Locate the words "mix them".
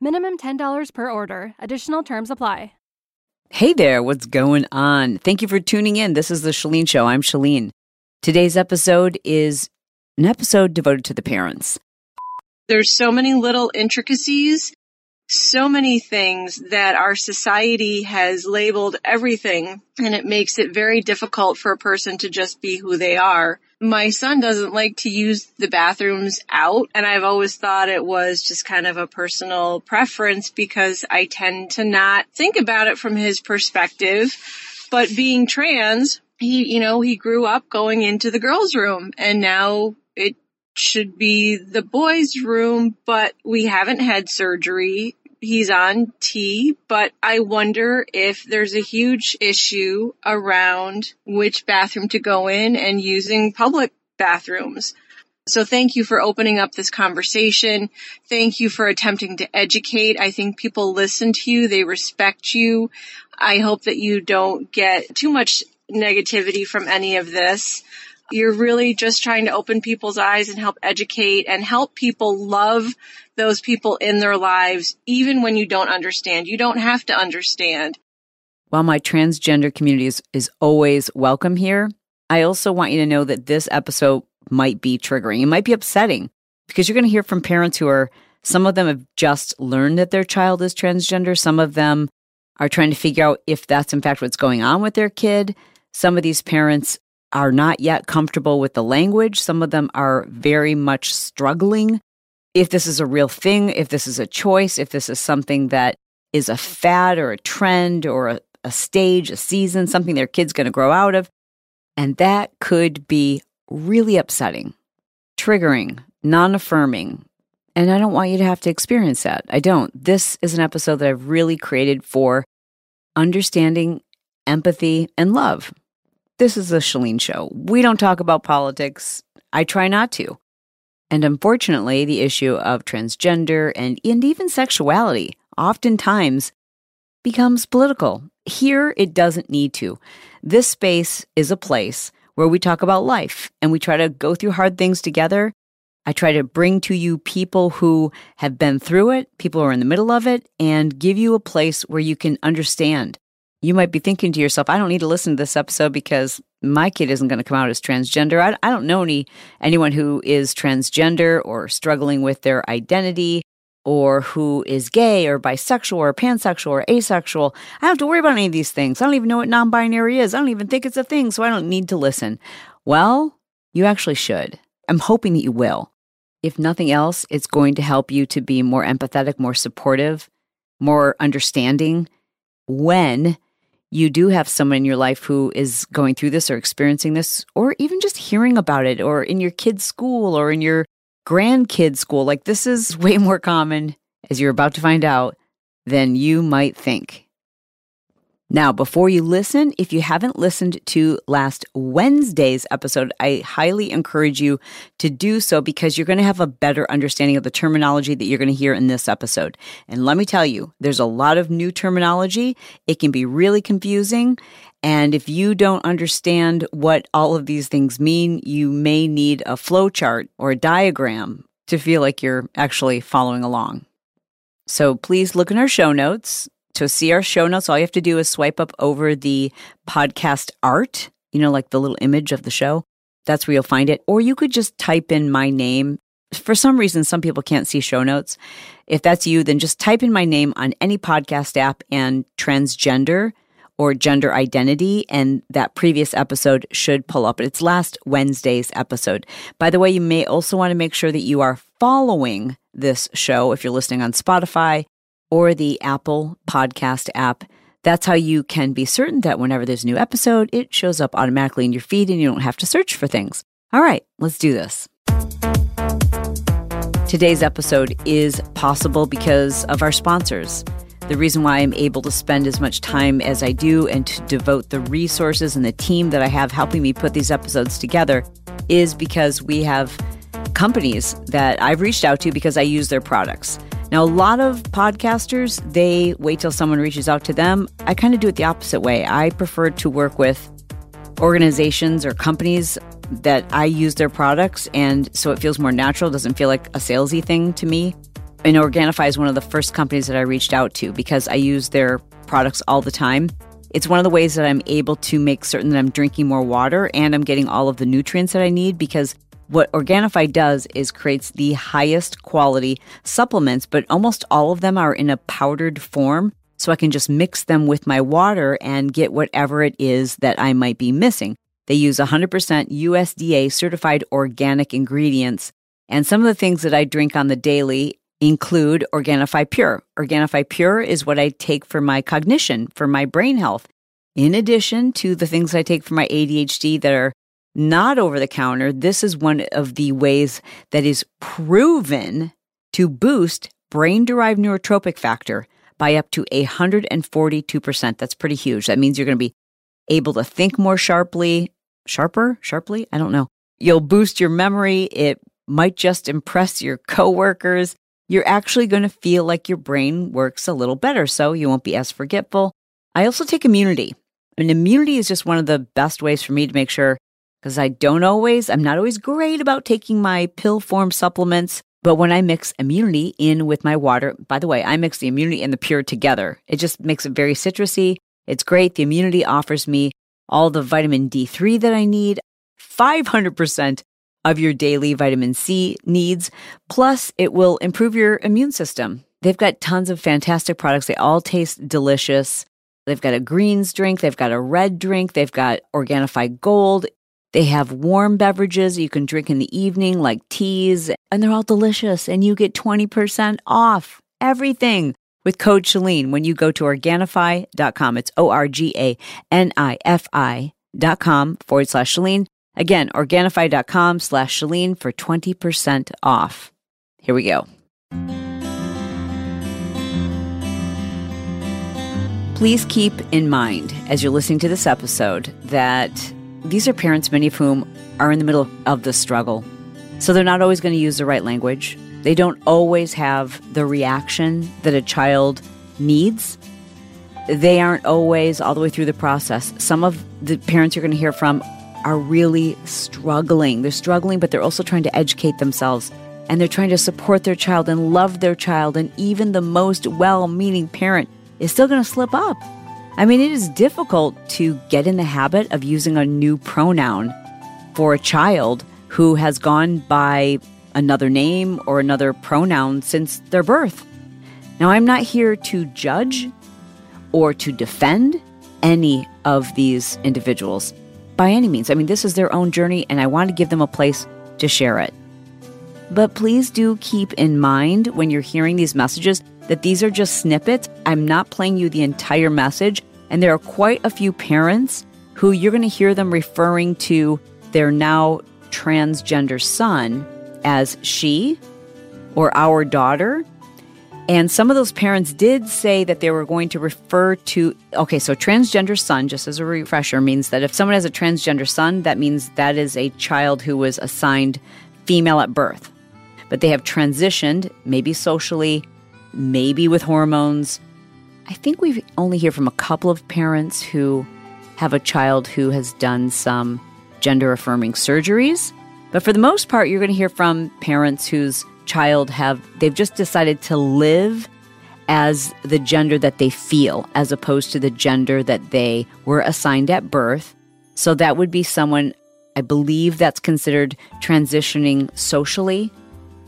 317.10-317.66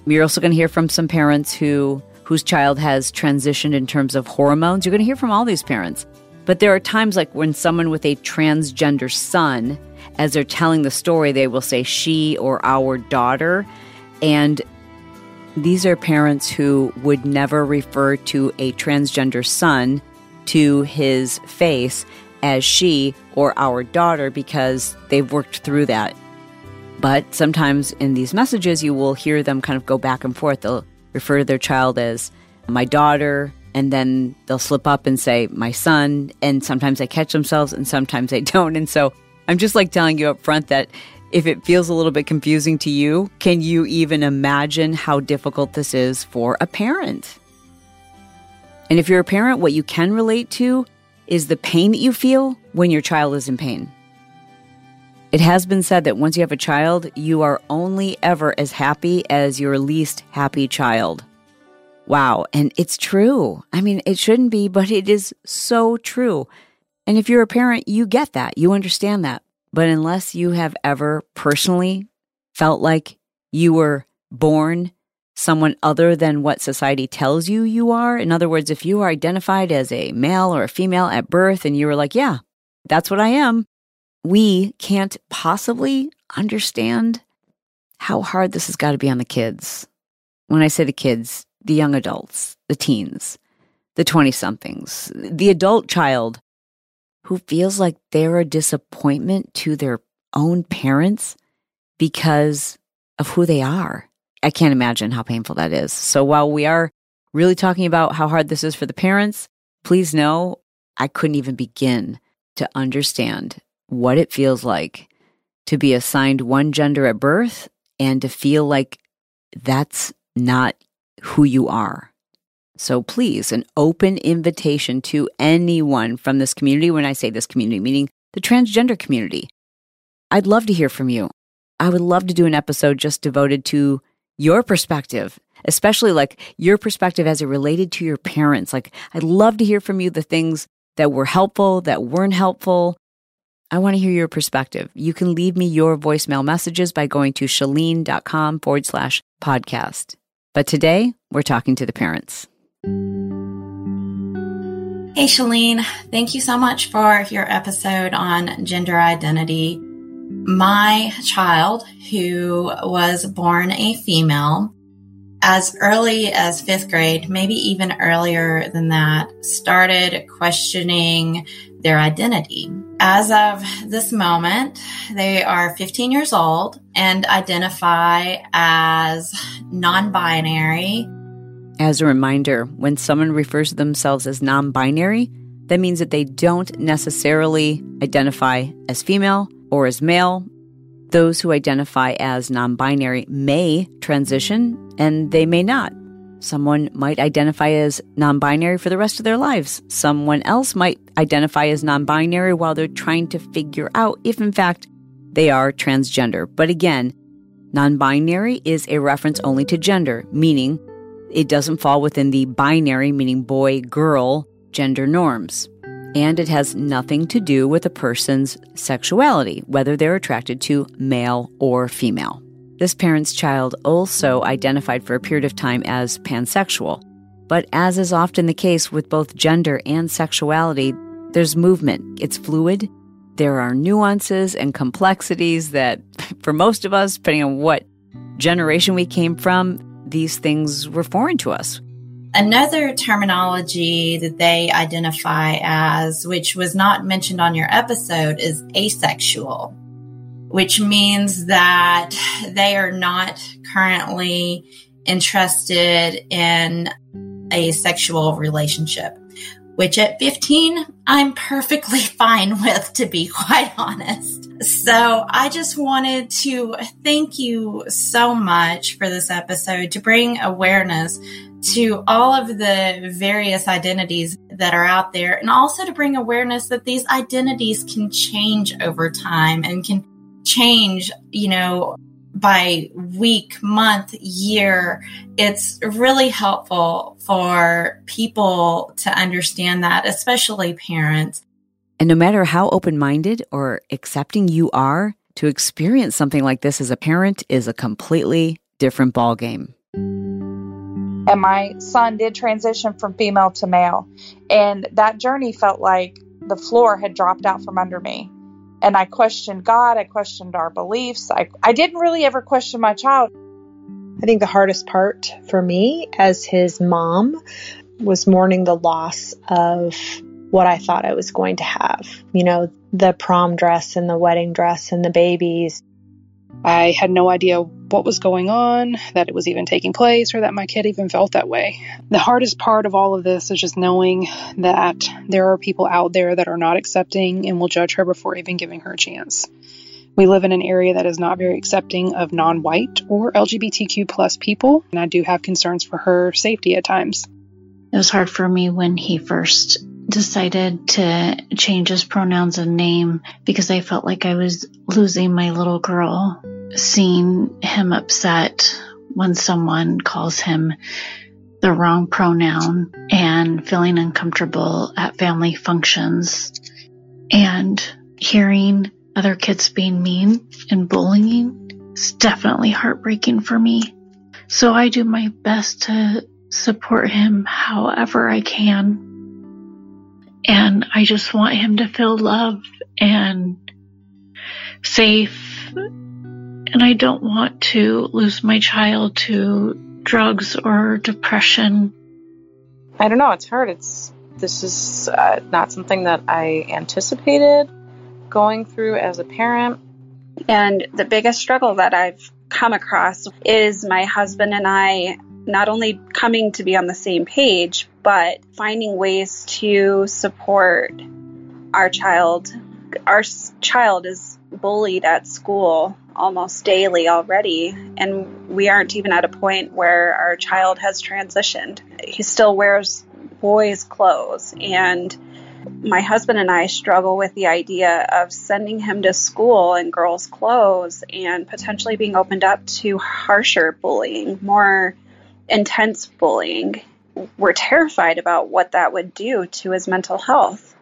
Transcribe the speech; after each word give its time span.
You're 0.06 0.22
also 0.22 0.40
going 0.40 0.50
to 0.50 0.56
hear 0.56 0.68
from 0.68 0.88
some 0.88 1.06
parents 1.06 1.52
who 1.52 2.02
whose 2.28 2.42
child 2.42 2.78
has 2.78 3.10
transitioned 3.10 3.72
in 3.72 3.86
terms 3.86 4.14
of 4.14 4.26
hormones. 4.26 4.84
You're 4.84 4.90
going 4.90 4.98
to 4.98 5.04
hear 5.06 5.16
from 5.16 5.30
all 5.30 5.46
these 5.46 5.62
parents. 5.62 6.04
But 6.44 6.58
there 6.58 6.74
are 6.74 6.78
times 6.78 7.16
like 7.16 7.34
when 7.34 7.54
someone 7.54 7.88
with 7.88 8.04
a 8.04 8.16
transgender 8.16 9.10
son, 9.10 9.78
as 10.18 10.34
they're 10.34 10.44
telling 10.44 10.82
the 10.82 10.90
story, 10.90 11.32
they 11.32 11.46
will 11.46 11.62
say 11.62 11.82
she 11.82 12.36
or 12.36 12.62
our 12.66 12.98
daughter. 12.98 13.66
And 14.20 14.60
these 15.56 15.86
are 15.86 15.96
parents 15.96 16.50
who 16.50 16.92
would 17.02 17.24
never 17.24 17.64
refer 17.64 18.16
to 18.16 18.52
a 18.58 18.72
transgender 18.72 19.44
son 19.44 20.02
to 20.46 20.82
his 20.82 21.38
face 21.46 22.04
as 22.42 22.62
she 22.62 23.14
or 23.36 23.58
our 23.58 23.82
daughter 23.84 24.28
because 24.28 24.94
they've 25.08 25.32
worked 25.32 25.60
through 25.60 25.86
that. 25.86 26.14
But 27.00 27.34
sometimes 27.34 27.92
in 27.92 28.12
these 28.12 28.34
messages, 28.34 28.84
you 28.84 28.92
will 28.92 29.14
hear 29.14 29.42
them 29.42 29.62
kind 29.62 29.78
of 29.78 29.86
go 29.86 29.96
back 29.96 30.24
and 30.24 30.36
forth. 30.36 30.60
They'll 30.60 30.84
refer 31.12 31.38
to 31.38 31.44
their 31.44 31.58
child 31.58 31.98
as 31.98 32.30
my 32.68 32.84
daughter, 32.84 33.52
and 33.74 33.92
then 33.92 34.34
they'll 34.46 34.58
slip 34.58 34.86
up 34.86 35.06
and 35.06 35.18
say 35.18 35.48
my 35.50 35.70
son. 35.70 36.30
And 36.42 36.64
sometimes 36.64 36.98
they 36.98 37.06
catch 37.06 37.32
themselves 37.32 37.72
and 37.72 37.86
sometimes 37.86 38.30
they 38.30 38.40
don't. 38.54 38.76
And 38.76 38.88
so 38.88 39.12
I'm 39.46 39.58
just 39.58 39.74
like 39.74 39.90
telling 39.90 40.18
you 40.18 40.28
up 40.28 40.40
front 40.40 40.68
that 40.68 40.88
if 41.30 41.46
it 41.46 41.64
feels 41.64 41.88
a 41.88 41.94
little 41.94 42.12
bit 42.12 42.26
confusing 42.26 42.78
to 42.78 42.90
you, 42.90 43.30
can 43.38 43.60
you 43.60 43.84
even 43.86 44.22
imagine 44.22 44.94
how 44.94 45.20
difficult 45.20 45.74
this 45.74 45.92
is 45.92 46.24
for 46.24 46.56
a 46.60 46.66
parent? 46.66 47.38
And 48.90 48.98
if 48.98 49.08
you're 49.08 49.20
a 49.20 49.24
parent, 49.24 49.60
what 49.60 49.74
you 49.74 49.82
can 49.82 50.12
relate 50.12 50.50
to 50.52 50.86
is 51.26 51.48
the 51.48 51.56
pain 51.56 51.92
that 51.92 51.98
you 51.98 52.12
feel 52.12 52.58
when 52.72 52.90
your 52.90 53.02
child 53.02 53.34
is 53.34 53.48
in 53.48 53.58
pain. 53.58 53.92
It 55.30 55.40
has 55.42 55.66
been 55.66 55.82
said 55.82 56.04
that 56.04 56.16
once 56.16 56.36
you 56.36 56.40
have 56.40 56.52
a 56.52 56.56
child, 56.56 57.10
you 57.14 57.42
are 57.42 57.60
only 57.68 58.16
ever 58.22 58.54
as 58.58 58.72
happy 58.72 59.28
as 59.28 59.60
your 59.60 59.78
least 59.78 60.24
happy 60.30 60.66
child. 60.66 61.22
Wow. 62.06 62.46
And 62.54 62.72
it's 62.78 62.96
true. 62.96 63.62
I 63.70 63.82
mean, 63.82 64.00
it 64.06 64.18
shouldn't 64.18 64.50
be, 64.50 64.68
but 64.68 64.90
it 64.90 65.06
is 65.06 65.34
so 65.44 65.98
true. 65.98 66.48
And 67.06 67.18
if 67.18 67.28
you're 67.28 67.42
a 67.42 67.46
parent, 67.46 67.86
you 67.86 68.06
get 68.06 68.32
that. 68.32 68.56
You 68.56 68.72
understand 68.72 69.22
that. 69.26 69.42
But 69.70 69.90
unless 69.90 70.34
you 70.34 70.52
have 70.52 70.74
ever 70.82 71.22
personally 71.34 72.06
felt 72.54 72.80
like 72.80 73.18
you 73.52 73.74
were 73.74 74.06
born 74.30 74.92
someone 75.36 75.76
other 75.82 76.16
than 76.16 76.42
what 76.42 76.62
society 76.62 77.06
tells 77.06 77.50
you 77.50 77.62
you 77.62 77.90
are, 77.90 78.16
in 78.16 78.32
other 78.32 78.48
words, 78.48 78.70
if 78.70 78.86
you 78.86 79.02
are 79.02 79.10
identified 79.10 79.70
as 79.70 79.92
a 79.92 80.12
male 80.12 80.54
or 80.54 80.62
a 80.62 80.68
female 80.68 81.06
at 81.06 81.28
birth 81.28 81.66
and 81.66 81.76
you 81.76 81.86
were 81.86 81.96
like, 81.96 82.14
yeah, 82.14 82.38
that's 82.88 83.10
what 83.10 83.20
I 83.20 83.28
am, 83.28 83.66
we 84.28 84.72
can't 84.72 85.16
possibly 85.30 86.10
understand 86.36 87.22
how 87.98 88.20
hard 88.20 88.52
this 88.52 88.66
has 88.66 88.76
got 88.76 88.92
to 88.92 88.98
be 88.98 89.08
on 89.08 89.18
the 89.18 89.24
kids. 89.24 89.86
When 90.48 90.62
I 90.62 90.68
say 90.68 90.84
the 90.84 90.92
kids, 90.92 91.46
the 91.64 91.74
young 91.74 91.94
adults, 91.94 92.56
the 92.68 92.76
teens, 92.76 93.38
the 93.96 94.04
20 94.04 94.30
somethings, 94.30 95.10
the 95.14 95.50
adult 95.50 95.88
child 95.88 96.40
who 97.24 97.38
feels 97.38 97.80
like 97.80 97.96
they're 98.12 98.38
a 98.38 98.44
disappointment 98.44 99.52
to 99.54 99.76
their 99.76 100.00
own 100.34 100.62
parents 100.62 101.36
because 101.98 102.78
of 103.18 103.28
who 103.30 103.46
they 103.46 103.62
are. 103.62 104.08
I 104.42 104.50
can't 104.50 104.72
imagine 104.72 105.10
how 105.10 105.22
painful 105.22 105.56
that 105.56 105.72
is. 105.72 105.92
So 105.92 106.22
while 106.22 106.50
we 106.50 106.66
are 106.66 106.90
really 107.32 107.54
talking 107.54 107.86
about 107.86 108.14
how 108.14 108.28
hard 108.28 108.48
this 108.48 108.62
is 108.62 108.74
for 108.74 108.86
the 108.86 108.94
parents, 108.94 109.48
please 109.84 110.14
know 110.14 110.60
I 110.96 111.08
couldn't 111.08 111.34
even 111.34 111.54
begin 111.54 112.20
to 112.56 112.68
understand 112.74 113.58
what 113.88 114.18
it 114.18 114.32
feels 114.32 114.64
like 114.64 115.08
to 115.66 115.76
be 115.76 115.92
assigned 115.92 116.40
one 116.40 116.72
gender 116.72 117.06
at 117.06 117.20
birth 117.20 117.68
and 117.98 118.22
to 118.22 118.28
feel 118.28 118.64
like 118.66 118.98
that's 119.62 120.12
not 120.36 120.76
who 121.22 121.44
you 121.44 121.68
are. 121.68 122.12
So 122.76 123.02
please, 123.02 123.50
an 123.50 123.64
open 123.76 124.18
invitation 124.18 125.02
to 125.02 125.28
anyone 125.38 126.16
from 126.16 126.38
this 126.38 126.54
community. 126.54 126.90
When 126.90 127.04
I 127.04 127.12
say 127.12 127.28
this 127.28 127.46
community, 127.46 127.80
meaning 127.80 128.08
the 128.34 128.40
transgender 128.40 128.96
community, 128.98 129.48
I'd 130.30 130.46
love 130.46 130.66
to 130.66 130.72
hear 130.72 130.88
from 130.88 131.08
you. 131.08 131.28
I 131.80 131.88
would 131.88 132.00
love 132.00 132.26
to 132.28 132.34
do 132.34 132.46
an 132.46 132.54
episode 132.54 132.98
just 132.98 133.22
devoted 133.22 133.64
to 133.66 134.00
your 134.36 134.62
perspective, 134.62 135.38
especially 135.64 136.12
like 136.12 136.38
your 136.56 136.78
perspective 136.78 137.26
as 137.26 137.42
it 137.42 137.46
related 137.46 137.90
to 137.92 138.04
your 138.04 138.16
parents. 138.16 138.72
Like, 138.72 138.94
I'd 139.12 139.22
love 139.22 139.56
to 139.58 139.64
hear 139.64 139.80
from 139.80 140.00
you 140.00 140.10
the 140.10 140.22
things 140.22 140.68
that 140.96 141.10
were 141.10 141.24
helpful, 141.24 141.80
that 141.82 142.04
weren't 142.04 142.34
helpful, 142.34 142.96
I 143.70 143.78
want 143.78 143.96
to 143.96 144.00
hear 144.00 144.10
your 144.10 144.28
perspective. 144.28 144.88
You 144.94 145.12
can 145.12 145.34
leave 145.34 145.56
me 145.56 145.66
your 145.66 145.98
voicemail 145.98 146.42
messages 146.42 146.92
by 146.92 147.06
going 147.06 147.34
to 147.34 147.44
chalene.com 147.44 148.60
forward 148.60 148.86
slash 148.86 149.22
podcast. 149.42 150.14
But 150.54 150.66
today, 150.66 151.12
we're 151.30 151.42
talking 151.42 151.74
to 151.76 151.84
the 151.84 151.92
parents. 151.92 152.46
Hey, 155.14 155.26
Chalene. 155.26 155.84
Thank 156.10 156.34
you 156.34 156.40
so 156.40 156.56
much 156.56 156.90
for 156.90 157.26
your 157.28 157.50
episode 157.50 158.14
on 158.14 158.64
gender 158.64 158.98
identity. 158.98 159.78
My 159.80 161.12
child, 161.24 161.86
who 162.10 162.72
was 162.84 163.26
born 163.26 163.70
a 163.70 163.96
female, 163.96 164.72
as 165.42 165.76
early 165.80 166.32
as 166.32 166.62
fifth 166.62 166.88
grade, 166.88 167.28
maybe 167.28 167.54
even 167.54 167.92
earlier 168.00 168.68
than 168.70 168.88
that, 168.88 169.28
started 169.44 170.26
questioning 170.28 171.46
their 171.80 171.98
identity. 171.98 172.70
As 173.00 173.30
of 173.30 173.62
this 173.90 174.12
moment, 174.12 174.80
they 175.12 175.42
are 175.42 175.76
15 175.76 176.10
years 176.10 176.32
old 176.32 176.80
and 176.94 177.24
identify 177.26 178.36
as 178.52 179.32
non 179.70 180.10
binary. 180.10 181.08
As 181.78 182.00
a 182.00 182.06
reminder, 182.06 182.64
when 182.64 182.96
someone 182.96 183.30
refers 183.30 183.68
to 183.68 183.76
themselves 183.76 184.26
as 184.26 184.42
non 184.42 184.72
binary, 184.72 185.30
that 185.66 185.78
means 185.78 186.00
that 186.00 186.10
they 186.10 186.24
don't 186.24 186.76
necessarily 186.78 187.84
identify 188.02 188.66
as 188.88 189.02
female 189.02 189.48
or 189.70 189.86
as 189.86 190.02
male. 190.02 190.44
Those 191.10 191.40
who 191.40 191.52
identify 191.52 192.14
as 192.18 192.50
non 192.50 192.74
binary 192.74 193.26
may 193.28 193.88
transition 194.00 194.76
and 194.98 195.30
they 195.30 195.46
may 195.46 195.62
not. 195.62 195.92
Someone 196.40 196.88
might 196.92 197.18
identify 197.18 197.70
as 197.70 198.00
non 198.16 198.38
binary 198.38 198.78
for 198.78 198.90
the 198.90 198.98
rest 198.98 199.18
of 199.18 199.24
their 199.24 199.36
lives. 199.36 199.82
Someone 199.88 200.42
else 200.42 200.74
might 200.74 200.98
identify 201.16 201.66
as 201.66 201.82
non 201.82 202.04
binary 202.04 202.54
while 202.54 202.74
they're 202.74 202.88
trying 202.88 203.28
to 203.28 203.38
figure 203.38 203.90
out 203.94 204.20
if, 204.24 204.40
in 204.40 204.52
fact, 204.52 204.86
they 205.32 205.50
are 205.50 205.72
transgender. 205.72 206.48
But 206.52 206.70
again, 206.70 207.12
non 207.72 207.98
binary 207.98 208.60
is 208.64 208.86
a 208.88 208.98
reference 208.98 209.40
only 209.40 209.64
to 209.66 209.78
gender, 209.78 210.24
meaning 210.30 210.78
it 211.30 211.48
doesn't 211.48 211.78
fall 211.78 212.00
within 212.00 212.30
the 212.30 212.44
binary, 212.46 213.12
meaning 213.12 213.42
boy 213.42 213.80
girl, 213.80 214.46
gender 214.70 215.06
norms. 215.06 215.68
And 216.14 216.40
it 216.40 216.48
has 216.48 216.74
nothing 216.74 217.26
to 217.28 217.40
do 217.40 217.68
with 217.68 217.84
a 217.84 217.90
person's 217.90 218.56
sexuality, 218.74 219.62
whether 219.66 219.96
they're 219.96 220.14
attracted 220.14 220.60
to 220.62 220.86
male 220.98 221.50
or 221.58 221.86
female. 221.86 222.42
This 222.78 222.94
parent's 222.94 223.32
child 223.32 223.74
also 223.84 224.40
identified 224.44 225.02
for 225.02 225.16
a 225.16 225.20
period 225.20 225.44
of 225.44 225.56
time 225.56 225.82
as 225.84 226.18
pansexual. 226.20 227.02
But 227.48 227.66
as 227.72 227.98
is 227.98 228.12
often 228.12 228.46
the 228.46 228.54
case 228.54 228.92
with 228.92 229.08
both 229.08 229.34
gender 229.34 229.80
and 229.84 230.08
sexuality, 230.08 230.94
there's 231.32 231.56
movement. 231.56 232.20
It's 232.22 232.36
fluid. 232.36 232.88
There 233.34 233.58
are 233.58 233.74
nuances 233.74 234.54
and 234.54 234.72
complexities 234.72 235.72
that, 235.72 236.00
for 236.42 236.52
most 236.52 236.84
of 236.84 236.94
us, 236.94 237.16
depending 237.16 237.42
on 237.42 237.56
what 237.56 237.84
generation 238.36 238.94
we 238.94 239.06
came 239.06 239.34
from, 239.34 239.80
these 240.06 240.38
things 240.38 240.88
were 240.88 241.02
foreign 241.02 241.38
to 241.38 241.50
us. 241.50 241.80
Another 242.32 242.94
terminology 242.94 244.18
that 244.18 244.38
they 244.38 244.70
identify 244.70 245.58
as, 245.62 246.24
which 246.28 246.54
was 246.54 246.76
not 246.76 247.04
mentioned 247.04 247.40
on 247.40 247.56
your 247.56 247.66
episode, 247.70 248.38
is 248.38 248.62
asexual 248.76 249.74
which 250.48 250.80
means 250.80 251.46
that 251.46 252.10
they 252.50 252.76
are 252.76 252.92
not 252.92 253.40
currently 253.72 254.64
interested 255.04 256.26
in 256.30 256.88
a 257.52 257.72
sexual 257.72 258.34
relationship, 258.34 259.18
which 259.76 259.98
at 259.98 260.18
15, 260.18 260.86
I'm 261.06 261.32
perfectly 261.34 262.00
fine 262.18 262.60
with, 262.62 262.92
to 262.94 263.06
be 263.06 263.28
quite 263.28 263.72
honest. 263.76 264.48
So 264.62 265.24
I 265.28 265.48
just 265.48 265.78
wanted 265.78 266.30
to 266.30 266.74
thank 267.04 267.38
you 267.38 267.84
so 267.88 268.34
much 268.34 268.98
for 268.98 269.08
this 269.08 269.30
episode 269.30 269.92
to 269.92 270.00
bring 270.00 270.40
awareness 270.40 271.18
to 271.74 272.02
all 272.06 272.32
of 272.32 272.48
the 272.48 273.10
various 273.12 273.66
identities 273.66 274.36
that 274.50 274.74
are 274.74 274.84
out 274.84 275.12
there 275.12 275.36
and 275.36 275.50
also 275.50 275.84
to 275.84 275.92
bring 275.92 276.16
awareness 276.16 276.68
that 276.68 276.84
these 276.84 277.04
identities 277.06 277.84
can 277.84 278.10
change 278.10 278.74
over 278.80 279.10
time 279.10 279.64
and 279.64 279.84
can 279.84 280.04
change, 280.48 281.12
you 281.30 281.48
know, 281.48 281.96
by 282.34 282.90
week, 282.94 283.62
month, 283.62 284.14
year. 284.14 285.04
It's 285.36 285.78
really 285.82 286.28
helpful 286.28 287.18
for 287.26 288.02
people 288.06 288.92
to 288.98 289.10
understand 289.10 289.84
that, 289.84 290.06
especially 290.06 290.74
parents. 290.74 291.44
And 292.00 292.08
no 292.08 292.14
matter 292.14 292.44
how 292.44 292.68
open 292.70 292.98
minded 292.98 293.42
or 293.50 293.82
accepting 293.90 294.48
you 294.48 294.70
are, 294.72 295.14
to 295.36 295.46
experience 295.46 296.16
something 296.16 296.42
like 296.42 296.62
this 296.62 296.80
as 296.80 296.90
a 296.90 296.96
parent 296.96 297.44
is 297.48 297.68
a 297.68 297.74
completely 297.74 298.60
different 298.78 299.14
ballgame. 299.14 299.72
And 299.94 301.40
my 301.40 301.74
son 301.78 302.16
did 302.16 302.34
transition 302.34 302.94
from 302.94 303.14
female 303.14 303.50
to 303.52 303.66
male. 303.66 304.08
And 304.50 304.88
that 304.92 305.18
journey 305.18 305.52
felt 305.52 305.80
like 305.80 306.18
the 306.40 306.56
floor 306.56 306.96
had 306.96 307.14
dropped 307.14 307.44
out 307.44 307.62
from 307.62 307.78
under 307.78 308.00
me 308.00 308.30
and 308.82 308.96
I 308.96 309.04
questioned 309.04 309.64
God, 309.64 309.96
I 309.96 310.04
questioned 310.04 310.54
our 310.54 310.70
beliefs. 310.70 311.30
I, 311.30 311.48
I 311.62 311.72
didn't 311.72 311.98
really 311.98 312.24
ever 312.24 312.42
question 312.42 312.80
my 312.80 312.94
child. 312.94 313.30
I 314.22 314.26
think 314.26 314.40
the 314.40 314.46
hardest 314.46 314.86
part 314.86 315.32
for 315.48 315.60
me 315.60 316.08
as 316.16 316.44
his 316.44 316.80
mom 316.80 317.40
was 318.00 318.26
mourning 318.26 318.64
the 318.64 318.76
loss 318.76 319.34
of 319.48 319.96
what 320.50 320.66
I 320.66 320.78
thought 320.78 321.04
I 321.04 321.14
was 321.14 321.30
going 321.30 321.56
to 321.56 321.64
have. 321.64 322.08
You 322.32 322.44
know, 322.44 322.72
the 322.92 323.12
prom 323.12 323.56
dress 323.56 323.96
and 323.96 324.08
the 324.08 324.18
wedding 324.18 324.52
dress 324.52 324.92
and 324.92 325.04
the 325.04 325.10
babies. 325.10 325.82
I 326.64 326.90
had 326.90 327.10
no 327.10 327.28
idea 327.28 327.60
what 327.62 328.04
was 328.04 328.18
going 328.18 328.50
on, 328.50 328.96
that 329.14 329.28
it 329.28 329.34
was 329.34 329.48
even 329.48 329.64
taking 329.64 329.92
place, 329.92 330.34
or 330.34 330.40
that 330.40 330.54
my 330.54 330.66
kid 330.66 330.86
even 330.86 331.08
felt 331.08 331.32
that 331.32 331.48
way. 331.48 331.80
The 332.10 332.18
hardest 332.18 332.58
part 332.58 332.84
of 332.84 332.94
all 332.94 333.14
of 333.14 333.24
this 333.24 333.50
is 333.50 333.60
just 333.60 333.76
knowing 333.76 334.28
that 334.58 335.08
there 335.28 335.52
are 335.52 335.58
people 335.58 335.86
out 335.86 336.12
there 336.12 336.34
that 336.34 336.48
are 336.48 336.56
not 336.56 336.76
accepting 336.76 337.48
and 337.48 337.60
will 337.60 337.68
judge 337.68 337.94
her 337.94 338.04
before 338.04 338.36
even 338.36 338.56
giving 338.56 338.80
her 338.80 338.92
a 338.92 338.96
chance. 338.96 339.48
We 340.16 340.26
live 340.26 340.44
in 340.44 340.52
an 340.52 340.62
area 340.62 340.94
that 340.94 341.06
is 341.06 341.20
not 341.20 341.38
very 341.38 341.56
accepting 341.56 342.14
of 342.16 342.32
non 342.32 342.62
white 342.62 343.02
or 343.08 343.30
LGBTQ 343.32 344.08
plus 344.08 344.36
people, 344.36 344.84
and 344.90 344.98
I 344.98 345.06
do 345.06 345.22
have 345.22 345.42
concerns 345.42 345.84
for 345.84 345.96
her 345.96 346.32
safety 346.32 346.74
at 346.74 346.84
times. 346.84 347.26
It 347.92 347.96
was 347.96 348.10
hard 348.10 348.28
for 348.28 348.48
me 348.48 348.68
when 348.68 348.96
he 348.96 349.18
first 349.18 349.78
decided 350.08 350.88
to 350.88 351.36
change 351.56 351.88
his 351.88 352.04
pronouns 352.04 352.58
and 352.58 352.76
name 352.76 353.22
because 353.44 353.70
I 353.70 353.80
felt 353.80 354.04
like 354.04 354.24
I 354.24 354.34
was 354.34 354.66
losing 354.86 355.34
my 355.34 355.50
little 355.50 355.78
girl. 355.78 356.42
Seeing 356.74 357.62
him 357.62 357.92
upset 357.92 358.78
when 359.08 359.34
someone 359.34 360.00
calls 360.00 360.38
him 360.38 360.74
the 361.60 361.72
wrong 361.72 362.06
pronoun 362.06 362.92
and 363.10 363.66
feeling 363.66 363.98
uncomfortable 363.98 364.92
at 364.96 365.16
family 365.16 365.54
functions 365.54 366.52
and 367.32 367.82
hearing 368.18 368.90
other 369.16 369.34
kids 369.34 369.70
being 369.70 370.02
mean 370.02 370.48
and 370.70 370.88
bullying 370.88 371.92
is 371.94 372.12
definitely 372.12 372.70
heartbreaking 372.70 373.40
for 373.40 373.58
me. 373.58 373.94
So 374.46 374.72
I 374.72 374.88
do 374.88 375.04
my 375.04 375.28
best 375.28 375.82
to 375.82 376.26
support 376.50 377.10
him 377.10 377.44
however 377.46 378.28
I 378.28 378.40
can 378.40 379.07
and 380.48 380.86
I 380.94 381.04
just 381.04 381.34
want 381.34 381.54
him 381.54 381.76
to 381.76 381.86
feel 381.86 382.16
love 382.16 382.62
and 382.98 383.70
safe. 384.82 385.70
And 385.76 386.82
I 386.82 386.94
don't 386.94 387.22
want 387.22 387.60
to 387.72 388.08
lose 388.12 388.42
my 388.42 388.58
child 388.58 389.16
to 389.16 389.74
drugs 390.02 390.56
or 390.56 390.96
depression. 390.96 391.92
I 392.98 393.08
don't 393.08 393.18
know. 393.18 393.30
It's 393.32 393.46
hard. 393.46 393.68
It's 393.68 394.12
this 394.38 394.62
is 394.62 395.08
uh, 395.08 395.40
not 395.50 395.70
something 395.70 396.04
that 396.04 396.22
I 396.28 396.64
anticipated 396.68 397.68
going 398.30 398.64
through 398.64 398.96
as 398.96 399.18
a 399.18 399.24
parent. 399.24 399.80
And 400.48 400.86
the 400.94 401.04
biggest 401.04 401.40
struggle 401.40 401.74
that 401.74 401.92
I've 401.92 402.30
come 402.48 402.72
across 402.72 403.26
is 403.44 403.84
my 403.84 404.04
husband 404.04 404.54
and 404.54 404.66
I 404.66 405.18
not 405.46 405.68
only 405.68 406.00
coming 406.12 406.52
to 406.52 406.62
be 406.62 406.76
on 406.76 406.86
the 406.86 406.94
same 406.94 407.24
page, 407.24 407.88
but 408.08 408.38
finding 408.56 408.96
ways 408.96 409.44
to 409.44 410.06
support 410.06 410.98
our 411.74 411.90
child. 411.90 412.50
Our 413.06 413.22
child 413.60 414.06
is 414.06 414.38
bullied 414.50 415.04
at 415.04 415.26
school 415.26 415.94
almost 416.16 416.64
daily 416.64 417.06
already, 417.06 417.76
and 417.98 418.48
we 418.48 418.70
aren't 418.70 418.96
even 418.96 419.12
at 419.12 419.26
a 419.26 419.28
point 419.28 419.74
where 419.74 420.14
our 420.14 420.36
child 420.36 420.78
has 420.78 421.02
transitioned. 421.02 421.80
He 422.02 422.22
still 422.22 422.56
wears 422.56 423.04
boys' 423.42 423.84
clothes, 423.84 424.54
and 424.58 425.14
my 425.82 426.00
husband 426.00 426.38
and 426.38 426.50
I 426.50 426.64
struggle 426.64 427.18
with 427.18 427.34
the 427.34 427.48
idea 427.48 428.06
of 428.10 428.32
sending 428.32 428.78
him 428.78 429.02
to 429.02 429.12
school 429.12 429.74
in 429.74 429.90
girls' 429.90 430.28
clothes 430.28 431.04
and 431.12 431.46
potentially 431.46 431.96
being 431.96 432.16
opened 432.16 432.42
up 432.42 432.64
to 432.78 432.96
harsher 432.96 433.72
bullying, 433.72 434.38
more 434.40 434.94
intense 435.46 436.06
bullying. 436.06 436.80
We're 437.38 437.52
terrified 437.54 438.18
about 438.18 438.48
what 438.48 438.72
that 438.72 438.92
would 438.92 439.14
do 439.14 439.46
to 439.46 439.72
his 439.72 439.88
mental 439.88 440.18
health. 440.18 440.74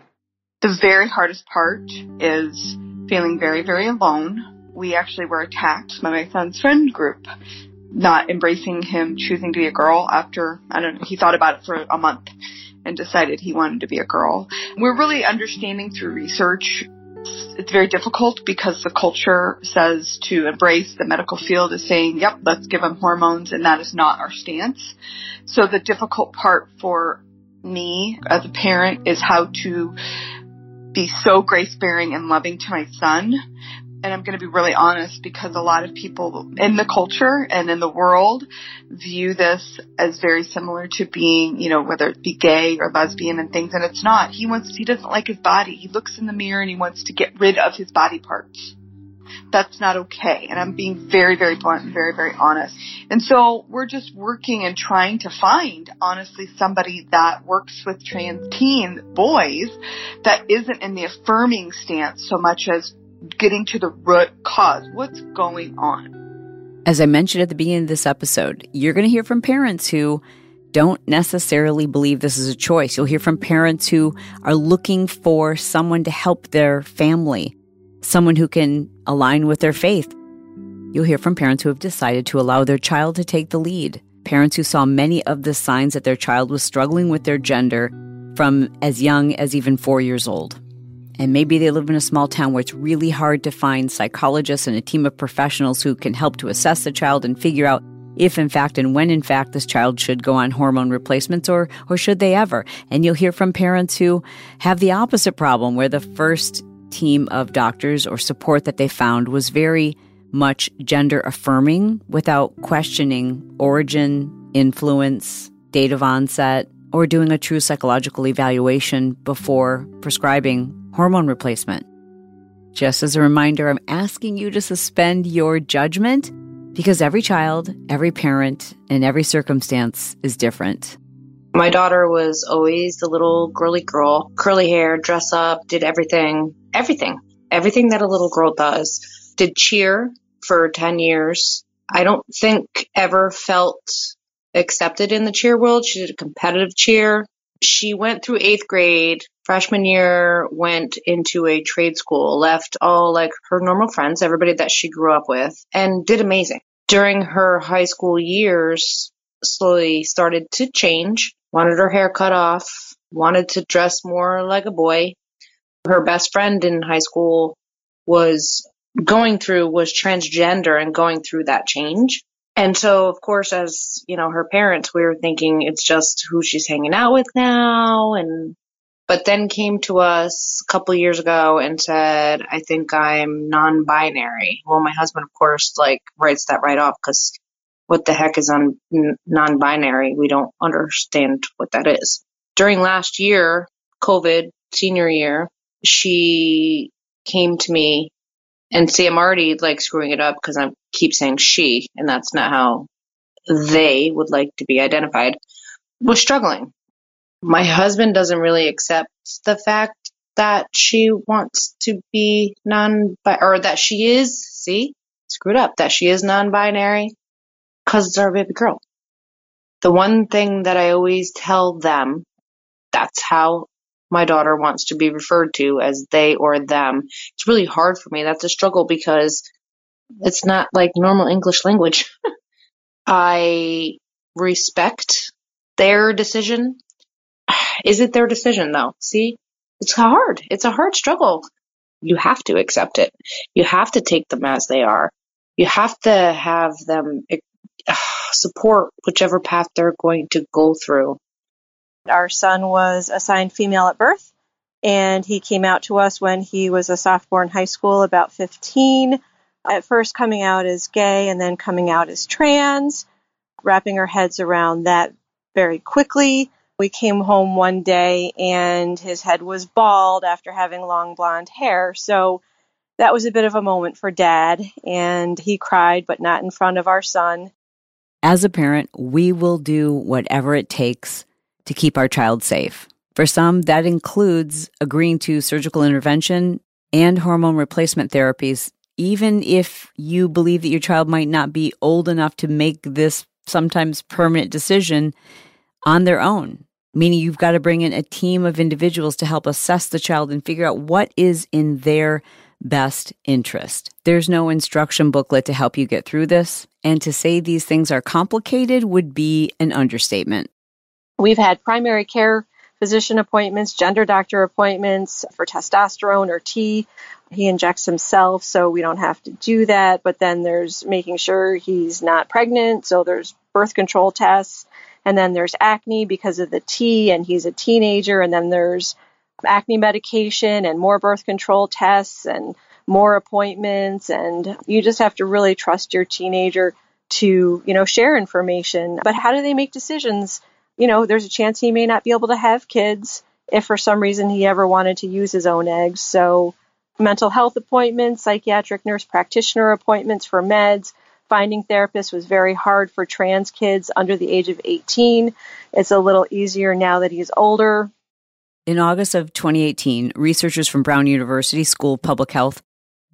The 0.63 0.77
very 0.81 1.09
hardest 1.09 1.45
part 1.47 1.91
is 2.21 2.77
feeling 3.09 3.39
very, 3.39 3.63
very 3.63 3.89
alone. 3.89 4.71
We 4.75 4.95
actually 4.95 5.27
were 5.27 5.43
attacked 5.43 5.95
by 6.03 6.11
my 6.11 6.29
son's 6.31 6.61
friend 6.61 6.93
group, 6.93 7.27
not 7.93 8.31
embracing 8.31 8.83
him 8.83 9.17
choosing 9.17 9.53
to 9.53 9.59
be 9.59 9.67
a 9.67 9.73
girl 9.73 10.09
after, 10.11 10.61
I 10.71 10.81
don't 10.81 10.97
know, 10.97 11.05
he 11.05 11.17
thought 11.17 11.35
about 11.35 11.61
it 11.61 11.65
for 11.65 11.87
a 11.89 11.99
month 11.99 12.29
and 12.85 12.97
decided 12.97 13.41
he 13.41 13.53
wanted 13.53 13.81
to 13.81 13.87
be 13.87 13.99
a 13.99 14.05
girl. 14.05 14.49
We're 14.77 14.97
really 14.97 15.25
understanding 15.25 15.91
through 15.91 16.13
research 16.13 16.85
it's 17.59 17.73
very 17.73 17.89
difficult 17.89 18.41
because 18.45 18.83
the 18.83 18.91
culture 18.91 19.59
says 19.63 20.19
to 20.25 20.47
embrace 20.47 20.95
the 20.99 21.05
medical 21.05 21.39
field 21.39 21.73
is 21.73 21.87
saying, 21.87 22.19
yep, 22.19 22.39
let's 22.43 22.67
give 22.67 22.81
them 22.81 22.97
hormones, 22.97 23.53
and 23.53 23.65
that 23.65 23.81
is 23.81 23.95
not 23.95 24.21
our 24.21 24.31
stance. 24.31 24.95
So 25.47 25.67
the 25.67 25.81
difficult 25.81 26.33
part 26.33 26.69
for 26.81 27.25
me 27.63 28.19
as 28.27 28.45
a 28.45 28.49
parent 28.49 29.09
is 29.09 29.21
how 29.23 29.51
to 29.63 29.95
be 30.93 31.09
so 31.09 31.43
grace 31.43 31.75
bearing 31.75 32.15
and 32.15 32.29
loving 32.29 32.59
to 32.59 32.67
my 32.71 32.87
son 32.93 33.35
and 34.03 34.13
I'm 34.13 34.23
going 34.23 34.39
to 34.39 34.45
be 34.45 34.51
really 34.51 34.75
honest 34.75 35.23
because 35.23 35.55
a 35.55 35.61
lot 35.61 35.85
of 35.85 35.95
people 35.95 36.53
in 36.57 36.77
the 36.77 36.85
culture 36.85 37.47
and 37.49 37.71
in 37.71 37.81
the 37.81 37.89
world 37.89 38.45
view 38.89 39.35
this 39.35 39.81
as 39.99 40.21
very 40.21 40.43
similar 40.43 40.89
to 40.93 41.07
being, 41.07 41.61
you 41.61 41.71
know, 41.71 41.83
whether 41.83 42.09
it 42.11 42.23
be 42.23 42.37
gay 42.37 42.79
or 42.79 42.91
lesbian 42.93 43.39
and 43.39 43.53
things, 43.53 43.73
and 43.73 43.85
it's 43.85 44.05
not. 44.05 44.31
He 44.31 44.47
wants, 44.47 44.77
he 44.77 44.85
doesn't 44.85 45.09
like 45.09 45.27
his 45.27 45.39
body. 45.39 45.75
He 45.77 45.89
looks 45.89 46.19
in 46.19 46.27
the 46.27 46.33
mirror 46.33 46.61
and 46.61 46.71
he 46.71 46.77
wants 46.77 47.05
to 47.05 47.13
get 47.13 47.41
rid 47.41 47.59
of 47.59 47.75
his 47.75 47.91
body 47.91 48.19
parts. 48.19 48.75
That's 49.51 49.81
not 49.81 49.97
okay. 49.97 50.47
And 50.51 50.59
I'm 50.59 50.77
being 50.77 51.09
very, 51.11 51.37
very 51.37 51.57
blunt 51.57 51.85
and 51.85 51.95
very, 51.95 52.15
very 52.15 52.33
honest. 52.39 52.77
And 53.11 53.23
so 53.23 53.65
we're 53.69 53.87
just 53.87 54.15
working 54.15 54.65
and 54.65 54.77
trying 54.77 55.21
to 55.21 55.31
find, 55.31 55.91
honestly, 56.01 56.47
somebody 56.57 57.07
that 57.11 57.45
works 57.45 57.83
with 57.87 58.05
trans 58.05 58.49
teen 58.57 59.15
boys 59.15 59.71
that 60.25 60.45
isn't 60.49 60.83
in 60.83 60.95
the 60.95 61.05
affirming 61.05 61.73
stance 61.73 62.29
so 62.29 62.39
much 62.39 62.69
as 62.71 62.93
getting 63.39 63.67
to 63.67 63.79
the 63.79 63.89
root 63.89 64.31
cause. 64.45 64.85
What's 64.95 65.21
going 65.35 65.79
on? 65.79 66.83
As 66.87 67.01
I 67.01 67.07
mentioned 67.07 67.43
at 67.43 67.49
the 67.49 67.55
beginning 67.55 67.83
of 67.83 67.89
this 67.89 68.07
episode, 68.07 68.69
you're 68.73 68.93
going 68.93 69.07
to 69.07 69.11
hear 69.11 69.25
from 69.25 69.43
parents 69.43 69.89
who 69.89 70.23
don't 70.71 71.01
necessarily 71.09 71.87
believe 71.87 72.21
this 72.21 72.39
is 72.39 72.49
a 72.49 72.55
choice. 72.55 72.97
You'll 72.97 73.07
hear 73.07 73.19
from 73.19 73.39
parents 73.39 73.89
who 73.89 74.15
are 74.43 74.55
looking 74.55 75.07
for 75.07 75.57
someone 75.57 76.05
to 76.05 76.11
help 76.11 76.49
their 76.49 76.83
family, 76.83 77.57
someone 78.03 78.37
who 78.37 78.47
can 78.47 78.91
align 79.07 79.47
with 79.47 79.61
their 79.61 79.73
faith. 79.73 80.15
You'll 80.93 81.05
hear 81.05 81.19
from 81.19 81.35
parents 81.35 81.63
who 81.63 81.71
have 81.71 81.79
decided 81.79 82.27
to 82.27 82.41
allow 82.41 82.65
their 82.65 82.79
child 82.79 83.17
to 83.17 83.25
take 83.25 83.51
the 83.51 83.59
lead, 83.59 84.03
parents 84.25 84.57
who 84.57 84.63
saw 84.63 84.85
many 84.85 85.25
of 85.25 85.43
the 85.43 85.55
signs 85.55 85.95
that 85.95 86.05
their 86.05 86.17
child 86.17 86.51
was 86.51 86.63
struggling 86.63 87.09
with 87.09 87.25
their 87.25 87.39
gender 87.39 87.91
from 88.37 88.73
as 88.83 89.03
young 89.03 89.35
as 89.37 89.57
even 89.57 89.77
four 89.77 90.01
years 90.01 90.29
old. 90.29 90.61
And 91.19 91.33
maybe 91.33 91.59
they 91.59 91.71
live 91.71 91.89
in 91.89 91.97
a 91.97 92.01
small 92.01 92.29
town 92.29 92.53
where 92.53 92.61
it's 92.61 92.75
really 92.75 93.11
hard 93.11 93.43
to 93.45 93.51
find 93.51 93.91
psychologists 93.91 94.67
and 94.67 94.77
a 94.77 94.81
team 94.81 95.07
of 95.07 95.17
professionals 95.17 95.83
who 95.83 95.95
can 95.95 96.15
help 96.15 96.37
to 96.39 96.49
assess 96.49 96.85
the 96.85 96.93
child 96.93 97.25
and 97.25 97.41
figure 97.41 97.67
out 97.67 97.83
if 98.17 98.39
in 98.39 98.49
fact 98.49 98.79
and 98.79 98.95
when 98.95 99.11
in 99.11 99.23
fact 99.23 99.53
this 99.53 99.67
child 99.67 100.01
should 100.01 100.23
go 100.23 100.35
on 100.35 100.51
hormone 100.51 100.91
replacements 100.91 101.49
or 101.49 101.69
or 101.89 101.97
should 101.97 102.19
they 102.19 102.35
ever. 102.35 102.65
And 102.91 103.05
you'll 103.05 103.15
hear 103.15 103.33
from 103.33 103.53
parents 103.53 103.97
who 103.97 104.23
have 104.59 104.81
the 104.81 104.93
opposite 104.93 105.33
problem 105.33 105.77
where 105.77 105.89
the 105.89 106.01
first 106.01 106.65
team 106.91 107.29
of 107.31 107.53
doctors 107.53 108.07
or 108.07 108.17
support 108.17 108.65
that 108.65 108.77
they 108.77 108.89
found 108.89 109.29
was 109.29 109.51
very 109.51 109.97
much 110.33 110.71
gender 110.85 111.21
affirming 111.21 112.01
without 112.09 112.55
questioning 112.63 113.43
origin, 113.59 114.51
influence, 114.55 115.51
date 115.71 115.93
of 115.93 116.03
onset, 116.03 116.69
or 116.93 117.07
doing 117.07 117.31
a 117.31 117.39
true 117.39 117.61
psychological 117.61 118.27
evaluation 118.27 119.13
before 119.25 119.87
prescribing 120.01 120.75
hormone 120.97 121.27
replacement. 121.27 121.87
Just 122.73 123.03
as 123.03 123.17
a 123.17 123.21
reminder, 123.21 123.69
I'm 123.69 123.79
asking 123.87 124.39
you 124.39 124.51
to 124.51 124.63
suspend 124.63 125.27
your 125.27 125.61
judgment 125.61 126.33
because 126.73 127.03
every 127.03 127.21
child, 127.21 127.75
every 127.91 128.11
parent, 128.11 128.75
and 128.89 129.05
every 129.05 129.23
circumstance 129.23 130.17
is 130.23 130.39
different. 130.39 130.97
My 131.55 131.69
daughter 131.69 132.09
was 132.09 132.47
always 132.51 132.97
the 132.97 133.11
little 133.11 133.49
girly 133.49 133.83
girl, 133.83 134.31
curly 134.37 134.71
hair, 134.71 134.97
dress 134.97 135.35
up, 135.35 135.67
did 135.67 135.85
everything, 135.85 136.55
everything, 136.73 137.19
everything 137.51 137.91
that 137.91 138.03
a 138.03 138.09
little 138.09 138.31
girl 138.31 138.55
does. 138.55 139.35
Did 139.37 139.55
cheer 139.55 140.11
for 140.47 140.71
10 140.71 140.99
years. 140.99 141.63
I 141.93 142.05
don't 142.05 142.25
think 142.35 142.89
ever 142.95 143.31
felt 143.31 143.83
accepted 144.55 145.13
in 145.13 145.25
the 145.25 145.33
cheer 145.33 145.59
world. 145.59 145.85
She 145.85 146.01
did 146.01 146.11
a 146.11 146.17
competitive 146.17 146.75
cheer. 146.75 147.27
She 147.63 147.93
went 147.93 148.25
through 148.25 148.39
eighth 148.41 148.67
grade 148.67 149.23
freshman 149.47 149.85
year 149.85 150.49
went 150.51 150.99
into 151.07 151.47
a 151.47 151.63
trade 151.63 151.97
school, 151.97 152.39
left 152.39 152.77
all 152.81 153.15
like 153.15 153.31
her 153.49 153.61
normal 153.63 153.89
friends, 153.89 154.21
everybody 154.21 154.55
that 154.55 154.73
she 154.73 154.91
grew 154.91 155.17
up 155.17 155.25
with, 155.29 155.55
and 155.73 156.05
did 156.05 156.21
amazing. 156.21 156.61
During 156.89 157.23
her 157.23 157.61
high 157.61 157.85
school 157.85 158.19
years, 158.19 159.13
slowly 159.43 160.03
started 160.03 160.51
to 160.53 160.71
change, 160.71 161.35
wanted 161.53 161.79
her 161.79 161.89
hair 161.89 162.11
cut 162.11 162.33
off, 162.33 162.69
wanted 163.13 163.49
to 163.51 163.65
dress 163.65 164.05
more 164.05 164.43
like 164.45 164.67
a 164.67 164.73
boy. 164.73 165.15
Her 165.87 166.03
best 166.03 166.33
friend 166.33 166.65
in 166.65 166.83
high 166.83 166.99
school 166.99 167.57
was 168.05 168.69
going 169.03 169.39
through, 169.39 169.71
was 169.71 169.93
transgender 169.93 170.81
and 170.81 170.95
going 170.95 171.23
through 171.23 171.45
that 171.45 171.67
change. 171.67 172.23
And 172.57 172.77
so, 172.77 173.09
of 173.09 173.21
course, 173.21 173.53
as, 173.53 174.03
you 174.09 174.17
know, 174.17 174.31
her 174.31 174.49
parents, 174.51 174.93
we 174.93 175.03
were 175.03 175.15
thinking 175.15 175.63
it's 175.63 175.85
just 175.85 176.27
who 176.31 176.43
she's 176.43 176.67
hanging 176.67 176.95
out 176.95 177.13
with 177.13 177.27
now 177.35 178.15
and 178.15 178.57
but 179.09 179.25
then 179.25 179.49
came 179.49 179.79
to 179.81 179.99
us 179.99 180.63
a 180.67 180.71
couple 180.71 180.95
years 180.95 181.21
ago 181.21 181.59
and 181.59 181.81
said, 181.81 182.43
I 182.51 182.61
think 182.61 182.93
I'm 182.93 183.49
non 183.49 183.85
binary. 183.85 184.63
Well, 184.67 184.81
my 184.81 184.93
husband, 184.93 185.25
of 185.25 185.33
course, 185.33 185.75
like 185.79 186.03
writes 186.19 186.47
that 186.47 186.61
right 186.63 186.79
off 186.79 186.97
because 187.01 187.33
what 187.87 188.05
the 188.05 188.13
heck 188.13 188.37
is 188.37 188.51
on 188.51 188.81
non 188.91 189.59
binary? 189.59 190.15
We 190.17 190.29
don't 190.29 190.51
understand 190.61 191.45
what 191.57 191.71
that 191.73 191.87
is. 191.87 192.25
During 192.57 192.81
last 192.81 193.21
year, 193.21 193.69
COVID, 194.03 194.51
senior 194.75 195.09
year, 195.09 195.51
she 195.85 196.91
came 197.25 197.59
to 197.59 197.73
me 197.73 198.11
and 198.73 198.91
see, 198.91 199.07
I'm 199.07 199.19
already 199.19 199.57
like 199.57 199.81
screwing 199.81 200.11
it 200.11 200.21
up 200.21 200.37
because 200.37 200.57
I 200.57 200.71
keep 200.93 201.15
saying 201.15 201.37
she, 201.37 201.87
and 201.97 202.09
that's 202.09 202.35
not 202.35 202.51
how 202.51 202.87
they 203.49 204.11
would 204.11 204.31
like 204.31 204.51
to 204.57 204.65
be 204.65 204.81
identified, 204.81 205.37
was 206.01 206.21
struggling 206.21 206.73
my 207.47 207.63
husband 207.63 208.13
doesn't 208.13 208.41
really 208.41 208.67
accept 208.67 209.09
the 209.45 209.57
fact 209.57 210.11
that 210.35 210.67
she 210.75 211.11
wants 211.13 211.77
to 211.81 212.01
be 212.13 212.57
non 212.65 213.17
or 213.25 213.61
that 213.61 213.79
she 213.79 214.05
is 214.07 214.45
see 214.45 214.93
screwed 215.29 215.57
up 215.57 215.77
that 215.77 215.93
she 215.93 216.09
is 216.09 216.25
non-binary 216.25 217.11
because 217.85 218.09
it's 218.09 218.19
our 218.19 218.33
baby 218.33 218.53
girl. 218.53 218.81
The 219.83 219.93
one 219.93 220.27
thing 220.27 220.65
that 220.65 220.77
i 220.77 220.91
always 220.91 221.33
tell 221.33 221.79
them 221.79 222.25
that's 222.93 223.23
how 223.23 223.67
my 224.11 224.25
daughter 224.25 224.57
wants 224.57 224.87
to 224.87 224.97
be 224.97 225.11
referred 225.11 225.55
to 225.55 225.81
as 225.81 226.07
they 226.11 226.35
or 226.35 226.59
them. 226.61 227.03
It's 227.05 227.47
really 227.47 227.65
hard 227.65 227.99
for 227.99 228.09
me. 228.11 228.23
That's 228.23 228.45
a 228.45 228.49
struggle 228.49 228.87
because 228.87 229.43
it's 230.21 230.45
not 230.45 230.69
like 230.73 230.91
normal 230.97 231.29
english 231.29 231.65
language. 231.65 232.11
I 233.07 233.99
respect 234.35 235.33
their 235.77 236.13
decision 236.13 236.79
is 237.85 238.01
it 238.01 238.13
their 238.13 238.27
decision 238.27 238.73
though? 238.73 238.95
See, 239.01 239.37
it's 239.81 239.93
hard. 239.93 240.43
It's 240.51 240.65
a 240.65 240.71
hard 240.71 240.95
struggle. 240.95 241.45
You 242.01 242.17
have 242.17 242.43
to 242.45 242.57
accept 242.57 242.99
it. 242.99 243.13
You 243.55 243.65
have 243.65 243.91
to 243.93 244.01
take 244.01 244.29
them 244.29 244.45
as 244.45 244.67
they 244.67 244.83
are. 244.83 245.11
You 245.57 245.67
have 245.67 245.99
to 246.01 246.11
have 246.11 246.77
them 246.87 247.25
uh, 247.31 247.37
support 248.33 248.91
whichever 249.05 249.41
path 249.41 249.69
they're 249.75 249.95
going 249.99 250.29
to 250.33 250.47
go 250.53 250.75
through. 250.75 251.19
Our 252.09 252.29
son 252.29 252.67
was 252.67 253.11
assigned 253.13 253.53
female 253.53 253.89
at 253.89 253.99
birth, 253.99 254.33
and 254.83 255.25
he 255.25 255.41
came 255.41 255.65
out 255.65 255.85
to 255.85 255.99
us 255.99 256.21
when 256.21 256.41
he 256.41 256.71
was 256.71 256.91
a 256.91 256.97
sophomore 256.97 257.43
in 257.43 257.49
high 257.49 257.65
school, 257.65 258.03
about 258.03 258.33
15. 258.33 259.19
At 259.69 259.85
first, 259.85 260.15
coming 260.15 260.43
out 260.43 260.67
as 260.67 260.89
gay 260.89 261.29
and 261.29 261.41
then 261.41 261.57
coming 261.57 261.91
out 261.91 262.09
as 262.09 262.27
trans, 262.27 263.07
wrapping 263.65 263.99
our 263.99 264.07
heads 264.07 264.39
around 264.39 264.85
that 264.85 265.13
very 265.57 265.81
quickly. 265.81 266.51
We 266.79 266.89
came 266.91 267.21
home 267.21 267.57
one 267.57 267.83
day 267.83 268.33
and 268.39 268.99
his 268.99 269.23
head 269.23 269.41
was 269.41 269.65
bald 269.65 270.25
after 270.25 270.53
having 270.53 270.83
long 270.83 271.15
blonde 271.15 271.49
hair. 271.49 271.95
So 271.95 272.43
that 272.99 273.13
was 273.13 273.25
a 273.25 273.31
bit 273.31 273.45
of 273.45 273.55
a 273.55 273.63
moment 273.63 273.97
for 273.97 274.11
dad, 274.11 274.63
and 274.85 275.39
he 275.39 275.59
cried, 275.59 276.07
but 276.07 276.21
not 276.21 276.43
in 276.43 276.51
front 276.51 276.79
of 276.79 276.87
our 276.87 277.03
son. 277.03 277.53
As 278.23 278.45
a 278.45 278.51
parent, 278.51 278.91
we 278.97 279.33
will 279.33 279.59
do 279.59 279.93
whatever 279.93 280.55
it 280.55 280.69
takes 280.69 281.25
to 281.67 281.75
keep 281.75 281.99
our 281.99 282.09
child 282.09 282.43
safe. 282.43 282.89
For 283.15 283.27
some, 283.27 283.63
that 283.63 283.87
includes 283.87 284.71
agreeing 284.81 285.19
to 285.21 285.41
surgical 285.41 285.83
intervention 285.83 286.61
and 286.93 287.19
hormone 287.19 287.57
replacement 287.57 288.13
therapies, 288.13 288.71
even 288.97 289.43
if 289.43 289.93
you 289.97 290.29
believe 290.29 290.63
that 290.63 290.69
your 290.69 290.81
child 290.81 291.09
might 291.09 291.29
not 291.29 291.53
be 291.53 291.73
old 291.81 292.09
enough 292.09 292.37
to 292.37 292.49
make 292.49 292.83
this 292.83 293.27
sometimes 293.47 294.03
permanent 294.03 294.51
decision 294.51 295.15
on 295.85 296.05
their 296.05 296.21
own 296.21 296.66
meaning 296.97 297.21
you've 297.21 297.39
got 297.39 297.53
to 297.53 297.61
bring 297.61 297.83
in 297.83 297.93
a 297.93 298.03
team 298.03 298.45
of 298.45 298.59
individuals 298.59 299.17
to 299.17 299.27
help 299.27 299.47
assess 299.47 299.89
the 299.89 299.99
child 299.99 300.33
and 300.33 300.45
figure 300.45 300.67
out 300.67 300.79
what 300.79 301.13
is 301.17 301.47
in 301.53 301.79
their 301.79 302.23
best 302.61 303.13
interest. 303.25 303.91
There's 304.05 304.29
no 304.29 304.49
instruction 304.49 305.11
booklet 305.11 305.45
to 305.45 305.53
help 305.53 305.77
you 305.77 305.87
get 305.87 306.07
through 306.07 306.27
this, 306.27 306.67
and 306.83 307.03
to 307.03 307.13
say 307.13 307.39
these 307.39 307.65
things 307.65 307.91
are 307.91 308.01
complicated 308.01 308.85
would 308.85 309.15
be 309.15 309.53
an 309.61 309.73
understatement. 309.73 310.51
We've 311.19 311.39
had 311.39 311.63
primary 311.63 312.05
care 312.05 312.47
physician 312.79 313.19
appointments, 313.19 313.75
gender 313.75 314.05
doctor 314.05 314.43
appointments 314.43 315.25
for 315.35 315.47
testosterone 315.47 316.29
or 316.29 316.41
T. 316.41 316.87
He 317.31 317.49
injects 317.49 317.87
himself, 317.87 318.45
so 318.45 318.71
we 318.71 318.83
don't 318.83 318.99
have 318.99 319.23
to 319.25 319.33
do 319.33 319.67
that. 319.67 320.03
But 320.03 320.19
then 320.19 320.43
there's 320.43 320.85
making 320.85 321.17
sure 321.17 321.57
he's 321.57 322.03
not 322.03 322.29
pregnant, 322.29 322.87
so 322.87 323.03
there's 323.03 323.35
birth 323.53 323.75
control 323.75 324.13
tests. 324.13 324.66
And 325.07 325.17
then 325.17 325.33
there's 325.35 325.55
acne 325.61 326.05
because 326.05 326.41
of 326.41 326.51
the 326.51 326.59
T, 326.59 327.13
and 327.13 327.25
he's 327.25 327.47
a 327.47 327.53
teenager. 327.53 328.21
And 328.21 328.33
then 328.33 328.51
there's 328.51 328.97
acne 329.45 329.79
medication 329.79 330.67
and 330.67 330.81
more 330.81 330.99
birth 330.99 331.25
control 331.25 331.69
tests 331.69 332.27
and 332.27 332.57
more 332.89 333.15
appointments. 333.15 334.11
And 334.11 334.57
you 334.67 334.83
just 334.83 334.99
have 334.99 335.15
to 335.15 335.25
really 335.25 335.55
trust 335.55 335.95
your 335.95 336.05
teenager 336.05 336.75
to, 337.09 337.63
you 337.65 337.73
know, 337.73 337.85
share 337.85 338.17
information. 338.17 338.99
But 339.01 339.15
how 339.15 339.31
do 339.31 339.43
they 339.43 339.55
make 339.55 339.71
decisions? 339.71 340.41
You 340.77 340.89
know, 340.89 341.07
there's 341.07 341.25
a 341.25 341.31
chance 341.31 341.61
he 341.61 341.71
may 341.71 341.87
not 341.87 342.03
be 342.03 342.11
able 342.11 342.29
to 342.29 342.37
have 342.37 342.67
kids 342.67 343.23
if 343.53 343.65
for 343.65 343.77
some 343.77 344.01
reason 344.01 344.29
he 344.29 344.45
ever 344.45 344.67
wanted 344.67 344.97
to 344.99 345.07
use 345.07 345.31
his 345.31 345.47
own 345.47 345.69
eggs. 345.69 346.01
So, 346.01 346.57
mental 346.99 347.31
health 347.31 347.57
appointments, 347.57 348.25
psychiatric 348.25 348.85
nurse 348.85 349.05
practitioner 349.05 349.71
appointments 349.71 350.27
for 350.27 350.43
meds, 350.43 350.95
Finding 351.29 351.65
therapists 351.65 352.13
was 352.13 352.27
very 352.27 352.55
hard 352.55 352.91
for 352.91 353.05
trans 353.05 353.51
kids 353.51 353.91
under 353.97 354.17
the 354.17 354.31
age 354.31 354.49
of 354.49 354.61
18. 354.65 355.35
It's 355.73 355.91
a 355.91 355.99
little 355.99 356.27
easier 356.31 356.75
now 356.75 357.01
that 357.01 357.11
he's 357.11 357.31
older. 357.37 357.91
In 358.67 358.79
August 358.79 359.15
of 359.15 359.33
2018, 359.33 360.13
researchers 360.17 360.69
from 360.69 360.83
Brown 360.83 361.07
University 361.07 361.65
School 361.65 361.95
of 361.95 362.03
Public 362.03 362.33
Health 362.33 362.63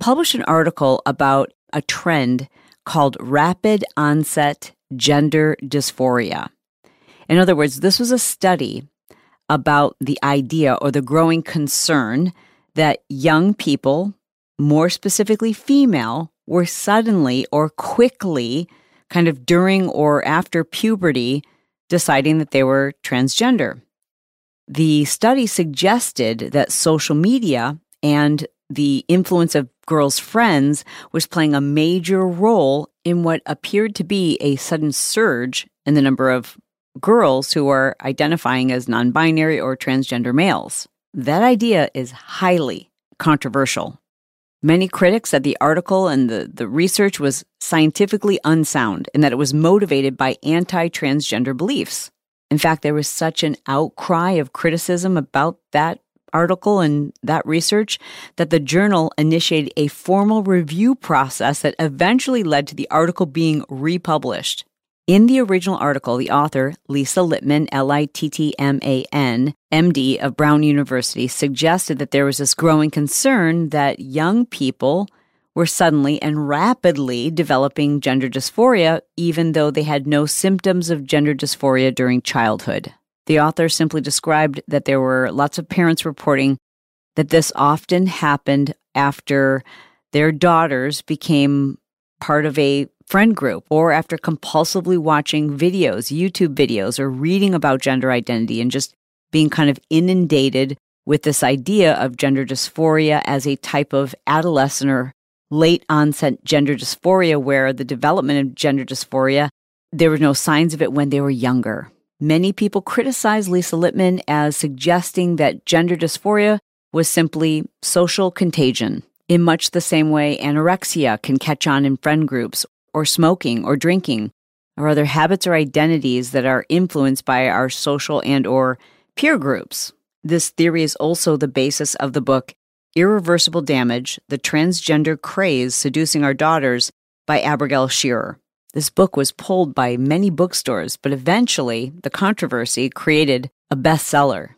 published 0.01 0.35
an 0.35 0.43
article 0.45 1.03
about 1.07 1.53
a 1.73 1.83
trend 1.83 2.49
called 2.85 3.17
rapid 3.21 3.85
onset 3.97 4.73
gender 4.97 5.57
dysphoria. 5.63 6.49
In 7.29 7.39
other 7.39 7.55
words, 7.55 7.81
this 7.81 7.99
was 7.99 8.11
a 8.11 8.19
study 8.19 8.89
about 9.49 9.97
the 10.01 10.19
idea 10.23 10.75
or 10.75 10.91
the 10.91 11.03
growing 11.03 11.43
concern 11.43 12.33
that 12.75 13.03
young 13.09 13.55
people, 13.55 14.15
more 14.59 14.91
specifically 14.91 15.53
female, 15.53 16.32
were 16.47 16.67
suddenly 16.67 17.47
or 17.53 17.69
quickly, 17.71 18.69
kind 19.11 19.29
of 19.29 19.47
during 19.47 19.89
or 19.89 20.25
after 20.27 20.65
puberty, 20.65 21.43
deciding 21.89 22.39
that 22.39 22.51
they 22.51 22.65
were 22.65 22.95
transgender. 23.03 23.83
The 24.69 25.05
study 25.05 25.47
suggested 25.47 26.51
that 26.53 26.73
social 26.73 27.15
media 27.15 27.79
and 28.03 28.47
the 28.71 29.05
influence 29.09 29.55
of 29.55 29.69
girls' 29.87 30.19
friends 30.19 30.85
was 31.13 31.27
playing 31.27 31.55
a 31.55 31.61
major 31.61 32.27
role 32.27 32.89
in 33.05 33.23
what 33.23 33.43
appeared 33.47 33.95
to 33.97 34.05
be 34.05 34.37
a 34.41 34.57
sudden 34.57 34.93
surge 34.93 35.67
in 35.85 35.95
the 35.95 36.03
number 36.03 36.31
of 36.31 36.57
girls 37.01 37.53
who 37.53 37.69
are 37.69 37.97
identifying 38.03 38.73
as 38.73 38.89
non 38.89 39.11
binary 39.11 39.61
or 39.61 39.77
transgender 39.77 40.35
males. 40.35 40.89
That 41.15 41.43
idea 41.43 41.91
is 41.95 42.13
highly 42.13 42.91
controversial. 43.19 44.01
Many 44.65 44.87
critics 44.87 45.31
said 45.31 45.43
the 45.43 45.57
article 45.61 46.07
and 46.07 46.31
the, 46.31 46.49
the 46.53 46.69
research 46.69 47.19
was 47.19 47.45
scientifically 47.61 48.39
unsound 48.45 49.09
and 49.13 49.25
that 49.25 49.33
it 49.33 49.39
was 49.39 49.53
motivated 49.53 50.17
by 50.17 50.37
anti 50.45 50.89
transgender 50.89 51.57
beliefs. 51.57 52.13
In 52.49 52.59
fact, 52.59 52.83
there 52.83 52.95
was 52.95 53.09
such 53.09 53.43
an 53.43 53.57
outcry 53.67 54.33
of 54.33 54.53
criticism 54.53 55.17
about 55.17 55.59
that 55.73 55.99
article 56.33 56.81
and 56.81 57.13
that 57.23 57.45
research 57.45 57.99
that 58.37 58.51
the 58.51 58.61
journal 58.61 59.13
initiated 59.19 59.73
a 59.77 59.89
formal 59.89 60.43
review 60.45 60.95
process 60.95 61.61
that 61.61 61.75
eventually 61.79 62.45
led 62.45 62.69
to 62.69 62.77
the 62.77 62.89
article 62.91 63.27
being 63.27 63.65
republished. 63.69 64.65
In 65.13 65.27
the 65.27 65.41
original 65.41 65.77
article, 65.77 66.17
the 66.17 66.31
author, 66.31 66.73
Lisa 66.89 67.21
Littman, 67.21 67.69
L 67.71 67.93
I 67.93 68.07
T 68.07 68.31
T 68.31 68.59
M 68.59 68.81
A 68.83 69.05
N, 69.13 69.53
MD 69.71 70.19
of 70.19 70.39
Brown 70.39 70.63
University, 70.63 71.29
suggested 71.29 71.99
that 71.99 72.13
there 72.13 72.25
was 72.25 72.39
this 72.39 72.55
growing 72.55 72.91
concern 72.91 73.69
that 73.69 74.01
young 74.01 74.47
people 74.47 75.07
were 75.55 75.67
suddenly 75.67 76.23
and 76.23 76.49
rapidly 76.49 77.31
developing 77.31 78.01
gender 78.01 78.31
dysphoria, 78.31 79.03
even 79.19 79.53
though 79.53 79.71
they 79.71 79.83
had 79.83 80.07
no 80.07 80.25
symptoms 80.25 80.89
of 80.89 81.05
gender 81.05 81.35
dysphoria 81.35 81.95
during 81.95 82.23
childhood. 82.23 82.95
The 83.27 83.39
author 83.39 83.69
simply 83.69 84.01
described 84.01 84.63
that 84.67 84.87
there 84.87 84.99
were 84.99 85.31
lots 85.31 85.59
of 85.59 85.69
parents 85.69 86.07
reporting 86.07 86.57
that 87.17 87.29
this 87.29 87.53
often 87.55 88.07
happened 88.07 88.75
after 88.95 89.63
their 90.13 90.33
daughters 90.33 91.03
became 91.03 91.77
part 92.19 92.47
of 92.47 92.59
a 92.59 92.87
friend 93.13 93.37
group 93.37 93.67
or 93.69 93.93
after 93.93 94.17
compulsively 94.17 94.97
watching 94.97 95.51
videos, 95.51 96.11
YouTube 96.11 96.55
videos, 96.55 96.99
or 96.99 97.11
reading 97.11 97.53
about 97.53 97.83
gender 97.83 98.11
identity 98.11 98.59
and 98.59 98.71
just 98.71 98.95
being 99.31 99.51
kind 99.51 99.69
of 99.69 99.79
inundated 99.91 100.79
with 101.05 101.23
this 101.23 101.43
idea 101.43 101.93
of 101.97 102.17
gender 102.17 102.47
dysphoria 102.47 103.21
as 103.27 103.47
a 103.47 103.57
type 103.57 103.93
of 103.93 104.15
adolescent 104.27 104.91
or 104.91 105.13
late 105.51 105.85
onset 105.91 106.43
gender 106.43 106.75
dysphoria, 106.75 107.39
where 107.39 107.71
the 107.75 107.85
development 107.85 108.41
of 108.41 108.55
gender 108.55 108.83
dysphoria, 108.83 109.51
there 109.93 110.09
were 110.09 110.17
no 110.17 110.33
signs 110.33 110.73
of 110.73 110.81
it 110.81 110.95
when 110.95 111.11
they 111.11 111.21
were 111.21 111.29
younger. 111.29 111.91
Many 112.19 112.51
people 112.51 112.81
criticize 112.81 113.47
Lisa 113.47 113.77
Littman 113.77 114.23
as 114.27 114.57
suggesting 114.57 115.37
that 115.37 115.67
gender 115.67 115.97
dysphoria 115.97 116.61
was 116.95 117.11
simply 117.11 117.69
social 117.83 118.31
contagion, 118.31 119.03
in 119.29 119.43
much 119.43 119.73
the 119.73 119.83
same 119.83 120.11
way 120.11 120.39
anorexia 120.39 121.21
can 121.21 121.37
catch 121.37 121.67
on 121.67 121.85
in 121.85 121.99
friend 121.99 122.27
groups, 122.27 122.65
or 122.95 123.05
smoking, 123.05 123.65
or 123.65 123.77
drinking, 123.77 124.31
or 124.77 124.89
other 124.89 125.05
habits 125.05 125.47
or 125.47 125.55
identities 125.55 126.33
that 126.33 126.45
are 126.45 126.65
influenced 126.69 127.25
by 127.25 127.49
our 127.49 127.69
social 127.69 128.23
and 128.25 128.47
or 128.47 128.79
peer 129.17 129.39
groups. 129.39 129.93
This 130.25 130.51
theory 130.51 130.83
is 130.83 130.97
also 130.97 131.37
the 131.37 131.49
basis 131.49 131.95
of 131.97 132.13
the 132.13 132.21
book 132.21 132.55
Irreversible 132.95 133.63
Damage: 133.63 134.21
The 134.29 134.39
Transgender 134.39 135.21
Craze 135.21 135.75
Seducing 135.75 136.25
Our 136.25 136.35
Daughters 136.35 136.93
by 137.27 137.41
Abigail 137.41 137.89
Shrier. 137.89 138.39
This 138.75 138.89
book 138.89 139.17
was 139.17 139.33
pulled 139.33 139.75
by 139.75 139.97
many 139.97 140.31
bookstores, 140.31 140.97
but 140.97 141.13
eventually 141.13 141.93
the 142.03 142.11
controversy 142.11 142.89
created 142.89 143.51
a 143.71 143.77
bestseller. 143.77 144.51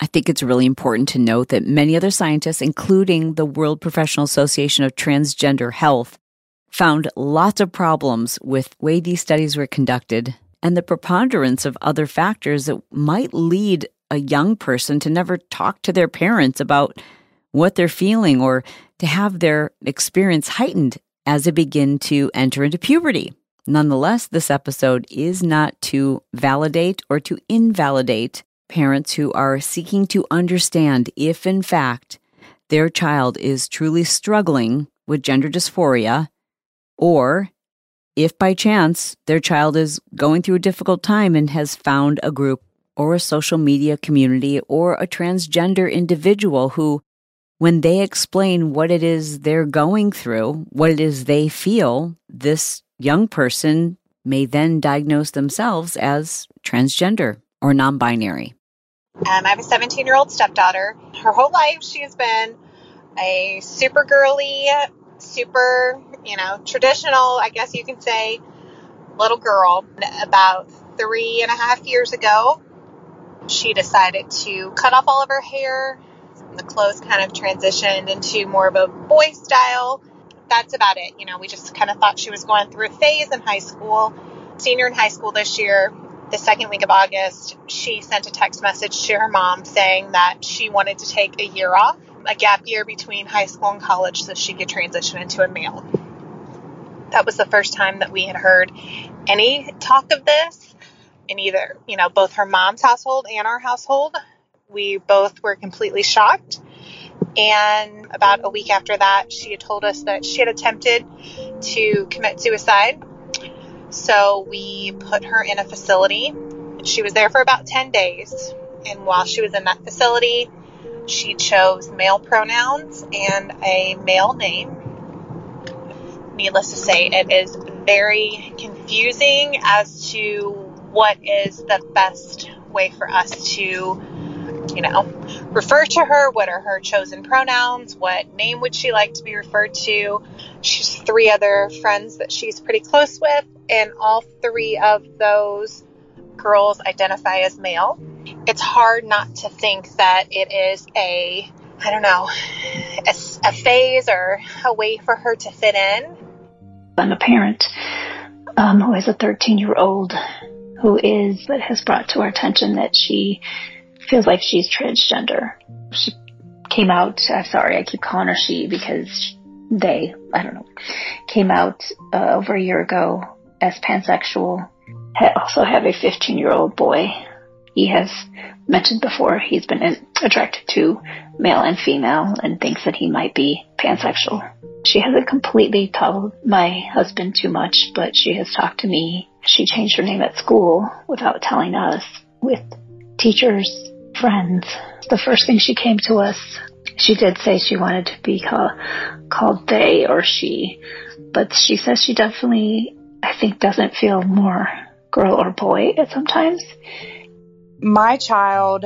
I 0.00 0.06
think 0.06 0.28
it's 0.28 0.42
really 0.42 0.64
important 0.64 1.08
to 1.10 1.18
note 1.18 1.48
that 1.48 1.66
many 1.66 1.96
other 1.96 2.10
scientists, 2.10 2.62
including 2.62 3.34
the 3.34 3.44
World 3.44 3.80
Professional 3.80 4.24
Association 4.24 4.84
of 4.84 4.94
Transgender 4.94 5.72
Health, 5.72 6.18
found 6.70 7.08
lots 7.16 7.60
of 7.60 7.72
problems 7.72 8.38
with 8.42 8.76
way 8.80 9.00
these 9.00 9.20
studies 9.20 9.56
were 9.56 9.66
conducted 9.66 10.34
and 10.62 10.76
the 10.76 10.82
preponderance 10.82 11.64
of 11.64 11.78
other 11.80 12.06
factors 12.06 12.66
that 12.66 12.80
might 12.90 13.32
lead 13.32 13.88
a 14.10 14.16
young 14.16 14.56
person 14.56 14.98
to 15.00 15.10
never 15.10 15.36
talk 15.36 15.82
to 15.82 15.92
their 15.92 16.08
parents 16.08 16.60
about 16.60 17.00
what 17.52 17.74
they're 17.74 17.88
feeling 17.88 18.40
or 18.40 18.64
to 18.98 19.06
have 19.06 19.38
their 19.38 19.70
experience 19.84 20.48
heightened 20.48 20.98
as 21.26 21.44
they 21.44 21.50
begin 21.50 21.98
to 21.98 22.30
enter 22.34 22.64
into 22.64 22.78
puberty. 22.78 23.32
Nonetheless, 23.66 24.26
this 24.26 24.50
episode 24.50 25.06
is 25.10 25.42
not 25.42 25.78
to 25.82 26.22
validate 26.32 27.02
or 27.10 27.20
to 27.20 27.38
invalidate 27.48 28.42
parents 28.68 29.14
who 29.14 29.32
are 29.32 29.60
seeking 29.60 30.06
to 30.06 30.26
understand 30.30 31.10
if, 31.16 31.46
in 31.46 31.62
fact, 31.62 32.18
their 32.68 32.88
child 32.88 33.36
is 33.38 33.68
truly 33.68 34.04
struggling 34.04 34.88
with 35.06 35.22
gender 35.22 35.48
dysphoria, 35.48 36.28
or 36.98 37.50
if 38.16 38.36
by 38.36 38.52
chance 38.52 39.16
their 39.26 39.40
child 39.40 39.76
is 39.76 40.00
going 40.14 40.42
through 40.42 40.56
a 40.56 40.60
difficult 40.68 41.02
time 41.02 41.36
and 41.36 41.50
has 41.50 41.76
found 41.76 42.18
a 42.22 42.32
group 42.32 42.62
or 42.96 43.14
a 43.14 43.20
social 43.20 43.58
media 43.58 43.96
community 43.96 44.60
or 44.68 44.94
a 44.94 45.06
transgender 45.06 45.90
individual 45.90 46.70
who 46.70 47.00
when 47.58 47.80
they 47.80 48.00
explain 48.02 48.72
what 48.72 48.90
it 48.90 49.02
is 49.02 49.40
they're 49.40 49.66
going 49.66 50.12
through, 50.12 50.66
what 50.70 50.90
it 50.90 51.00
is 51.00 51.24
they 51.24 51.48
feel, 51.48 52.16
this 52.28 52.82
young 52.98 53.26
person 53.28 53.98
may 54.24 54.46
then 54.46 54.80
diagnose 54.80 55.32
themselves 55.32 55.96
as 55.96 56.46
transgender 56.64 57.40
or 57.60 57.74
non 57.74 57.98
binary. 57.98 58.54
Um, 59.16 59.44
I 59.44 59.48
have 59.48 59.58
a 59.58 59.64
17 59.64 60.06
year 60.06 60.14
old 60.14 60.30
stepdaughter. 60.30 60.96
Her 61.22 61.32
whole 61.32 61.50
life, 61.50 61.82
she 61.82 62.02
has 62.02 62.14
been 62.14 62.56
a 63.20 63.58
super 63.60 64.04
girly, 64.04 64.66
super, 65.28 66.00
you 66.24 66.36
know, 66.36 66.60
traditional, 66.64 67.38
I 67.40 67.50
guess 67.52 67.74
you 67.74 67.84
can 67.84 68.00
say, 68.00 68.40
little 69.18 69.38
girl. 69.38 69.84
About 70.22 70.70
three 70.96 71.40
and 71.42 71.50
a 71.50 71.54
half 71.54 71.84
years 71.84 72.12
ago, 72.12 72.60
she 73.46 73.72
decided 73.72 74.30
to 74.30 74.70
cut 74.72 74.92
off 74.92 75.04
all 75.06 75.22
of 75.22 75.28
her 75.28 75.40
hair, 75.40 75.98
the 76.56 76.62
clothes 76.62 77.00
kind 77.00 77.22
of 77.22 77.32
transitioned 77.32 78.10
into 78.10 78.46
more 78.46 78.68
of 78.68 78.76
a 78.76 78.88
boy 78.88 79.32
style. 79.32 80.02
That's 80.48 80.74
about 80.74 80.96
it. 80.96 81.14
You 81.18 81.26
know, 81.26 81.38
we 81.38 81.46
just 81.46 81.74
kind 81.74 81.90
of 81.90 81.98
thought 81.98 82.18
she 82.18 82.30
was 82.30 82.44
going 82.44 82.70
through 82.70 82.86
a 82.86 82.90
phase 82.90 83.30
in 83.30 83.40
high 83.40 83.58
school. 83.58 84.14
Senior 84.56 84.88
in 84.88 84.94
high 84.94 85.08
school 85.08 85.30
this 85.30 85.58
year, 85.58 85.92
the 86.30 86.38
second 86.38 86.68
week 86.68 86.82
of 86.82 86.90
August, 86.90 87.56
she 87.68 88.00
sent 88.00 88.26
a 88.26 88.30
text 88.30 88.60
message 88.60 89.06
to 89.06 89.14
her 89.14 89.28
mom 89.28 89.64
saying 89.64 90.12
that 90.12 90.38
she 90.44 90.68
wanted 90.68 90.98
to 90.98 91.08
take 91.08 91.40
a 91.40 91.46
year 91.46 91.74
off, 91.74 91.96
a 92.28 92.34
gap 92.34 92.62
year 92.66 92.84
between 92.84 93.26
high 93.26 93.46
school 93.46 93.70
and 93.70 93.82
college, 93.82 94.22
so 94.22 94.34
she 94.34 94.54
could 94.54 94.68
transition 94.68 95.20
into 95.20 95.42
a 95.42 95.48
male. 95.48 95.84
That 97.10 97.24
was 97.24 97.36
the 97.36 97.46
first 97.46 97.72
time 97.74 98.00
that 98.00 98.12
we 98.12 98.24
had 98.24 98.36
heard 98.36 98.70
any 99.26 99.72
talk 99.80 100.12
of 100.12 100.24
this 100.24 100.74
in 101.26 101.38
either, 101.38 101.76
you 101.86 101.96
know, 101.96 102.08
both 102.08 102.34
her 102.34 102.46
mom's 102.46 102.82
household 102.82 103.26
and 103.30 103.46
our 103.46 103.58
household 103.58 104.16
we 104.68 104.98
both 104.98 105.42
were 105.42 105.56
completely 105.56 106.02
shocked. 106.02 106.60
And 107.36 108.06
about 108.10 108.40
a 108.44 108.48
week 108.48 108.70
after 108.70 108.96
that, 108.96 109.32
she 109.32 109.50
had 109.52 109.60
told 109.60 109.84
us 109.84 110.02
that 110.04 110.24
she 110.24 110.38
had 110.38 110.48
attempted 110.48 111.06
to 111.60 112.06
commit 112.10 112.40
suicide. 112.40 113.02
So 113.90 114.46
we 114.48 114.92
put 114.92 115.24
her 115.24 115.42
in 115.42 115.58
a 115.58 115.64
facility. 115.64 116.34
She 116.84 117.02
was 117.02 117.12
there 117.12 117.30
for 117.30 117.40
about 117.40 117.66
10 117.66 117.90
days. 117.90 118.54
And 118.86 119.04
while 119.04 119.24
she 119.24 119.40
was 119.40 119.54
in 119.54 119.64
that 119.64 119.82
facility, 119.84 120.50
she 121.08 121.34
chose 121.34 121.90
male 121.90 122.18
pronouns 122.18 123.02
and 123.02 123.52
a 123.62 123.96
male 123.96 124.34
name. 124.34 124.74
Needless 126.34 126.70
to 126.70 126.76
say, 126.76 127.06
it 127.06 127.32
is 127.32 127.56
very 127.84 128.54
confusing 128.58 129.58
as 129.64 130.12
to 130.12 130.50
what 130.90 131.18
is 131.22 131.56
the 131.56 131.84
best 131.94 132.50
way 132.70 132.90
for 132.90 133.10
us 133.10 133.54
to 133.54 134.00
you 134.74 134.82
know, 134.82 135.02
refer 135.50 135.84
to 135.84 136.04
her? 136.04 136.30
What 136.30 136.48
are 136.48 136.60
her 136.60 136.80
chosen 136.80 137.22
pronouns? 137.22 137.96
What 137.96 138.32
name 138.34 138.60
would 138.60 138.74
she 138.74 138.92
like 138.92 139.14
to 139.14 139.24
be 139.24 139.34
referred 139.34 139.74
to? 139.74 140.22
She's 140.60 140.96
three 141.02 141.30
other 141.30 141.70
friends 141.80 142.18
that 142.18 142.30
she's 142.30 142.60
pretty 142.60 142.80
close 142.80 143.20
with, 143.20 143.44
and 143.68 143.92
all 144.00 144.22
three 144.42 144.78
of 144.78 145.18
those 145.18 145.82
girls 146.38 146.80
identify 146.80 147.40
as 147.40 147.58
male. 147.58 147.98
It's 148.46 148.60
hard 148.60 149.04
not 149.04 149.34
to 149.36 149.48
think 149.50 149.88
that 149.96 150.24
it 150.30 150.52
is 150.52 150.86
a, 150.96 151.50
I 151.80 151.90
don't 151.90 152.02
know, 152.02 152.28
a, 153.06 153.48
a 153.48 153.52
phase 153.52 154.08
or 154.08 154.40
a 154.64 154.72
way 154.72 154.98
for 154.98 155.16
her 155.16 155.34
to 155.34 155.50
fit 155.50 155.74
in. 155.74 156.16
I'm 156.96 157.12
a 157.12 157.16
parent 157.16 157.64
um, 158.56 158.80
who 158.80 158.92
has 158.94 159.08
a 159.08 159.14
13 159.14 159.58
year 159.58 159.74
old 159.74 160.12
who 160.80 160.96
is, 160.96 161.44
that 161.48 161.60
has 161.60 161.82
brought 161.84 162.08
to 162.10 162.20
our 162.20 162.28
attention 162.28 162.76
that 162.76 162.90
she 162.94 163.40
feels 164.08 164.26
like 164.26 164.40
she's 164.42 164.70
transgender. 164.70 165.52
She 165.92 166.12
came 166.70 166.90
out, 166.90 167.20
I'm 167.30 167.44
sorry, 167.44 167.76
I 167.76 167.82
keep 167.82 168.00
calling 168.00 168.28
her 168.28 168.36
she 168.36 168.66
because 168.68 169.36
they, 169.70 170.14
I 170.32 170.42
don't 170.42 170.54
know, 170.54 170.66
came 171.26 171.50
out 171.50 171.84
uh, 172.12 172.34
over 172.36 172.54
a 172.54 172.60
year 172.60 172.80
ago 172.80 173.22
as 173.60 173.78
pansexual. 173.80 174.68
I 175.16 175.32
also 175.34 175.62
have 175.64 175.84
a 175.84 175.92
15 175.92 176.38
year 176.38 176.50
old 176.50 176.76
boy. 176.76 177.08
He 177.74 177.88
has 177.88 178.10
mentioned 178.66 179.00
before 179.00 179.38
he's 179.38 179.66
been 179.66 179.96
attracted 180.22 180.62
to 180.74 181.00
male 181.38 181.60
and 181.60 181.78
female 181.78 182.34
and 182.42 182.60
thinks 182.60 182.84
that 182.84 182.96
he 182.96 183.10
might 183.10 183.34
be 183.34 183.64
pansexual. 183.78 184.52
She 184.84 185.00
hasn't 185.00 185.28
completely 185.28 185.90
told 185.96 186.32
my 186.44 186.80
husband 186.92 187.36
too 187.40 187.48
much, 187.48 187.90
but 187.94 188.14
she 188.14 188.34
has 188.34 188.52
talked 188.54 188.80
to 188.80 188.88
me. 188.88 189.28
She 189.42 189.66
changed 189.66 189.96
her 189.96 190.02
name 190.02 190.22
at 190.22 190.36
school 190.36 190.88
without 191.08 191.42
telling 191.42 191.74
us 191.74 192.04
with 192.42 192.60
teachers 193.18 193.70
friends. 194.20 194.66
The 195.10 195.20
first 195.24 195.46
thing 195.46 195.58
she 195.58 195.74
came 195.74 195.98
to 196.04 196.16
us, 196.16 196.38
she 196.96 197.14
did 197.14 197.38
say 197.38 197.58
she 197.58 197.76
wanted 197.76 198.06
to 198.06 198.22
be 198.22 198.40
call, 198.40 198.70
called 199.30 199.68
they 199.68 200.06
or 200.06 200.22
she, 200.22 200.80
but 201.32 201.52
she 201.52 201.76
says 201.76 202.02
she 202.02 202.14
definitely, 202.14 202.96
I 203.22 203.34
think, 203.38 203.58
doesn't 203.60 203.94
feel 203.94 204.22
more 204.22 204.68
girl 205.10 205.34
or 205.34 205.50
boy 205.50 205.94
sometimes. 206.10 206.62
My 207.80 208.16
child 208.16 208.84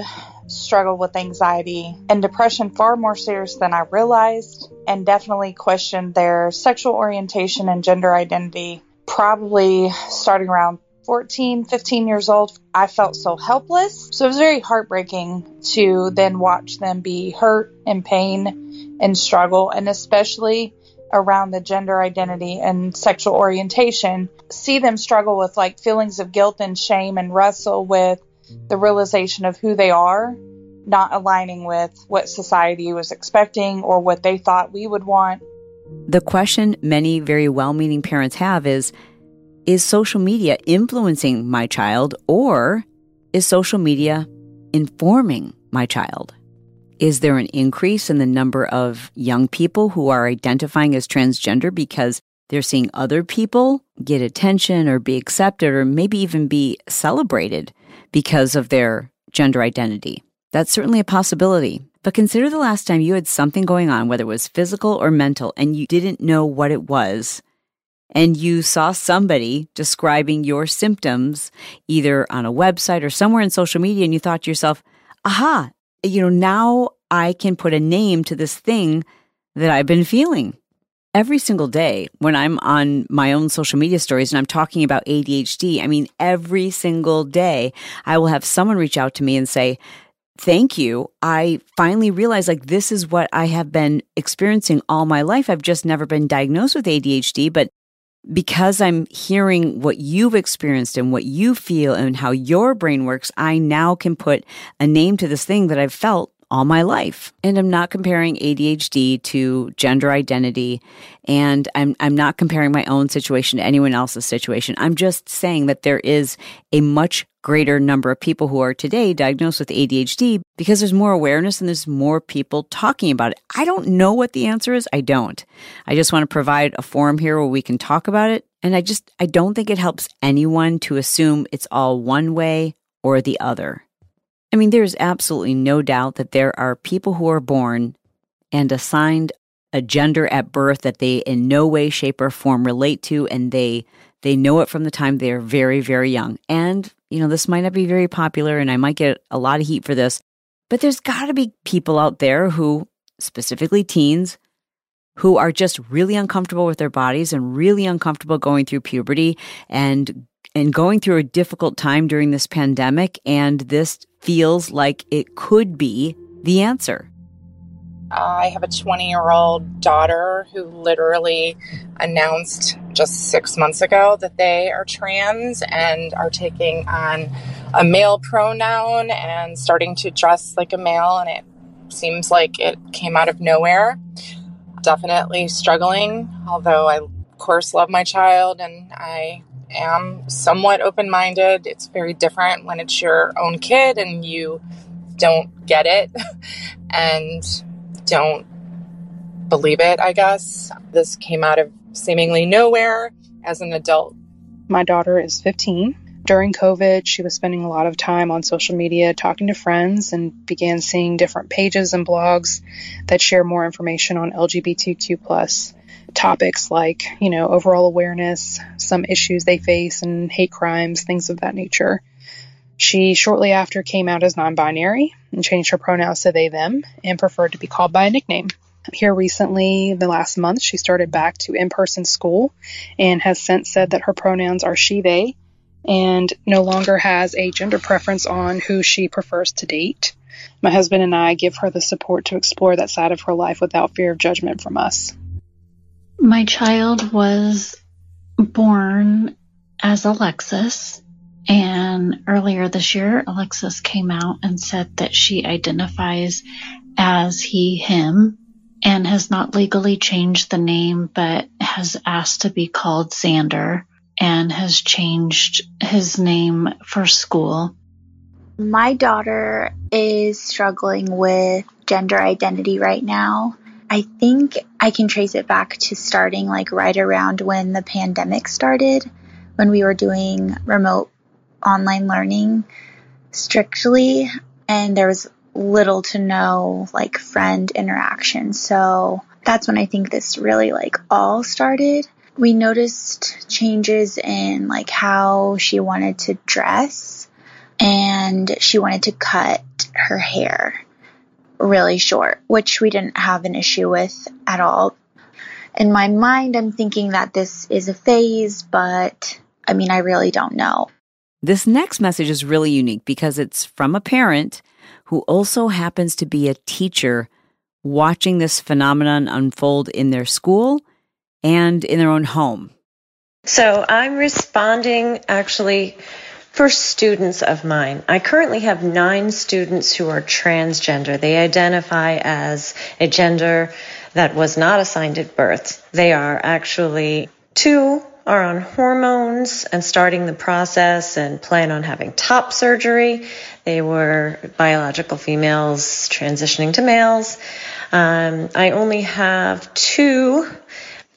struggled 0.48 1.00
with 1.00 1.16
anxiety 1.16 1.96
and 2.08 2.20
depression 2.20 2.70
far 2.70 2.96
more 2.96 3.16
serious 3.16 3.56
than 3.56 3.72
I 3.72 3.85
realized, 3.90 4.70
and 4.87 5.06
definitely 5.06 5.54
questioned 5.54 6.14
their 6.14 6.50
sexual 6.50 6.92
orientation 6.94 7.68
and 7.68 7.82
gender 7.82 8.14
identity, 8.14 8.82
probably 9.06 9.90
starting 10.08 10.48
around 10.48 10.78
14, 11.04 11.64
15 11.64 12.06
years 12.06 12.28
old, 12.28 12.56
I 12.72 12.87
felt 12.87 13.16
so 13.16 13.37
helpless. 13.37 14.08
So 14.12 14.26
it 14.26 14.28
was 14.28 14.38
very 14.38 14.61
heartbreaking 14.61 15.62
to 15.72 16.11
then 16.11 16.38
watch 16.38 16.78
them 16.78 17.00
be 17.00 17.30
hurt 17.30 17.74
and 17.87 18.04
pain 18.04 18.98
and 19.00 19.18
struggle, 19.18 19.70
and 19.70 19.88
especially 19.88 20.74
around 21.12 21.51
the 21.51 21.61
gender 21.61 22.01
identity 22.01 22.61
and 22.61 22.96
sexual 22.96 23.35
orientation. 23.35 24.29
See 24.51 24.79
them 24.79 24.96
struggle 24.96 25.37
with 25.37 25.57
like 25.57 25.79
feelings 25.79 26.18
of 26.18 26.33
guilt 26.33 26.57
and 26.61 26.79
shame 26.79 27.18
and 27.18 27.35
wrestle 27.35 27.85
with 27.85 28.20
the 28.68 28.77
realization 28.77 29.44
of 29.44 29.57
who 29.57 29.75
they 29.75 29.90
are, 29.90 30.35
not 30.87 31.12
aligning 31.12 31.64
with 31.64 31.92
what 32.09 32.29
society 32.29 32.92
was 32.92 33.12
expecting 33.12 33.83
or 33.83 34.01
what 34.01 34.22
they 34.22 34.38
thought 34.38 34.72
we 34.72 34.87
would 34.87 35.05
want. 35.05 35.42
The 36.09 36.20
question 36.20 36.77
many 36.83 37.20
very 37.20 37.48
well 37.48 37.72
meaning 37.72 38.03
parents 38.03 38.37
have 38.37 38.66
is 38.66 38.92
is 39.66 39.85
social 39.85 40.20
media 40.20 40.57
influencing 40.66 41.48
my 41.48 41.66
child 41.66 42.14
or 42.27 42.85
is 43.33 43.46
social 43.46 43.79
media 43.79 44.27
informing 44.72 45.55
my 45.70 45.87
child? 45.87 46.35
Is 47.02 47.18
there 47.18 47.36
an 47.36 47.46
increase 47.46 48.10
in 48.10 48.18
the 48.18 48.26
number 48.26 48.64
of 48.64 49.10
young 49.16 49.48
people 49.48 49.88
who 49.88 50.08
are 50.10 50.28
identifying 50.28 50.94
as 50.94 51.08
transgender 51.08 51.74
because 51.74 52.20
they're 52.48 52.62
seeing 52.62 52.90
other 52.94 53.24
people 53.24 53.82
get 54.04 54.22
attention 54.22 54.86
or 54.86 55.00
be 55.00 55.16
accepted 55.16 55.70
or 55.70 55.84
maybe 55.84 56.18
even 56.18 56.46
be 56.46 56.78
celebrated 56.88 57.72
because 58.12 58.54
of 58.54 58.68
their 58.68 59.10
gender 59.32 59.62
identity. 59.62 60.22
That's 60.52 60.70
certainly 60.70 61.00
a 61.00 61.04
possibility. 61.04 61.82
But 62.04 62.14
consider 62.14 62.48
the 62.48 62.58
last 62.58 62.86
time 62.86 63.00
you 63.00 63.14
had 63.14 63.26
something 63.26 63.64
going 63.64 63.90
on, 63.90 64.06
whether 64.06 64.22
it 64.22 64.26
was 64.28 64.46
physical 64.46 64.92
or 64.92 65.10
mental, 65.10 65.52
and 65.56 65.74
you 65.74 65.88
didn't 65.88 66.20
know 66.20 66.46
what 66.46 66.70
it 66.70 66.84
was. 66.84 67.42
And 68.10 68.36
you 68.36 68.62
saw 68.62 68.92
somebody 68.92 69.66
describing 69.74 70.44
your 70.44 70.68
symptoms 70.68 71.50
either 71.88 72.28
on 72.30 72.46
a 72.46 72.52
website 72.52 73.02
or 73.02 73.10
somewhere 73.10 73.42
in 73.42 73.50
social 73.50 73.80
media, 73.80 74.04
and 74.04 74.14
you 74.14 74.20
thought 74.20 74.42
to 74.42 74.50
yourself, 74.52 74.84
aha, 75.24 75.72
you 76.02 76.20
know, 76.20 76.28
now 76.28 76.90
I 77.10 77.32
can 77.32 77.56
put 77.56 77.74
a 77.74 77.80
name 77.80 78.24
to 78.24 78.36
this 78.36 78.58
thing 78.58 79.04
that 79.54 79.70
I've 79.70 79.86
been 79.86 80.04
feeling. 80.04 80.56
Every 81.14 81.38
single 81.38 81.68
day 81.68 82.08
when 82.18 82.34
I'm 82.34 82.58
on 82.60 83.06
my 83.10 83.34
own 83.34 83.50
social 83.50 83.78
media 83.78 83.98
stories 83.98 84.32
and 84.32 84.38
I'm 84.38 84.46
talking 84.46 84.82
about 84.82 85.04
ADHD, 85.04 85.82
I 85.82 85.86
mean, 85.86 86.08
every 86.18 86.70
single 86.70 87.24
day 87.24 87.74
I 88.06 88.16
will 88.16 88.28
have 88.28 88.44
someone 88.44 88.78
reach 88.78 88.96
out 88.96 89.14
to 89.14 89.22
me 89.22 89.36
and 89.36 89.48
say, 89.48 89.78
Thank 90.38 90.78
you. 90.78 91.10
I 91.20 91.60
finally 91.76 92.10
realized 92.10 92.48
like 92.48 92.66
this 92.66 92.90
is 92.90 93.06
what 93.06 93.28
I 93.34 93.46
have 93.46 93.70
been 93.70 94.02
experiencing 94.16 94.80
all 94.88 95.04
my 95.04 95.20
life. 95.20 95.50
I've 95.50 95.60
just 95.60 95.84
never 95.84 96.06
been 96.06 96.26
diagnosed 96.26 96.74
with 96.74 96.86
ADHD, 96.86 97.52
but 97.52 97.68
because 98.30 98.80
I'm 98.80 99.06
hearing 99.11 99.80
what 99.80 99.98
you've 99.98 100.35
experienced 100.35 100.96
and 100.96 101.12
what 101.12 101.24
you 101.24 101.54
feel 101.54 101.94
and 101.94 102.16
how 102.16 102.30
your 102.30 102.74
brain 102.74 103.04
works, 103.04 103.32
I 103.37 103.58
now 103.58 103.94
can 103.94 104.16
put 104.16 104.44
a 104.78 104.87
name 104.87 105.16
to 105.18 105.28
this 105.28 105.44
thing 105.44 105.68
that 105.68 105.78
I've 105.78 105.92
felt 105.92 106.32
all 106.50 106.66
my 106.66 106.82
life. 106.82 107.32
And 107.42 107.58
I'm 107.58 107.70
not 107.70 107.90
comparing 107.90 108.37
ADHD 108.37 109.22
to 109.22 109.70
gender 109.72 110.12
identity. 110.12 110.82
And 111.24 111.66
I'm, 111.74 111.96
I'm 111.98 112.14
not 112.14 112.37
comparing 112.37 112.72
my 112.72 112.85
own 112.85 113.08
situation 113.08 113.58
to 113.58 113.64
anyone 113.64 113.94
else's 113.94 114.26
situation. 114.26 114.74
I'm 114.76 114.94
just 114.94 115.30
saying 115.30 115.66
that 115.66 115.82
there 115.82 116.00
is 116.00 116.37
a 116.70 116.82
much 116.82 117.26
greater 117.42 117.81
number 117.81 118.11
of 118.11 118.20
people 118.20 118.48
who 118.48 118.61
are 118.61 118.72
today 118.72 119.12
diagnosed 119.12 119.59
with 119.59 119.68
ADHD 119.68 120.40
because 120.57 120.81
there's 120.81 120.92
more 120.92 121.12
awareness 121.12 121.61
and 121.61 121.68
there's 121.68 121.87
more 121.87 122.20
people 122.20 122.64
talking 122.64 123.11
about 123.11 123.33
it. 123.33 123.40
I 123.57 123.64
don't 123.64 123.88
know 123.88 124.12
what 124.14 124.33
the 124.33 124.46
answer 124.46 124.74
is. 124.74 124.88
I 124.92 125.00
don't. 125.00 125.44
I 125.87 125.94
just 125.94 126.12
want 126.12 126.22
to 126.22 126.33
provide 126.33 126.74
a 126.78 126.83
forum 126.83 127.18
here 127.18 127.38
where 127.38 127.48
we 127.48 127.62
can 127.62 127.78
talk 127.78 128.09
about 128.09 128.31
it. 128.31 128.46
And 128.62 128.76
I 128.76 128.81
just, 128.81 129.11
I 129.18 129.26
don't 129.26 129.55
think 129.55 129.70
it 129.70 129.78
helps 129.78 130.09
anyone 130.22 130.78
to 130.81 130.96
assume 130.96 131.46
it's 131.50 131.66
all 131.70 132.00
one 132.00 132.35
way 132.35 132.76
or 133.02 133.20
the 133.20 133.38
other. 133.40 133.85
I 134.52 134.57
mean, 134.57 134.70
there's 134.70 134.94
absolutely 135.00 135.55
no 135.55 135.83
doubt 135.83 136.16
that 136.16 136.33
there 136.33 136.59
are 136.59 136.76
people 136.76 137.14
who 137.14 137.28
are 137.28 137.40
born 137.40 137.96
and 138.52 138.70
assigned 138.70 139.33
a 139.72 139.81
gender 139.83 140.26
at 140.28 140.52
birth 140.52 140.83
that 140.83 140.98
they 140.98 141.18
in 141.18 141.48
no 141.48 141.66
way, 141.66 141.88
shape, 141.88 142.20
or 142.20 142.31
form 142.31 142.64
relate 142.64 143.02
to, 143.05 143.26
and 143.28 143.50
they 143.50 143.87
they 144.22 144.37
know 144.37 144.61
it 144.61 144.68
from 144.68 144.85
the 144.85 144.90
time 144.90 145.18
they're 145.18 145.40
very, 145.40 145.80
very 145.80 146.11
young. 146.11 146.38
And, 146.48 146.92
you 147.11 147.20
know, 147.20 147.28
this 147.28 147.48
might 147.48 147.61
not 147.62 147.72
be 147.72 147.87
very 147.87 148.08
popular, 148.08 148.58
and 148.58 148.70
I 148.70 148.76
might 148.76 148.96
get 148.96 149.22
a 149.30 149.38
lot 149.38 149.61
of 149.61 149.66
heat 149.66 149.85
for 149.85 149.94
this, 149.94 150.22
but 150.70 150.80
there's 150.80 151.00
got 151.00 151.26
to 151.26 151.35
be 151.35 151.52
people 151.64 151.98
out 151.98 152.18
there 152.18 152.50
who, 152.50 152.88
specifically 153.18 153.85
teens, 153.85 154.38
who 155.16 155.37
are 155.37 155.52
just 155.52 155.78
really 155.90 156.14
uncomfortable 156.14 156.66
with 156.66 156.78
their 156.78 156.90
bodies 156.90 157.32
and 157.32 157.56
really 157.56 157.85
uncomfortable 157.85 158.38
going 158.38 158.64
through 158.64 158.80
puberty 158.80 159.37
and 159.68 160.26
and 160.54 160.72
going 160.72 161.00
through 161.00 161.16
a 161.16 161.22
difficult 161.22 161.76
time 161.76 162.06
during 162.06 162.30
this 162.30 162.46
pandemic 162.46 163.18
and 163.24 163.61
this 163.61 163.98
feels 164.20 164.70
like 164.70 165.04
it 165.11 165.35
could 165.35 165.78
be 165.78 166.16
the 166.42 166.62
answer. 166.62 167.12
I 168.12 168.51
have 168.51 168.62
a 168.62 168.68
20 168.68 169.09
year 169.09 169.31
old 169.31 169.81
daughter 169.81 170.46
who 170.53 170.64
literally 170.64 171.57
announced 171.98 172.79
just 172.92 173.31
six 173.31 173.57
months 173.57 173.81
ago 173.81 174.16
that 174.20 174.37
they 174.37 174.70
are 174.70 174.85
trans 174.85 175.62
and 175.66 176.12
are 176.14 176.31
taking 176.31 176.87
on 176.88 177.31
a 177.75 177.83
male 177.83 178.18
pronoun 178.18 179.11
and 179.11 179.59
starting 179.59 179.94
to 179.96 180.11
dress 180.11 180.55
like 180.57 180.72
a 180.72 180.79
male. 180.79 181.18
And 181.18 181.31
it 181.31 181.44
seems 181.92 182.31
like 182.31 182.59
it 182.59 182.79
came 182.92 183.16
out 183.16 183.29
of 183.29 183.40
nowhere. 183.40 183.98
Definitely 184.83 185.48
struggling, 185.48 186.29
although 186.46 186.88
I, 186.88 186.96
of 186.96 187.38
course, 187.38 187.72
love 187.72 187.88
my 187.88 188.05
child 188.05 188.61
and 188.61 188.92
I 188.92 189.42
am 189.70 190.29
somewhat 190.29 190.81
open 190.81 191.09
minded. 191.09 191.66
It's 191.66 191.87
very 191.87 192.12
different 192.12 192.66
when 192.66 192.79
it's 192.79 193.01
your 193.01 193.33
own 193.38 193.59
kid 193.59 193.96
and 193.96 194.25
you 194.25 194.61
don't 195.16 195.66
get 195.66 195.87
it 195.87 196.11
and 196.90 197.42
don't 198.06 198.46
believe 199.48 199.80
it, 199.80 200.00
I 200.00 200.12
guess. 200.12 200.70
This 200.92 201.16
came 201.16 201.44
out 201.44 201.58
of 201.58 201.72
seemingly 201.92 202.46
nowhere 202.46 203.12
as 203.44 203.60
an 203.60 203.72
adult. 203.72 204.14
My 204.68 204.84
daughter 204.84 205.20
is 205.20 205.40
15. 205.40 206.22
During 206.24 206.52
COVID, 206.52 207.02
she 207.04 207.22
was 207.22 207.34
spending 207.34 207.64
a 207.64 207.68
lot 207.68 207.86
of 207.86 207.96
time 207.96 208.30
on 208.30 208.44
social 208.44 208.76
media 208.76 209.12
talking 209.12 209.48
to 209.48 209.54
friends 209.54 210.12
and 210.12 210.46
began 210.46 210.80
seeing 210.80 211.16
different 211.16 211.50
pages 211.50 211.94
and 211.94 212.06
blogs 212.06 212.62
that 213.08 213.20
share 213.20 213.42
more 213.42 213.66
information 213.66 214.16
on 214.16 214.30
LGBTQ 214.30 215.20
plus 215.22 215.74
topics 216.14 216.70
like, 216.70 217.04
you 217.20 217.30
know, 217.30 217.48
overall 217.48 217.86
awareness, 217.86 218.60
some 218.76 219.04
issues 219.04 219.44
they 219.44 219.58
face, 219.58 220.02
and 220.02 220.30
hate 220.30 220.52
crimes, 220.52 221.02
things 221.02 221.28
of 221.28 221.40
that 221.40 221.54
nature. 221.54 222.02
She 222.82 223.14
shortly 223.14 223.52
after 223.52 223.84
came 223.84 224.08
out 224.08 224.24
as 224.24 224.36
non 224.36 224.56
binary 224.56 225.14
and 225.30 225.44
changed 225.44 225.70
her 225.70 225.78
pronouns 225.78 226.22
to 226.22 226.32
they, 226.32 226.48
them, 226.48 226.82
and 227.04 227.16
preferred 227.16 227.52
to 227.52 227.58
be 227.58 227.68
called 227.68 227.92
by 227.92 228.06
a 228.06 228.10
nickname. 228.10 228.48
Here 228.92 229.14
recently, 229.14 229.94
the 229.94 230.08
last 230.08 230.36
month, 230.36 230.60
she 230.60 230.76
started 230.76 231.12
back 231.12 231.38
to 231.38 231.54
in 231.54 231.68
person 231.70 232.04
school 232.04 232.52
and 232.98 233.22
has 233.22 233.40
since 233.40 233.70
said 233.70 233.90
that 233.90 234.02
her 234.02 234.12
pronouns 234.12 234.64
are 234.64 234.74
she, 234.74 235.00
they, 235.00 235.36
and 235.86 236.32
no 236.44 236.64
longer 236.64 236.98
has 236.98 237.36
a 237.36 237.52
gender 237.52 237.78
preference 237.78 238.26
on 238.26 238.58
who 238.58 238.82
she 238.82 239.06
prefers 239.06 239.52
to 239.52 239.66
date. 239.66 240.16
My 240.60 240.72
husband 240.72 241.04
and 241.04 241.14
I 241.14 241.34
give 241.34 241.58
her 241.58 241.70
the 241.70 241.80
support 241.80 242.24
to 242.26 242.36
explore 242.36 242.74
that 242.74 242.90
side 242.90 243.12
of 243.12 243.20
her 243.22 243.34
life 243.34 243.60
without 243.60 243.94
fear 243.94 244.10
of 244.10 244.18
judgment 244.18 244.60
from 244.60 244.76
us. 244.76 245.14
My 246.18 246.44
child 246.46 247.12
was 247.12 247.76
born 248.36 249.36
as 249.80 250.04
Alexis, 250.04 251.01
and 251.48 252.24
earlier 252.26 252.68
this 252.68 252.94
year, 252.94 253.24
Alexis 253.26 253.81
came 253.81 254.11
out 254.11 254.37
and 254.42 254.61
said 254.61 254.96
that 254.98 255.14
she 255.14 255.44
identifies 255.44 256.42
as 256.96 257.40
he, 257.40 257.76
him, 257.76 258.38
and 258.85 259.07
has 259.07 259.31
not 259.31 259.55
legally 259.55 259.96
changed 259.96 260.50
the 260.50 260.59
name, 260.59 261.09
but 261.12 261.48
has 261.61 261.96
asked 262.07 262.42
to 262.42 262.50
be 262.50 262.66
called 262.66 263.11
Xander 263.11 263.85
and 264.20 264.52
has 264.52 264.81
changed 264.81 265.62
his 265.81 266.18
name 266.18 266.68
for 266.85 267.07
school. 267.07 267.74
My 268.59 268.94
daughter 268.94 269.74
is 269.90 270.40
struggling 270.40 271.16
with 271.16 271.64
gender 271.87 272.20
identity 272.20 272.78
right 272.78 273.02
now. 273.02 273.57
I 273.90 274.02
think 274.02 274.59
I 274.78 274.90
can 274.90 275.09
trace 275.09 275.35
it 275.35 275.46
back 275.46 275.76
to 275.78 275.96
starting 275.96 276.46
like 276.46 276.72
right 276.72 276.96
around 276.96 277.40
when 277.40 277.72
the 277.72 277.83
pandemic 277.83 278.48
started, 278.48 279.11
when 279.57 279.70
we 279.70 279.83
were 279.83 279.94
doing 279.94 280.57
remote 280.64 281.11
online 281.66 282.07
learning 282.07 282.64
strictly, 283.31 284.31
and 284.68 284.96
there 284.96 285.09
was 285.09 285.29
little 285.55 286.03
to 286.03 286.18
no 286.18 286.88
like 286.92 287.18
friend 287.18 287.70
interaction. 287.72 288.53
So 288.53 289.22
that's 289.44 289.68
when 289.68 289.79
I 289.79 289.87
think 289.87 290.11
this 290.11 290.38
really 290.38 290.72
like 290.72 290.96
all 291.11 291.42
started. 291.42 292.07
We 292.37 292.55
noticed 292.55 293.48
changes 293.51 294.16
in 294.18 294.68
like 294.68 294.88
how 294.88 295.59
she 295.59 295.81
wanted 295.81 296.18
to 296.20 296.38
dress 296.46 297.29
and 297.79 298.57
she 298.61 298.79
wanted 298.79 299.05
to 299.05 299.12
cut 299.12 299.62
her 299.94 300.18
hair 300.18 300.87
really 301.59 301.98
short, 301.98 302.40
which 302.46 302.81
we 302.81 302.90
didn't 302.90 303.16
have 303.16 303.44
an 303.44 303.55
issue 303.55 303.88
with 303.88 304.29
at 304.46 304.61
all. 304.61 304.96
In 305.77 305.92
my 305.92 306.09
mind, 306.09 306.57
I'm 306.57 306.72
thinking 306.72 307.11
that 307.11 307.33
this 307.33 307.66
is 307.70 307.88
a 307.88 307.94
phase, 307.94 308.62
but 308.62 309.38
I 309.66 309.75
mean, 309.75 309.90
I 309.90 309.98
really 309.98 310.31
don't 310.31 310.55
know. 310.55 310.88
This 311.44 311.66
next 311.66 311.98
message 311.98 312.31
is 312.31 312.44
really 312.44 312.70
unique 312.70 313.05
because 313.05 313.38
it's 313.38 313.64
from 313.64 313.96
a 313.96 314.00
parent 314.00 314.62
who 315.07 315.20
also 315.22 315.68
happens 315.68 316.14
to 316.16 316.26
be 316.26 316.48
a 316.48 316.55
teacher 316.66 317.28
watching 317.83 318.38
this 318.38 318.61
phenomenon 318.61 319.26
unfold 319.26 319.88
in 319.88 320.11
their 320.11 320.24
school 320.24 320.81
and 321.42 321.85
in 321.85 321.98
their 321.98 322.11
own 322.11 322.22
home. 322.22 322.70
So 323.44 323.85
I'm 323.88 324.14
responding 324.14 325.19
actually 325.29 325.98
for 326.52 326.69
students 326.69 327.42
of 327.42 327.64
mine. 327.64 328.04
I 328.08 328.21
currently 328.21 328.60
have 328.60 328.85
nine 328.85 329.33
students 329.33 329.92
who 329.92 330.10
are 330.10 330.23
transgender. 330.23 331.19
They 331.19 331.38
identify 331.38 332.19
as 332.23 332.75
a 333.00 333.08
gender 333.08 333.75
that 334.12 334.37
was 334.37 334.56
not 334.56 334.79
assigned 334.79 335.19
at 335.19 335.35
birth. 335.35 335.85
They 335.90 336.12
are 336.12 336.40
actually 336.40 337.31
two 337.54 338.00
are 338.27 338.42
on 338.42 338.60
hormones 338.60 339.64
and 339.64 339.85
starting 339.85 340.27
the 340.27 340.33
process 340.33 341.16
and 341.16 341.42
plan 341.42 341.70
on 341.73 341.83
having 341.83 342.12
top 342.12 342.52
surgery. 342.52 343.27
They 343.64 343.83
were 343.83 344.38
biological 344.56 345.16
females 345.16 346.08
transitioning 346.08 346.75
to 346.75 346.83
males. 346.83 347.38
Um, 347.90 348.48
I 348.54 348.70
only 348.70 349.02
have 349.02 349.73
two 349.75 350.48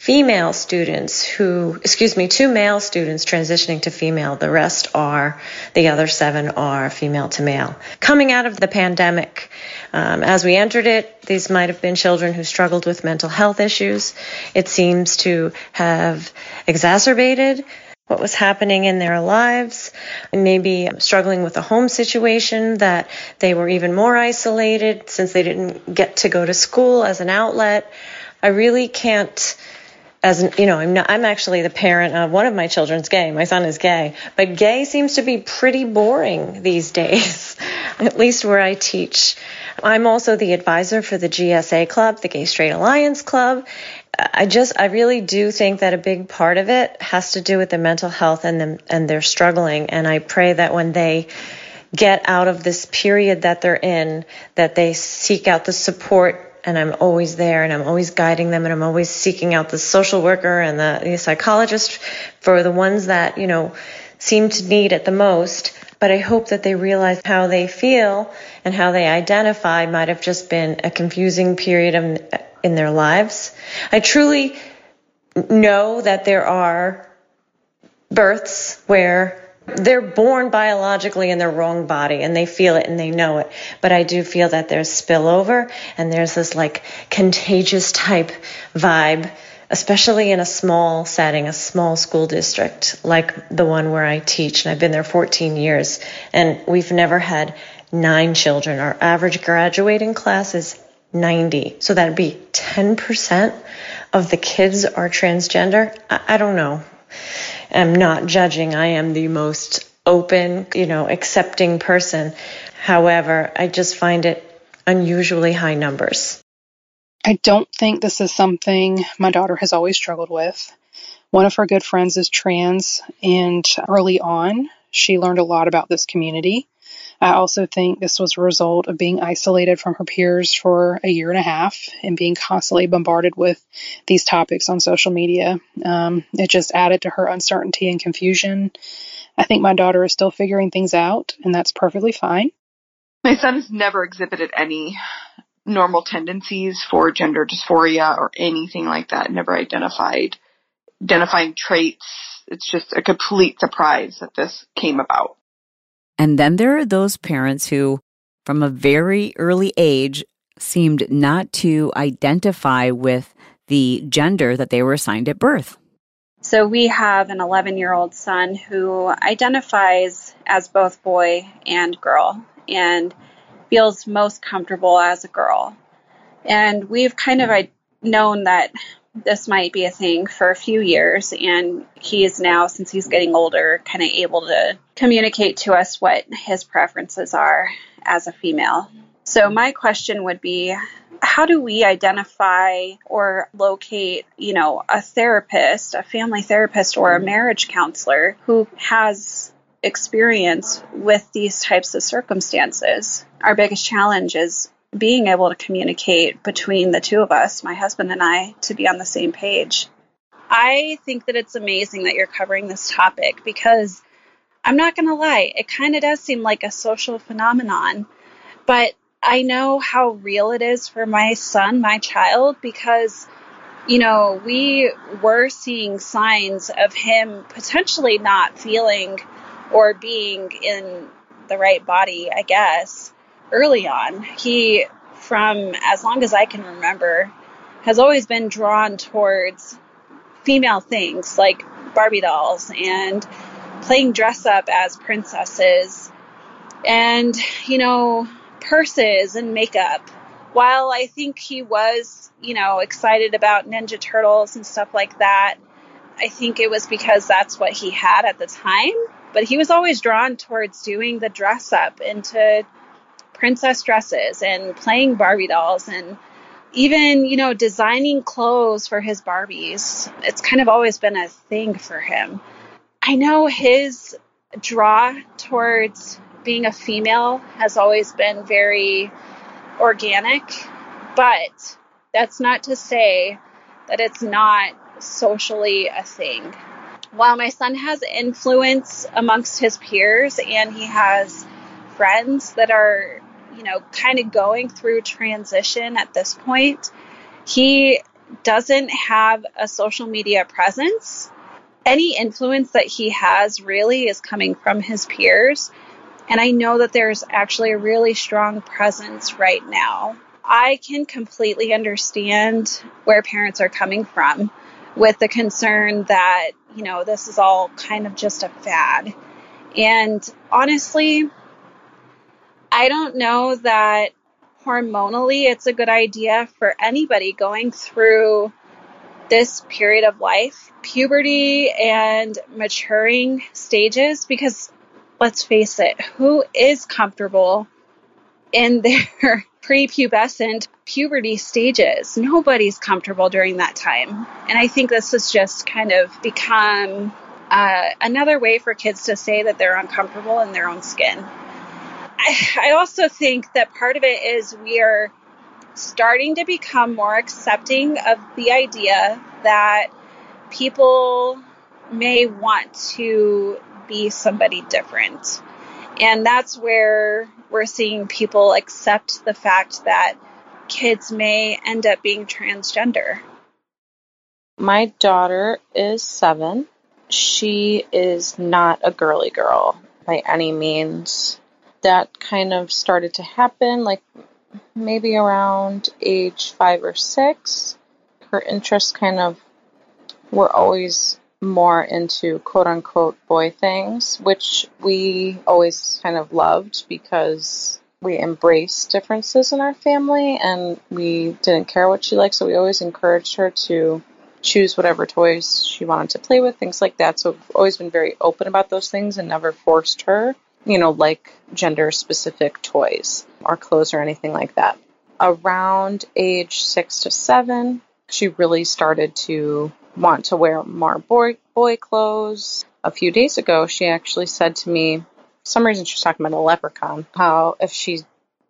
female 0.06 0.54
students 0.54 1.24
who, 1.24 1.80
excuse 1.82 2.16
me, 2.16 2.28
two 2.28 2.48
male 2.48 2.80
students 2.80 3.26
transitioning 3.26 3.82
to 3.82 3.90
female. 3.90 4.36
The 4.36 4.52
rest 4.52 4.90
are, 4.94 5.42
the 5.74 5.88
other 5.88 6.06
seven 6.06 6.50
are 6.50 6.92
female 6.92 7.30
to 7.30 7.42
male. 7.42 7.76
Coming 8.02 8.32
out 8.32 8.46
of 8.46 8.60
the 8.60 8.68
pandemic, 8.68 9.50
um, 9.94 10.22
as 10.22 10.46
we 10.46 10.56
entered 10.56 10.86
it, 10.86 11.24
these 11.24 11.50
might 11.50 11.70
have 11.70 11.82
been 11.82 11.96
children 11.96 12.36
who 12.36 12.44
struggled 12.44 12.86
with 12.86 13.04
mental 13.04 13.30
health 13.30 13.60
issues. 13.60 14.14
It 14.54 14.68
seems 14.68 15.18
to 15.26 15.54
have 15.72 16.32
exacerbated 16.68 17.66
what 18.06 18.20
was 18.20 18.36
happening 18.36 18.84
in 18.84 19.00
their 19.00 19.20
lives, 19.22 19.92
maybe 20.32 20.88
struggling 21.00 21.42
with 21.42 21.58
a 21.58 21.64
home 21.64 21.90
situation 21.90 22.78
that 22.78 23.10
they 23.40 23.56
were 23.56 23.68
even 23.68 23.96
more 23.96 24.16
isolated 24.16 25.10
since 25.10 25.34
they 25.34 25.42
didn't 25.42 25.92
get 25.92 26.18
to 26.18 26.30
go 26.30 26.46
to 26.46 26.54
school 26.54 27.04
as 27.04 27.22
an 27.22 27.32
outlet. 27.32 27.92
I 28.44 28.50
really 28.50 28.88
can't 28.88 29.58
as 30.26 30.58
you 30.58 30.66
know, 30.66 30.80
I'm 30.80 30.94
not, 30.94 31.06
I'm 31.08 31.24
actually 31.24 31.62
the 31.62 31.70
parent 31.70 32.16
of 32.16 32.32
one 32.32 32.48
of 32.48 32.56
my 32.56 32.66
children's 32.68 33.10
gay. 33.10 33.32
My 33.32 33.44
son 33.44 33.64
is 33.64 33.78
gay, 33.78 34.16
but 34.36 34.58
gay 34.58 34.86
seems 34.86 35.16
to 35.16 35.22
be 35.22 35.38
pretty 35.38 35.86
boring 35.86 36.64
these 36.64 36.90
days, 36.90 37.56
at 38.00 38.18
least 38.18 38.44
where 38.44 38.60
I 38.60 38.74
teach. 38.74 39.36
I'm 39.84 40.08
also 40.08 40.36
the 40.36 40.54
advisor 40.54 41.04
for 41.04 41.20
the 41.20 41.30
GSA 41.30 41.90
Club, 41.90 42.22
the 42.22 42.28
Gay 42.28 42.46
Straight 42.46 42.72
Alliance 42.72 43.22
Club. 43.22 43.68
I 44.18 44.48
just, 44.48 44.80
I 44.80 44.86
really 44.86 45.22
do 45.22 45.52
think 45.52 45.82
that 45.82 45.94
a 45.94 45.98
big 46.00 46.28
part 46.28 46.58
of 46.58 46.70
it 46.70 47.00
has 47.04 47.34
to 47.34 47.42
do 47.42 47.60
with 47.60 47.70
the 47.70 47.78
mental 47.78 48.10
health 48.10 48.46
and 48.46 48.60
them, 48.60 48.80
and 48.90 49.08
they're 49.08 49.22
struggling. 49.22 49.92
And 49.92 50.08
I 50.08 50.18
pray 50.18 50.54
that 50.54 50.74
when 50.74 50.92
they 50.92 51.28
get 51.96 52.24
out 52.26 52.48
of 52.48 52.64
this 52.64 52.88
period 52.92 53.44
that 53.44 53.62
they're 53.62 53.76
in, 53.76 54.26
that 54.56 54.74
they 54.74 54.94
seek 54.94 55.48
out 55.48 55.66
the 55.66 55.74
support 55.74 56.45
and 56.66 56.78
I'm 56.78 56.96
always 57.00 57.36
there 57.36 57.64
and 57.64 57.72
I'm 57.72 57.84
always 57.84 58.10
guiding 58.10 58.50
them 58.50 58.66
and 58.66 58.74
I'm 58.74 58.84
always 58.84 59.10
seeking 59.10 59.54
out 59.54 59.70
the 59.70 59.78
social 59.78 60.22
worker 60.22 60.60
and 60.60 60.80
the, 60.80 61.00
the 61.04 61.18
psychologist 61.18 62.00
for 62.42 62.64
the 62.64 62.72
ones 62.72 63.06
that, 63.06 63.38
you 63.38 63.48
know, 63.48 63.76
seem 64.18 64.50
to 64.50 64.68
need 64.68 64.92
it 64.92 65.06
the 65.06 65.12
most. 65.12 65.78
But 66.00 66.12
I 66.12 66.18
hope 66.18 66.50
that 66.50 66.64
they 66.64 66.76
realize 66.76 67.22
how 67.24 67.48
they 67.48 67.68
feel 67.68 68.34
and 68.66 68.74
how 68.74 68.92
they 68.92 69.08
identify 69.08 69.86
might 69.86 70.10
have 70.10 70.22
just 70.22 70.50
been 70.50 70.82
a 70.84 70.92
confusing 70.92 71.56
period 71.56 71.96
in 72.64 72.76
their 72.76 72.92
lives. 72.92 73.56
I 73.92 74.00
truly 74.00 74.58
know 75.50 76.02
that 76.02 76.26
there 76.26 76.46
are 76.46 77.10
births 78.10 78.82
where 78.88 79.45
they're 79.68 80.02
born 80.02 80.50
biologically 80.50 81.32
in 81.32 81.40
the 81.40 81.48
wrong 81.48 81.88
body 81.88 82.22
and 82.22 82.36
they 82.36 82.46
feel 82.46 82.76
it 82.76 82.88
and 82.88 83.00
they 83.00 83.12
know 83.12 83.40
it. 83.40 83.52
But 83.82 83.92
I 83.92 84.04
do 84.04 84.24
feel 84.24 84.50
that 84.50 84.70
there's 84.70 84.90
spillover 84.90 85.72
and 85.98 86.12
there's 86.12 86.36
this 86.36 86.56
like 86.56 86.84
contagious 87.10 87.92
type 87.92 88.32
vibe, 88.76 89.32
especially 89.70 90.32
in 90.32 90.40
a 90.40 90.46
small 90.46 91.06
setting, 91.06 91.48
a 91.48 91.54
small 91.54 91.96
school 91.96 92.28
district 92.28 93.04
like 93.04 93.50
the 93.50 93.66
one 93.66 93.92
where 93.92 94.06
I 94.06 94.20
teach. 94.20 94.66
And 94.66 94.72
I've 94.72 94.80
been 94.80 94.92
there 94.92 95.04
14 95.04 95.56
years 95.56 96.00
and 96.32 96.62
we've 96.68 96.92
never 96.92 97.18
had 97.18 97.56
nine 97.92 98.36
children. 98.36 98.80
Our 98.80 98.96
average 99.02 99.44
graduating 99.44 100.14
class 100.14 100.54
is 100.54 100.80
90. 101.12 101.78
So 101.80 101.94
that'd 101.94 102.16
be 102.16 102.40
10% 102.52 103.56
of 104.14 104.30
the 104.30 104.38
kids 104.38 104.86
are 104.86 105.10
transgender. 105.10 105.98
I, 106.10 106.20
I 106.28 106.38
don't 106.38 106.56
know 106.56 106.84
am 107.80 107.94
not 107.94 108.26
judging. 108.26 108.76
I 108.76 108.88
am 108.88 109.14
the 109.14 109.28
most 109.28 109.90
open, 110.06 110.68
you 110.74 110.86
know, 110.86 111.10
accepting 111.10 111.80
person. 111.80 112.34
However, 112.80 113.52
I 113.56 113.68
just 113.68 113.96
find 113.96 114.26
it 114.26 114.44
unusually 114.86 115.54
high 115.54 115.76
numbers. 115.76 116.42
I 117.26 117.40
don't 117.42 117.68
think 117.74 118.02
this 118.02 118.22
is 118.22 118.32
something 118.32 119.04
my 119.18 119.32
daughter 119.32 119.56
has 119.56 119.74
always 119.74 119.98
struggled 119.98 120.30
with. 120.30 120.72
One 121.32 121.46
of 121.46 121.56
her 121.56 121.66
good 121.66 121.84
friends 121.84 122.18
is 122.18 122.30
trans, 122.30 123.02
and 123.24 123.66
early 123.88 124.20
on, 124.20 124.70
she 124.92 125.18
learned 125.18 125.40
a 125.40 125.44
lot 125.44 125.68
about 125.68 125.90
this 125.90 126.06
community. 126.06 126.68
I 127.22 127.34
also 127.34 127.66
think 127.66 128.00
this 128.00 128.20
was 128.20 128.38
a 128.38 128.42
result 128.42 128.88
of 128.88 128.98
being 128.98 129.22
isolated 129.22 129.80
from 129.80 129.96
her 129.96 130.04
peers 130.04 130.54
for 130.54 131.00
a 131.04 131.10
year 131.10 131.30
and 131.30 131.40
a 131.40 131.44
half 131.44 131.78
and 132.04 132.18
being 132.18 132.36
constantly 132.36 132.88
bombarded 132.88 133.36
with 133.36 133.64
these 134.08 134.26
topics 134.26 134.70
on 134.70 134.80
social 134.80 135.12
media. 135.12 135.60
Um, 135.84 136.26
it 136.34 136.50
just 136.50 136.72
added 136.74 137.04
to 137.04 137.10
her 137.10 137.26
uncertainty 137.26 137.90
and 137.90 138.00
confusion. 138.00 138.72
I 139.38 139.46
think 139.46 139.62
my 139.62 139.74
daughter 139.74 140.04
is 140.04 140.14
still 140.14 140.32
figuring 140.32 140.72
things 140.72 140.94
out, 140.94 141.34
and 141.44 141.54
that's 141.54 141.72
perfectly 141.72 142.12
fine. 142.12 142.52
My 143.24 143.36
son 143.36 143.56
has 143.56 143.70
never 143.70 144.04
exhibited 144.04 144.52
any 144.56 144.98
normal 145.66 146.04
tendencies 146.04 146.86
for 146.90 147.12
gender 147.12 147.46
dysphoria 147.46 148.18
or 148.18 148.32
anything 148.38 148.86
like 148.86 149.10
that, 149.10 149.32
never 149.32 149.58
identified 149.58 150.38
identifying 151.02 151.56
traits. 151.58 152.44
It's 152.48 152.70
just 152.70 152.94
a 152.94 153.02
complete 153.02 153.60
surprise 153.60 154.18
that 154.22 154.36
this 154.36 154.66
came 154.76 155.00
about. 155.00 155.38
And 156.18 156.40
then 156.40 156.56
there 156.56 156.78
are 156.78 156.86
those 156.86 157.18
parents 157.18 157.68
who, 157.68 158.00
from 158.46 158.64
a 158.64 158.70
very 158.70 159.34
early 159.38 159.74
age, 159.78 160.24
seemed 160.58 161.10
not 161.12 161.52
to 161.52 161.92
identify 161.96 162.92
with 162.92 163.34
the 163.68 164.06
gender 164.08 164.56
that 164.56 164.70
they 164.70 164.82
were 164.84 164.94
assigned 164.94 165.28
at 165.28 165.40
birth. 165.40 165.78
So 166.42 166.68
we 166.68 166.88
have 166.88 167.32
an 167.32 167.42
11 167.42 167.78
year 167.78 167.92
old 167.92 168.14
son 168.14 168.54
who 168.54 169.08
identifies 169.10 170.36
as 170.46 170.68
both 170.68 171.02
boy 171.02 171.50
and 171.66 172.00
girl 172.00 172.46
and 172.70 173.14
feels 173.70 174.06
most 174.06 174.42
comfortable 174.42 175.00
as 175.00 175.24
a 175.26 175.28
girl. 175.28 175.76
And 176.46 176.88
we've 176.88 177.16
kind 177.16 177.42
of 177.42 177.50
known 178.04 178.44
that 178.44 178.72
this 179.16 179.48
might 179.48 179.72
be 179.72 179.86
a 179.86 179.92
thing 179.92 180.28
for 180.28 180.50
a 180.50 180.56
few 180.56 180.82
years. 180.82 181.34
And 181.34 181.86
he 182.00 182.26
is 182.26 182.40
now, 182.40 182.68
since 182.68 182.92
he's 182.92 183.08
getting 183.08 183.36
older, 183.36 183.82
kind 183.86 184.04
of 184.04 184.10
able 184.10 184.42
to 184.42 184.78
communicate 184.96 185.58
to 185.58 185.74
us 185.74 186.02
what 186.02 186.26
his 186.32 186.64
preferences 186.64 187.34
are 187.34 187.70
as 188.04 188.28
a 188.28 188.32
female. 188.32 188.90
So, 189.24 189.50
my 189.50 189.72
question 189.72 190.24
would 190.26 190.42
be 190.42 190.76
how 191.22 191.46
do 191.46 191.62
we 191.62 191.84
identify 191.84 192.92
or 193.06 193.50
locate, 193.58 194.26
you 194.38 194.54
know, 194.54 194.84
a 194.88 195.02
therapist, 195.02 195.96
a 195.96 196.04
family 196.04 196.42
therapist, 196.42 196.98
or 196.98 197.16
a 197.16 197.20
marriage 197.20 197.68
counselor 197.68 198.38
who 198.46 198.68
has 198.76 199.52
experience 199.82 200.84
with 200.94 201.28
these 201.32 201.62
types 201.62 201.96
of 201.96 202.04
circumstances? 202.04 203.26
Our 203.42 203.56
biggest 203.56 203.86
challenge 203.86 204.36
is 204.36 204.70
being 204.98 205.28
able 205.28 205.50
to 205.50 205.56
communicate 205.56 206.44
between 206.44 206.92
the 206.92 207.02
two 207.02 207.22
of 207.22 207.32
us, 207.32 207.64
my 207.64 207.74
husband 207.74 208.12
and 208.12 208.22
I, 208.24 208.52
to 208.62 208.74
be 208.74 208.88
on 208.88 208.98
the 208.98 209.06
same 209.06 209.32
page. 209.32 209.88
I 210.50 211.00
think 211.06 211.26
that 211.26 211.36
it's 211.36 211.56
amazing 211.56 212.04
that 212.04 212.14
you're 212.14 212.28
covering 212.28 212.68
this 212.68 212.90
topic 212.90 213.44
because 213.44 214.02
I'm 214.64 214.78
not 214.78 214.96
going 214.96 215.08
to 215.08 215.16
lie, 215.16 215.52
it 215.56 215.68
kind 215.68 215.96
of 215.96 216.02
does 216.02 216.20
seem 216.20 216.42
like 216.42 216.64
a 216.64 216.72
social 216.72 217.20
phenomenon, 217.20 218.06
but 218.66 218.94
I 219.22 219.42
know 219.42 219.80
how 219.80 220.12
real 220.12 220.52
it 220.52 220.62
is 220.62 220.88
for 220.88 221.06
my 221.06 221.34
son, 221.34 221.82
my 221.82 221.98
child, 221.98 222.58
because, 222.62 223.28
you 223.88 224.00
know, 224.00 224.42
we 224.46 224.92
were 225.22 225.50
seeing 225.50 226.00
signs 226.00 226.70
of 226.70 226.94
him 226.94 227.44
potentially 227.50 228.20
not 228.20 228.58
feeling 228.58 229.20
or 229.72 229.94
being 229.96 230.52
in 230.52 231.08
the 231.48 231.58
right 231.58 231.84
body, 231.84 232.30
I 232.32 232.44
guess 232.44 233.12
early 233.52 233.88
on. 233.88 234.24
He, 234.24 234.86
from 235.16 235.74
as 235.84 236.04
long 236.04 236.24
as 236.24 236.34
I 236.34 236.46
can 236.46 236.64
remember, 236.64 237.32
has 237.84 238.00
always 238.00 238.26
been 238.26 238.50
drawn 238.50 238.98
towards 238.98 239.78
female 240.44 240.80
things 240.80 241.38
like 241.38 241.64
Barbie 241.94 242.22
dolls 242.22 242.72
and 242.76 243.26
playing 243.84 244.12
dress 244.12 244.46
up 244.46 244.70
as 244.72 244.98
princesses 244.98 246.12
and, 246.86 247.36
you 247.66 247.78
know, 247.78 248.28
purses 248.60 249.36
and 249.36 249.54
makeup. 249.54 250.08
While 250.54 250.92
I 250.92 251.08
think 251.08 251.38
he 251.38 251.62
was, 251.62 252.32
you 252.42 252.54
know, 252.54 252.80
excited 252.80 253.34
about 253.34 253.70
Ninja 253.70 254.00
Turtles 254.00 254.56
and 254.56 254.66
stuff 254.66 254.94
like 254.94 255.20
that, 255.20 255.58
I 256.18 256.30
think 256.30 256.60
it 256.60 256.70
was 256.70 256.88
because 256.88 257.28
that's 257.28 257.60
what 257.60 257.74
he 257.74 257.90
had 257.92 258.26
at 258.26 258.40
the 258.40 258.48
time. 258.48 258.94
But 259.34 259.44
he 259.44 259.58
was 259.58 259.70
always 259.70 260.00
drawn 260.00 260.38
towards 260.38 260.82
doing 260.84 261.20
the 261.20 261.28
dress 261.28 261.74
up 261.74 262.00
and 262.04 262.24
to 262.26 262.66
princess 263.36 263.84
dresses 263.84 264.42
and 264.42 264.76
playing 264.76 265.16
Barbie 265.16 265.48
dolls 265.48 265.88
and 265.88 266.18
even, 266.74 267.26
you 267.26 267.38
know, 267.38 267.54
designing 267.54 268.24
clothes 268.24 268.88
for 268.88 269.00
his 269.00 269.22
Barbies. 269.22 270.12
It's 270.24 270.42
kind 270.42 270.62
of 270.62 270.68
always 270.68 270.98
been 270.98 271.16
a 271.16 271.28
thing 271.28 271.76
for 271.76 272.00
him. 272.00 272.42
I 273.02 273.16
know 273.16 273.48
his 273.48 274.18
draw 274.60 275.16
towards 275.38 276.20
being 276.44 276.66
a 276.66 276.72
female 276.72 277.38
has 277.58 277.78
always 277.78 278.12
been 278.14 278.46
very 278.46 279.12
organic, 279.80 280.44
but 281.16 281.78
that's 282.14 282.40
not 282.40 282.64
to 282.64 282.76
say 282.76 283.40
that 283.88 284.00
it's 284.00 284.22
not 284.22 284.74
socially 285.00 285.88
a 285.88 286.04
thing. 286.04 286.54
While 287.12 287.38
my 287.38 287.50
son 287.50 287.76
has 287.76 288.04
influence 288.04 289.08
amongst 289.14 289.60
his 289.60 289.78
peers 289.78 290.40
and 290.40 290.74
he 290.74 290.86
has 290.86 291.46
friends 291.96 292.54
that 292.54 292.72
are 292.72 293.22
you 293.56 293.64
know, 293.64 293.82
kind 293.92 294.20
of 294.20 294.32
going 294.32 294.70
through 294.70 295.02
transition 295.02 295.98
at 295.98 296.14
this 296.14 296.34
point, 296.34 296.92
he 297.48 298.02
doesn't 298.44 298.90
have 298.90 299.46
a 299.58 299.68
social 299.68 300.08
media 300.08 300.46
presence. 300.46 301.30
Any 301.86 302.18
influence 302.18 302.72
that 302.72 302.86
he 302.86 303.10
has 303.12 303.62
really 303.62 304.08
is 304.08 304.20
coming 304.20 304.56
from 304.56 304.82
his 304.82 305.06
peers. 305.06 305.72
And 306.28 306.42
I 306.42 306.52
know 306.52 306.80
that 306.80 306.92
there's 306.92 307.24
actually 307.30 307.72
a 307.72 307.78
really 307.78 308.16
strong 308.16 308.62
presence 308.62 309.38
right 309.38 309.66
now. 309.68 310.18
I 310.44 310.80
can 310.84 311.06
completely 311.06 311.74
understand 311.74 312.70
where 313.04 313.22
parents 313.22 313.62
are 313.62 313.70
coming 313.70 314.06
from 314.06 314.52
with 314.96 315.20
the 315.20 315.28
concern 315.28 316.04
that, 316.04 316.52
you 316.76 316.84
know, 316.84 317.04
this 317.04 317.28
is 317.28 317.38
all 317.38 317.70
kind 317.70 318.08
of 318.08 318.16
just 318.16 318.44
a 318.44 318.50
fad. 318.50 319.14
And 319.78 320.28
honestly, 320.52 321.30
I 322.78 322.90
don't 322.90 323.16
know 323.16 323.56
that 323.56 324.10
hormonally 324.66 325.50
it's 325.50 325.66
a 325.66 325.72
good 325.72 325.88
idea 325.88 326.50
for 326.60 326.76
anybody 326.78 327.32
going 327.32 327.72
through 327.72 328.52
this 329.30 329.64
period 329.70 330.04
of 330.04 330.20
life, 330.20 330.74
puberty 330.82 331.72
and 331.72 332.38
maturing 332.54 333.44
stages, 333.54 334.26
because 334.26 334.74
let's 335.22 335.42
face 335.42 335.80
it, 335.80 336.02
who 336.18 336.44
is 336.54 336.86
comfortable 336.86 337.66
in 338.52 338.82
their 339.22 339.46
prepubescent 339.62 340.68
puberty 340.84 341.38
stages? 341.38 342.18
Nobody's 342.18 342.78
comfortable 342.78 343.30
during 343.30 343.56
that 343.58 343.78
time. 343.78 344.28
And 344.50 344.60
I 344.60 344.68
think 344.68 344.90
this 344.90 345.14
has 345.14 345.32
just 345.32 345.66
kind 345.66 345.94
of 345.94 346.22
become 346.22 347.14
uh, 347.50 347.90
another 348.02 348.38
way 348.38 348.60
for 348.60 348.74
kids 348.74 349.06
to 349.06 349.16
say 349.16 349.44
that 349.44 349.58
they're 349.58 349.78
uncomfortable 349.78 350.42
in 350.42 350.52
their 350.52 350.68
own 350.68 350.82
skin. 350.82 351.24
I, 352.18 352.72
also 352.78 353.08
think 353.08 353.52
that 353.54 353.74
part 353.74 353.98
of 353.98 354.04
it 354.04 354.24
is 354.24 354.56
we 354.64 354.82
are 354.82 355.12
starting 355.74 356.36
to 356.36 356.46
become 356.46 356.96
more 356.96 357.16
accepting 357.16 357.98
of 357.98 358.20
the 358.36 358.52
idea 358.52 359.22
that 359.44 359.88
people 360.50 361.40
may 361.92 362.26
want 362.26 362.74
to 362.96 363.58
be 363.88 364.10
somebody 364.10 364.62
different. 364.62 365.42
And 366.00 366.26
that's 366.26 366.58
where 366.58 367.30
we're 367.50 367.66
seeing 367.66 368.08
people 368.08 368.54
accept 368.54 369.24
the 369.26 369.34
fact 369.34 369.86
that 369.86 370.16
kids 370.68 371.12
may 371.12 371.60
end 371.66 371.86
up 371.86 372.02
being 372.02 372.26
transgender. 372.26 373.20
My 374.58 374.94
daughter 375.00 375.60
is 375.74 376.02
seven. 376.02 376.66
She 377.10 377.86
is 377.92 378.40
not 378.40 378.80
a 378.84 378.92
girly 378.92 379.30
girl 379.30 379.80
by 380.06 380.24
any 380.26 380.52
means 380.52 381.40
that 381.86 382.20
kind 382.20 382.52
of 382.52 382.72
started 382.72 383.14
to 383.14 383.22
happen, 383.22 383.84
like 383.84 384.02
maybe 384.74 385.16
around 385.16 385.88
age 386.02 386.52
five 386.54 386.84
or 386.84 386.96
six. 386.96 387.78
Her 388.32 388.42
interests 388.42 388.92
kind 388.92 389.20
of 389.20 389.40
were 390.32 390.52
always 390.52 391.20
more 391.42 391.84
into 391.84 392.40
quote 392.40 392.66
unquote 392.66 393.18
boy 393.28 393.52
things, 393.52 394.18
which 394.20 394.66
we 394.82 395.38
always 395.46 396.00
kind 396.02 396.18
of 396.18 396.34
loved 396.34 396.86
because 396.90 397.80
we 398.02 398.18
embraced 398.18 398.90
differences 398.90 399.54
in 399.54 399.62
our 399.62 399.76
family 399.76 400.40
and 400.44 400.80
we 400.90 401.38
didn't 401.44 401.68
care 401.68 401.88
what 401.88 402.04
she 402.04 402.16
liked, 402.16 402.34
so 402.34 402.48
we 402.48 402.56
always 402.56 402.82
encouraged 402.82 403.36
her 403.36 403.52
to 403.52 404.02
choose 404.42 404.76
whatever 404.76 405.06
toys 405.06 405.64
she 405.64 405.86
wanted 405.86 406.10
to 406.10 406.20
play 406.20 406.40
with, 406.40 406.58
things 406.58 406.82
like 406.82 406.98
that. 406.98 407.20
So 407.20 407.32
we've 407.32 407.52
always 407.54 407.78
been 407.78 407.92
very 407.92 408.16
open 408.20 408.48
about 408.48 408.72
those 408.72 408.90
things 408.90 409.20
and 409.20 409.28
never 409.28 409.52
forced 409.52 410.02
her 410.04 410.36
you 410.66 410.78
know, 410.78 410.92
like 410.92 411.32
gender 411.54 411.92
specific 411.92 412.62
toys 412.62 413.26
or 413.44 413.58
clothes 413.58 413.94
or 413.94 414.02
anything 414.02 414.34
like 414.34 414.56
that. 414.56 414.78
Around 415.20 416.06
age 416.16 416.64
six 416.64 417.02
to 417.02 417.12
seven, 417.12 417.82
she 418.10 418.28
really 418.28 418.64
started 418.64 419.16
to 419.16 419.72
want 419.96 420.26
to 420.26 420.38
wear 420.38 420.64
more 420.64 421.00
boy, 421.00 421.38
boy 421.54 421.78
clothes. 421.78 422.66
A 422.84 422.92
few 422.92 423.12
days 423.12 423.38
ago, 423.38 423.66
she 423.68 423.88
actually 423.88 424.26
said 424.26 424.58
to 424.58 424.70
me, 424.70 424.98
for 424.98 425.06
some 425.44 425.66
reason 425.66 425.86
she 425.86 425.96
was 425.96 426.02
talking 426.02 426.26
about 426.26 426.38
a 426.38 426.42
leprechaun, 426.42 427.06
how 427.16 427.56
if 427.60 427.72
she 427.72 428.00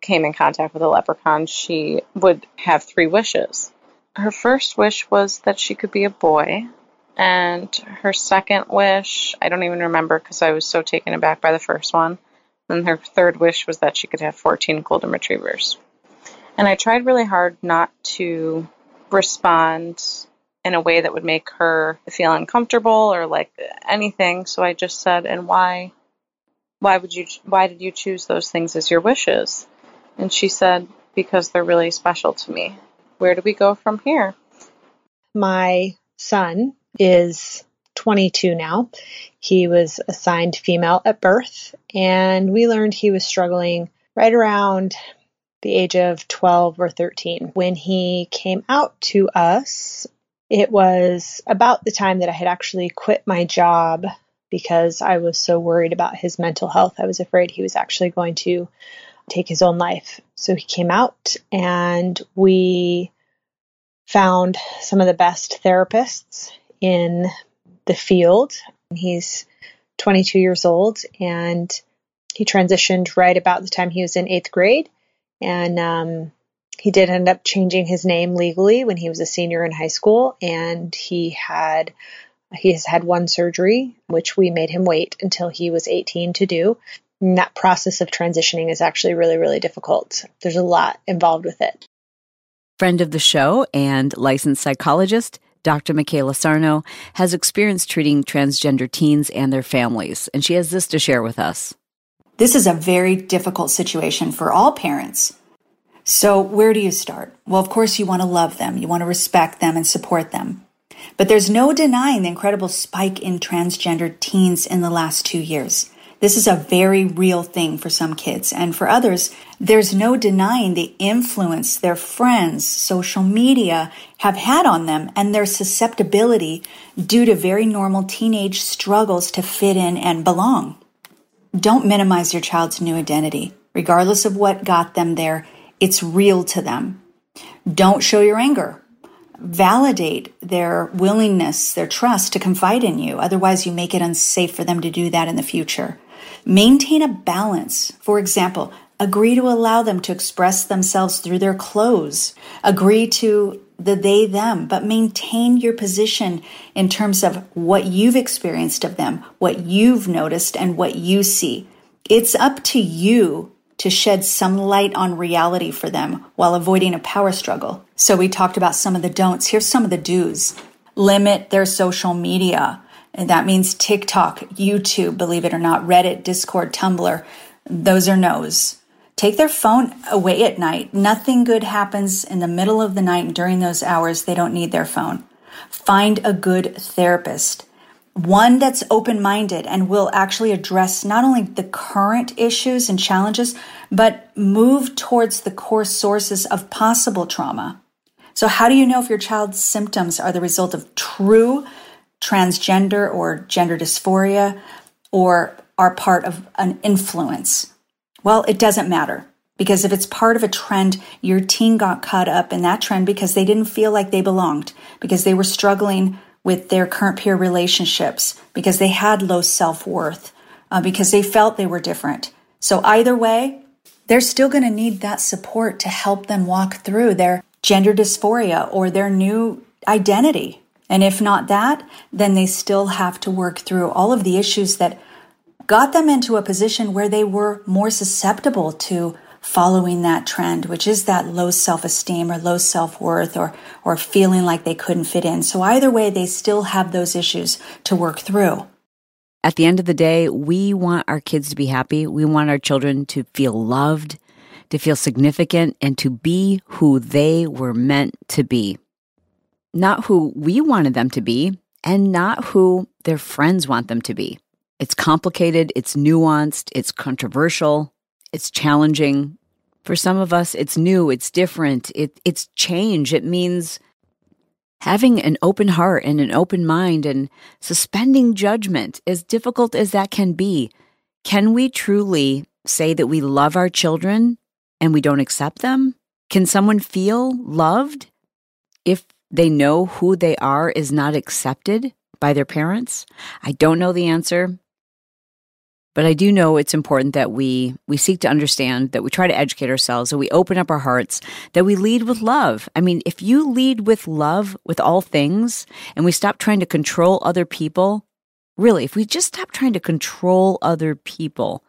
came 0.00 0.24
in 0.24 0.32
contact 0.32 0.74
with 0.74 0.82
a 0.82 0.88
leprechaun, 0.88 1.46
she 1.46 2.02
would 2.14 2.46
have 2.56 2.82
three 2.82 3.06
wishes. 3.06 3.72
Her 4.14 4.30
first 4.30 4.78
wish 4.78 5.10
was 5.10 5.40
that 5.40 5.58
she 5.58 5.74
could 5.74 5.90
be 5.90 6.04
a 6.04 6.10
boy. 6.10 6.66
And 7.16 7.74
her 8.02 8.12
second 8.12 8.66
wish, 8.68 9.34
I 9.40 9.48
don't 9.48 9.62
even 9.62 9.80
remember 9.80 10.18
because 10.18 10.42
I 10.42 10.52
was 10.52 10.66
so 10.66 10.82
taken 10.82 11.14
aback 11.14 11.40
by 11.40 11.52
the 11.52 11.58
first 11.58 11.94
one. 11.94 12.18
And 12.68 12.86
her 12.86 12.96
third 12.96 13.38
wish 13.38 13.66
was 13.66 13.78
that 13.78 13.96
she 13.96 14.06
could 14.06 14.20
have 14.20 14.36
14 14.36 14.82
golden 14.82 15.10
retrievers. 15.10 15.78
And 16.58 16.66
I 16.66 16.74
tried 16.74 17.06
really 17.06 17.24
hard 17.24 17.56
not 17.62 17.90
to 18.16 18.68
respond 19.10 20.02
in 20.64 20.74
a 20.74 20.80
way 20.80 21.00
that 21.00 21.14
would 21.14 21.24
make 21.24 21.48
her 21.58 21.98
feel 22.10 22.32
uncomfortable 22.32 23.14
or 23.14 23.26
like 23.26 23.52
anything. 23.88 24.46
So 24.46 24.62
I 24.62 24.72
just 24.72 25.00
said, 25.00 25.24
"And 25.26 25.46
why? 25.46 25.92
Why 26.80 26.98
would 26.98 27.14
you? 27.14 27.26
Why 27.44 27.68
did 27.68 27.80
you 27.80 27.92
choose 27.92 28.26
those 28.26 28.50
things 28.50 28.74
as 28.74 28.90
your 28.90 29.00
wishes?" 29.00 29.66
And 30.18 30.32
she 30.32 30.48
said, 30.48 30.88
"Because 31.14 31.50
they're 31.50 31.62
really 31.62 31.90
special 31.90 32.32
to 32.32 32.50
me." 32.50 32.76
Where 33.18 33.34
do 33.34 33.42
we 33.44 33.54
go 33.54 33.74
from 33.74 34.00
here? 34.00 34.34
My 35.34 35.96
son 36.16 36.74
is 36.98 37.64
22 37.94 38.54
now. 38.54 38.90
He 39.40 39.68
was 39.68 40.00
assigned 40.06 40.56
female 40.56 41.02
at 41.04 41.20
birth, 41.20 41.74
and 41.94 42.52
we 42.52 42.68
learned 42.68 42.94
he 42.94 43.10
was 43.10 43.24
struggling 43.24 43.90
right 44.14 44.32
around 44.32 44.94
the 45.62 45.74
age 45.74 45.96
of 45.96 46.28
12 46.28 46.78
or 46.78 46.88
13. 46.88 47.50
When 47.54 47.74
he 47.74 48.28
came 48.30 48.64
out 48.68 49.00
to 49.02 49.28
us, 49.30 50.06
it 50.48 50.70
was 50.70 51.40
about 51.46 51.84
the 51.84 51.90
time 51.90 52.20
that 52.20 52.28
I 52.28 52.32
had 52.32 52.48
actually 52.48 52.88
quit 52.88 53.22
my 53.26 53.44
job 53.44 54.06
because 54.50 55.02
I 55.02 55.18
was 55.18 55.38
so 55.38 55.58
worried 55.58 55.92
about 55.92 56.16
his 56.16 56.38
mental 56.38 56.68
health. 56.68 56.94
I 56.98 57.06
was 57.06 57.20
afraid 57.20 57.50
he 57.50 57.62
was 57.62 57.74
actually 57.74 58.10
going 58.10 58.36
to 58.36 58.68
take 59.28 59.48
his 59.48 59.62
own 59.62 59.76
life. 59.76 60.20
So 60.36 60.54
he 60.54 60.62
came 60.62 60.90
out 60.90 61.36
and 61.50 62.20
we 62.36 63.10
found 64.06 64.56
some 64.80 65.00
of 65.00 65.08
the 65.08 65.14
best 65.14 65.60
therapists 65.64 66.52
in 66.80 67.26
the 67.86 67.94
field. 67.94 68.52
He's 68.94 69.46
22 69.98 70.38
years 70.38 70.64
old 70.64 70.98
and 71.20 71.70
he 72.34 72.44
transitioned 72.44 73.16
right 73.16 73.36
about 73.36 73.62
the 73.62 73.68
time 73.68 73.90
he 73.90 74.02
was 74.02 74.16
in 74.16 74.28
eighth 74.28 74.50
grade. 74.50 74.88
And 75.40 75.78
um, 75.78 76.32
he 76.78 76.90
did 76.90 77.10
end 77.10 77.28
up 77.28 77.44
changing 77.44 77.86
his 77.86 78.04
name 78.04 78.34
legally 78.34 78.84
when 78.84 78.96
he 78.96 79.08
was 79.08 79.20
a 79.20 79.26
senior 79.26 79.64
in 79.64 79.72
high 79.72 79.88
school. 79.88 80.36
And 80.42 80.94
he 80.94 81.30
had 81.30 81.92
he 82.52 82.72
has 82.72 82.86
had 82.86 83.02
one 83.02 83.26
surgery, 83.26 83.96
which 84.06 84.36
we 84.36 84.50
made 84.50 84.70
him 84.70 84.84
wait 84.84 85.16
until 85.20 85.48
he 85.48 85.70
was 85.70 85.88
18 85.88 86.34
to 86.34 86.46
do. 86.46 86.78
And 87.20 87.38
that 87.38 87.54
process 87.54 88.00
of 88.00 88.08
transitioning 88.08 88.70
is 88.70 88.80
actually 88.80 89.14
really, 89.14 89.36
really 89.36 89.58
difficult. 89.58 90.24
There's 90.42 90.56
a 90.56 90.62
lot 90.62 91.00
involved 91.06 91.44
with 91.44 91.60
it. 91.60 91.86
Friend 92.78 93.00
of 93.00 93.10
the 93.10 93.18
show 93.18 93.66
and 93.72 94.16
licensed 94.16 94.62
psychologist, 94.62 95.40
Dr. 95.66 95.94
Michaela 95.94 96.32
Sarno 96.32 96.84
has 97.14 97.34
experience 97.34 97.86
treating 97.86 98.22
transgender 98.22 98.88
teens 98.88 99.30
and 99.30 99.52
their 99.52 99.64
families, 99.64 100.28
and 100.32 100.44
she 100.44 100.54
has 100.54 100.70
this 100.70 100.86
to 100.86 101.00
share 101.00 101.24
with 101.24 101.40
us. 101.40 101.74
This 102.36 102.54
is 102.54 102.68
a 102.68 102.72
very 102.72 103.16
difficult 103.16 103.72
situation 103.72 104.30
for 104.30 104.52
all 104.52 104.70
parents. 104.70 105.36
So, 106.04 106.40
where 106.40 106.72
do 106.72 106.78
you 106.78 106.92
start? 106.92 107.34
Well, 107.48 107.60
of 107.60 107.68
course, 107.68 107.98
you 107.98 108.06
want 108.06 108.22
to 108.22 108.28
love 108.28 108.58
them, 108.58 108.78
you 108.78 108.86
want 108.86 109.00
to 109.00 109.06
respect 109.06 109.58
them 109.58 109.76
and 109.76 109.84
support 109.84 110.30
them. 110.30 110.64
But 111.16 111.26
there's 111.26 111.50
no 111.50 111.72
denying 111.72 112.22
the 112.22 112.28
incredible 112.28 112.68
spike 112.68 113.18
in 113.18 113.40
transgender 113.40 114.14
teens 114.20 114.66
in 114.66 114.82
the 114.82 114.90
last 114.90 115.26
two 115.26 115.40
years. 115.40 115.90
This 116.18 116.36
is 116.36 116.46
a 116.46 116.56
very 116.56 117.04
real 117.04 117.42
thing 117.42 117.76
for 117.76 117.90
some 117.90 118.14
kids. 118.14 118.52
And 118.52 118.74
for 118.74 118.88
others, 118.88 119.34
there's 119.60 119.94
no 119.94 120.16
denying 120.16 120.74
the 120.74 120.94
influence 120.98 121.76
their 121.76 121.96
friends, 121.96 122.66
social 122.66 123.22
media 123.22 123.92
have 124.18 124.36
had 124.36 124.64
on 124.64 124.86
them 124.86 125.10
and 125.14 125.34
their 125.34 125.44
susceptibility 125.44 126.62
due 126.96 127.26
to 127.26 127.34
very 127.34 127.66
normal 127.66 128.02
teenage 128.02 128.60
struggles 128.62 129.30
to 129.32 129.42
fit 129.42 129.76
in 129.76 129.98
and 129.98 130.24
belong. 130.24 130.78
Don't 131.54 131.86
minimize 131.86 132.32
your 132.32 132.42
child's 132.42 132.80
new 132.80 132.94
identity. 132.94 133.52
Regardless 133.74 134.24
of 134.24 134.36
what 134.36 134.64
got 134.64 134.94
them 134.94 135.16
there, 135.16 135.46
it's 135.80 136.02
real 136.02 136.44
to 136.44 136.62
them. 136.62 137.02
Don't 137.70 138.02
show 138.02 138.22
your 138.22 138.38
anger. 138.38 138.82
Validate 139.38 140.34
their 140.40 140.86
willingness, 140.94 141.74
their 141.74 141.86
trust 141.86 142.32
to 142.32 142.38
confide 142.38 142.82
in 142.82 142.98
you. 142.98 143.18
Otherwise, 143.18 143.66
you 143.66 143.72
make 143.72 143.94
it 143.94 144.00
unsafe 144.00 144.54
for 144.54 144.64
them 144.64 144.80
to 144.80 144.90
do 144.90 145.10
that 145.10 145.28
in 145.28 145.36
the 145.36 145.42
future. 145.42 145.98
Maintain 146.48 147.02
a 147.02 147.08
balance. 147.08 147.92
For 148.00 148.20
example, 148.20 148.72
agree 149.00 149.34
to 149.34 149.48
allow 149.48 149.82
them 149.82 149.98
to 150.02 150.12
express 150.12 150.62
themselves 150.62 151.18
through 151.18 151.40
their 151.40 151.54
clothes. 151.54 152.36
Agree 152.62 153.08
to 153.08 153.60
the 153.78 153.96
they 153.96 154.26
them, 154.26 154.68
but 154.68 154.84
maintain 154.84 155.56
your 155.56 155.72
position 155.72 156.42
in 156.74 156.88
terms 156.88 157.24
of 157.24 157.44
what 157.54 157.84
you've 157.84 158.14
experienced 158.14 158.84
of 158.84 158.96
them, 158.96 159.24
what 159.38 159.58
you've 159.60 160.06
noticed, 160.06 160.56
and 160.56 160.76
what 160.76 160.94
you 160.94 161.24
see. 161.24 161.66
It's 162.08 162.36
up 162.36 162.62
to 162.64 162.78
you 162.78 163.52
to 163.78 163.90
shed 163.90 164.24
some 164.24 164.56
light 164.56 164.94
on 164.94 165.18
reality 165.18 165.72
for 165.72 165.90
them 165.90 166.24
while 166.36 166.54
avoiding 166.54 166.94
a 166.94 167.00
power 167.00 167.32
struggle. 167.32 167.84
So 167.96 168.16
we 168.16 168.28
talked 168.28 168.56
about 168.56 168.76
some 168.76 168.94
of 168.94 169.02
the 169.02 169.10
don'ts. 169.10 169.48
Here's 169.48 169.66
some 169.66 169.84
of 169.84 169.90
the 169.90 169.98
do's. 169.98 170.54
Limit 170.94 171.50
their 171.50 171.66
social 171.66 172.14
media. 172.14 172.80
And 173.16 173.28
that 173.28 173.46
means 173.46 173.74
TikTok, 173.74 174.40
YouTube, 174.50 175.18
believe 175.18 175.44
it 175.44 175.52
or 175.52 175.58
not, 175.58 175.84
Reddit, 175.84 176.22
Discord, 176.22 176.72
Tumblr. 176.72 177.24
Those 177.68 178.08
are 178.08 178.16
no's. 178.16 178.80
Take 179.16 179.36
their 179.36 179.48
phone 179.48 179.94
away 180.10 180.44
at 180.44 180.58
night. 180.58 180.94
Nothing 180.94 181.42
good 181.42 181.64
happens 181.64 182.22
in 182.22 182.38
the 182.38 182.46
middle 182.46 182.80
of 182.80 182.94
the 182.94 183.02
night 183.02 183.34
during 183.34 183.58
those 183.58 183.82
hours. 183.82 184.24
They 184.24 184.34
don't 184.34 184.54
need 184.54 184.70
their 184.70 184.84
phone. 184.84 185.24
Find 185.70 186.20
a 186.22 186.32
good 186.32 186.76
therapist 186.76 187.66
one 188.16 188.58
that's 188.58 188.82
open 188.90 189.20
minded 189.20 189.66
and 189.66 189.90
will 189.90 190.08
actually 190.12 190.50
address 190.50 191.04
not 191.04 191.22
only 191.22 191.42
the 191.42 191.62
current 191.62 192.32
issues 192.38 192.88
and 192.88 192.98
challenges, 192.98 193.54
but 193.92 194.34
move 194.34 194.96
towards 194.96 195.42
the 195.42 195.50
core 195.50 195.84
sources 195.84 196.46
of 196.46 196.70
possible 196.70 197.26
trauma. 197.26 197.80
So, 198.32 198.48
how 198.48 198.68
do 198.68 198.74
you 198.74 198.86
know 198.86 199.02
if 199.02 199.10
your 199.10 199.18
child's 199.18 199.62
symptoms 199.62 200.18
are 200.18 200.32
the 200.32 200.40
result 200.40 200.72
of 200.72 200.94
true 200.94 201.66
transgender 202.20 203.12
or 203.12 203.38
gender 203.48 203.78
dysphoria 203.78 204.60
or 205.10 205.56
are 205.78 205.94
part 205.94 206.24
of 206.24 206.46
an 206.56 206.78
influence? 206.82 207.72
Well, 208.22 208.44
it 208.48 208.58
doesn't 208.58 208.88
matter 208.88 209.26
because 209.58 209.84
if 209.84 209.92
it's 209.92 210.06
part 210.06 210.36
of 210.36 210.42
a 210.42 210.48
trend, 210.48 211.02
your 211.20 211.40
teen 211.40 211.76
got 211.76 212.02
caught 212.02 212.28
up 212.28 212.52
in 212.52 212.62
that 212.62 212.80
trend 212.80 213.06
because 213.06 213.34
they 213.34 213.44
didn't 213.44 213.66
feel 213.66 213.90
like 213.90 214.10
they 214.10 214.20
belonged, 214.20 214.72
because 215.00 215.24
they 215.24 215.34
were 215.34 215.44
struggling 215.44 216.18
with 216.44 216.68
their 216.68 216.86
current 216.86 217.18
peer 217.18 217.36
relationships 217.36 218.40
because 218.52 218.78
they 218.78 218.88
had 218.88 219.22
low 219.22 219.40
self 219.40 219.86
worth, 219.86 220.32
uh, 220.70 220.80
because 220.80 221.10
they 221.10 221.22
felt 221.22 221.56
they 221.56 221.66
were 221.66 221.80
different. 221.80 222.32
So, 222.60 222.80
either 222.84 223.16
way, 223.16 223.62
they're 224.06 224.20
still 224.20 224.48
going 224.48 224.64
to 224.64 224.70
need 224.70 225.00
that 225.00 225.20
support 225.20 225.78
to 225.80 225.88
help 225.88 226.26
them 226.26 226.46
walk 226.46 226.76
through 226.76 227.14
their 227.14 227.42
gender 227.62 227.92
dysphoria 227.92 228.68
or 228.72 228.90
their 228.90 229.10
new 229.10 229.64
identity. 229.88 230.62
And 230.88 231.02
if 231.02 231.20
not 231.20 231.48
that, 231.48 231.88
then 232.12 232.34
they 232.34 232.46
still 232.46 232.86
have 232.86 233.18
to 233.20 233.30
work 233.30 233.58
through 233.58 233.90
all 233.90 234.12
of 234.12 234.24
the 234.24 234.38
issues 234.38 234.76
that 234.76 235.00
got 235.66 235.92
them 235.92 236.08
into 236.08 236.36
a 236.36 236.42
position 236.42 236.94
where 236.94 237.08
they 237.08 237.24
were 237.24 237.62
more 237.66 237.90
susceptible 237.90 238.72
to 238.72 239.16
following 239.40 240.02
that 240.02 240.26
trend, 240.26 240.66
which 240.66 240.86
is 240.86 241.04
that 241.04 241.26
low 241.26 241.50
self-esteem 241.50 242.30
or 242.30 242.38
low 242.38 242.58
self-worth 242.58 243.36
or, 243.36 243.54
or 243.84 243.96
feeling 243.96 244.44
like 244.44 244.64
they 244.64 244.74
couldn't 244.74 245.04
fit 245.04 245.24
in. 245.24 245.42
So 245.42 245.62
either 245.62 245.90
way, 245.90 246.10
they 246.10 246.26
still 246.26 246.62
have 246.64 246.90
those 246.90 247.14
issues 247.14 247.58
to 247.84 247.94
work 247.94 248.18
through. 248.18 248.66
At 249.44 249.54
the 249.54 249.64
end 249.64 249.78
of 249.78 249.86
the 249.86 249.94
day, 249.94 250.28
we 250.28 250.74
want 250.74 251.04
our 251.06 251.20
kids 251.20 251.50
to 251.50 251.56
be 251.56 251.66
happy. 251.66 252.06
We 252.08 252.24
want 252.24 252.50
our 252.50 252.58
children 252.58 253.06
to 253.06 253.22
feel 253.34 253.52
loved, 253.52 254.18
to 254.70 254.78
feel 254.78 254.96
significant, 254.96 255.76
and 255.80 255.96
to 255.98 256.10
be 256.10 256.60
who 256.66 256.98
they 256.98 257.46
were 257.46 257.72
meant 257.72 258.16
to 258.28 258.42
be. 258.42 258.78
Not 259.76 260.06
who 260.06 260.32
we 260.34 260.62
wanted 260.62 260.94
them 260.94 261.10
to 261.10 261.20
be, 261.20 261.58
and 261.84 262.10
not 262.10 262.44
who 262.44 262.88
their 263.04 263.18
friends 263.18 263.68
want 263.68 263.88
them 263.88 264.00
to 264.02 264.14
be. 264.14 264.38
It's 264.78 264.94
complicated, 264.94 265.70
it's 265.76 265.94
nuanced, 265.94 266.70
it's 266.74 266.90
controversial, 266.90 267.92
it's 268.32 268.50
challenging. 268.50 269.36
For 269.84 269.94
some 269.94 270.16
of 270.16 270.32
us, 270.32 270.54
it's 270.54 270.78
new, 270.78 271.10
it's 271.10 271.30
different, 271.30 271.92
it, 271.94 272.18
it's 272.24 272.48
change. 272.56 273.12
It 273.12 273.22
means 273.22 273.78
having 274.80 275.20
an 275.20 275.36
open 275.42 275.68
heart 275.68 276.04
and 276.04 276.22
an 276.22 276.32
open 276.32 276.64
mind 276.64 277.04
and 277.04 277.28
suspending 277.60 278.34
judgment, 278.34 279.02
as 279.06 279.22
difficult 279.22 279.74
as 279.74 279.90
that 279.90 280.10
can 280.10 280.32
be. 280.32 280.70
Can 281.22 281.52
we 281.52 281.68
truly 281.68 282.46
say 282.64 282.94
that 282.94 283.08
we 283.08 283.20
love 283.20 283.56
our 283.56 283.68
children 283.68 284.38
and 284.80 284.94
we 284.94 285.02
don't 285.02 285.20
accept 285.20 285.60
them? 285.60 285.96
Can 286.30 286.46
someone 286.46 286.78
feel 286.78 287.36
loved 287.44 288.06
if 288.86 289.04
they 289.30 289.50
know 289.50 289.86
who 289.86 290.16
they 290.16 290.36
are 290.36 290.70
is 290.70 290.92
not 290.92 291.14
accepted 291.14 291.92
by 292.20 292.32
their 292.32 292.44
parents? 292.44 293.06
I 293.42 293.52
don't 293.52 293.78
know 293.78 293.92
the 293.92 294.06
answer. 294.06 294.58
But 295.96 296.04
I 296.04 296.12
do 296.12 296.30
know 296.30 296.58
it's 296.58 296.74
important 296.74 297.14
that 297.14 297.32
we 297.32 297.74
we 297.88 297.96
seek 297.96 298.20
to 298.20 298.28
understand, 298.28 298.92
that 298.92 299.02
we 299.02 299.08
try 299.08 299.26
to 299.26 299.36
educate 299.36 299.70
ourselves, 299.70 300.10
that 300.10 300.18
we 300.18 300.28
open 300.28 300.58
up 300.58 300.70
our 300.70 300.80
hearts, 300.80 301.22
that 301.54 301.64
we 301.64 301.74
lead 301.74 302.02
with 302.02 302.20
love. 302.20 302.68
I 302.76 302.82
mean, 302.82 303.00
if 303.06 303.22
you 303.22 303.50
lead 303.50 303.86
with 303.86 304.06
love 304.06 304.58
with 304.66 304.78
all 304.78 305.00
things 305.00 305.64
and 305.96 306.04
we 306.04 306.12
stop 306.12 306.36
trying 306.36 306.60
to 306.60 306.66
control 306.66 307.18
other 307.22 307.46
people, 307.46 308.04
really, 308.58 308.84
if 308.84 308.94
we 308.94 309.06
just 309.06 309.28
stop 309.28 309.52
trying 309.52 309.72
to 309.72 309.80
control 309.80 310.58
other 310.60 310.94
people 310.94 311.64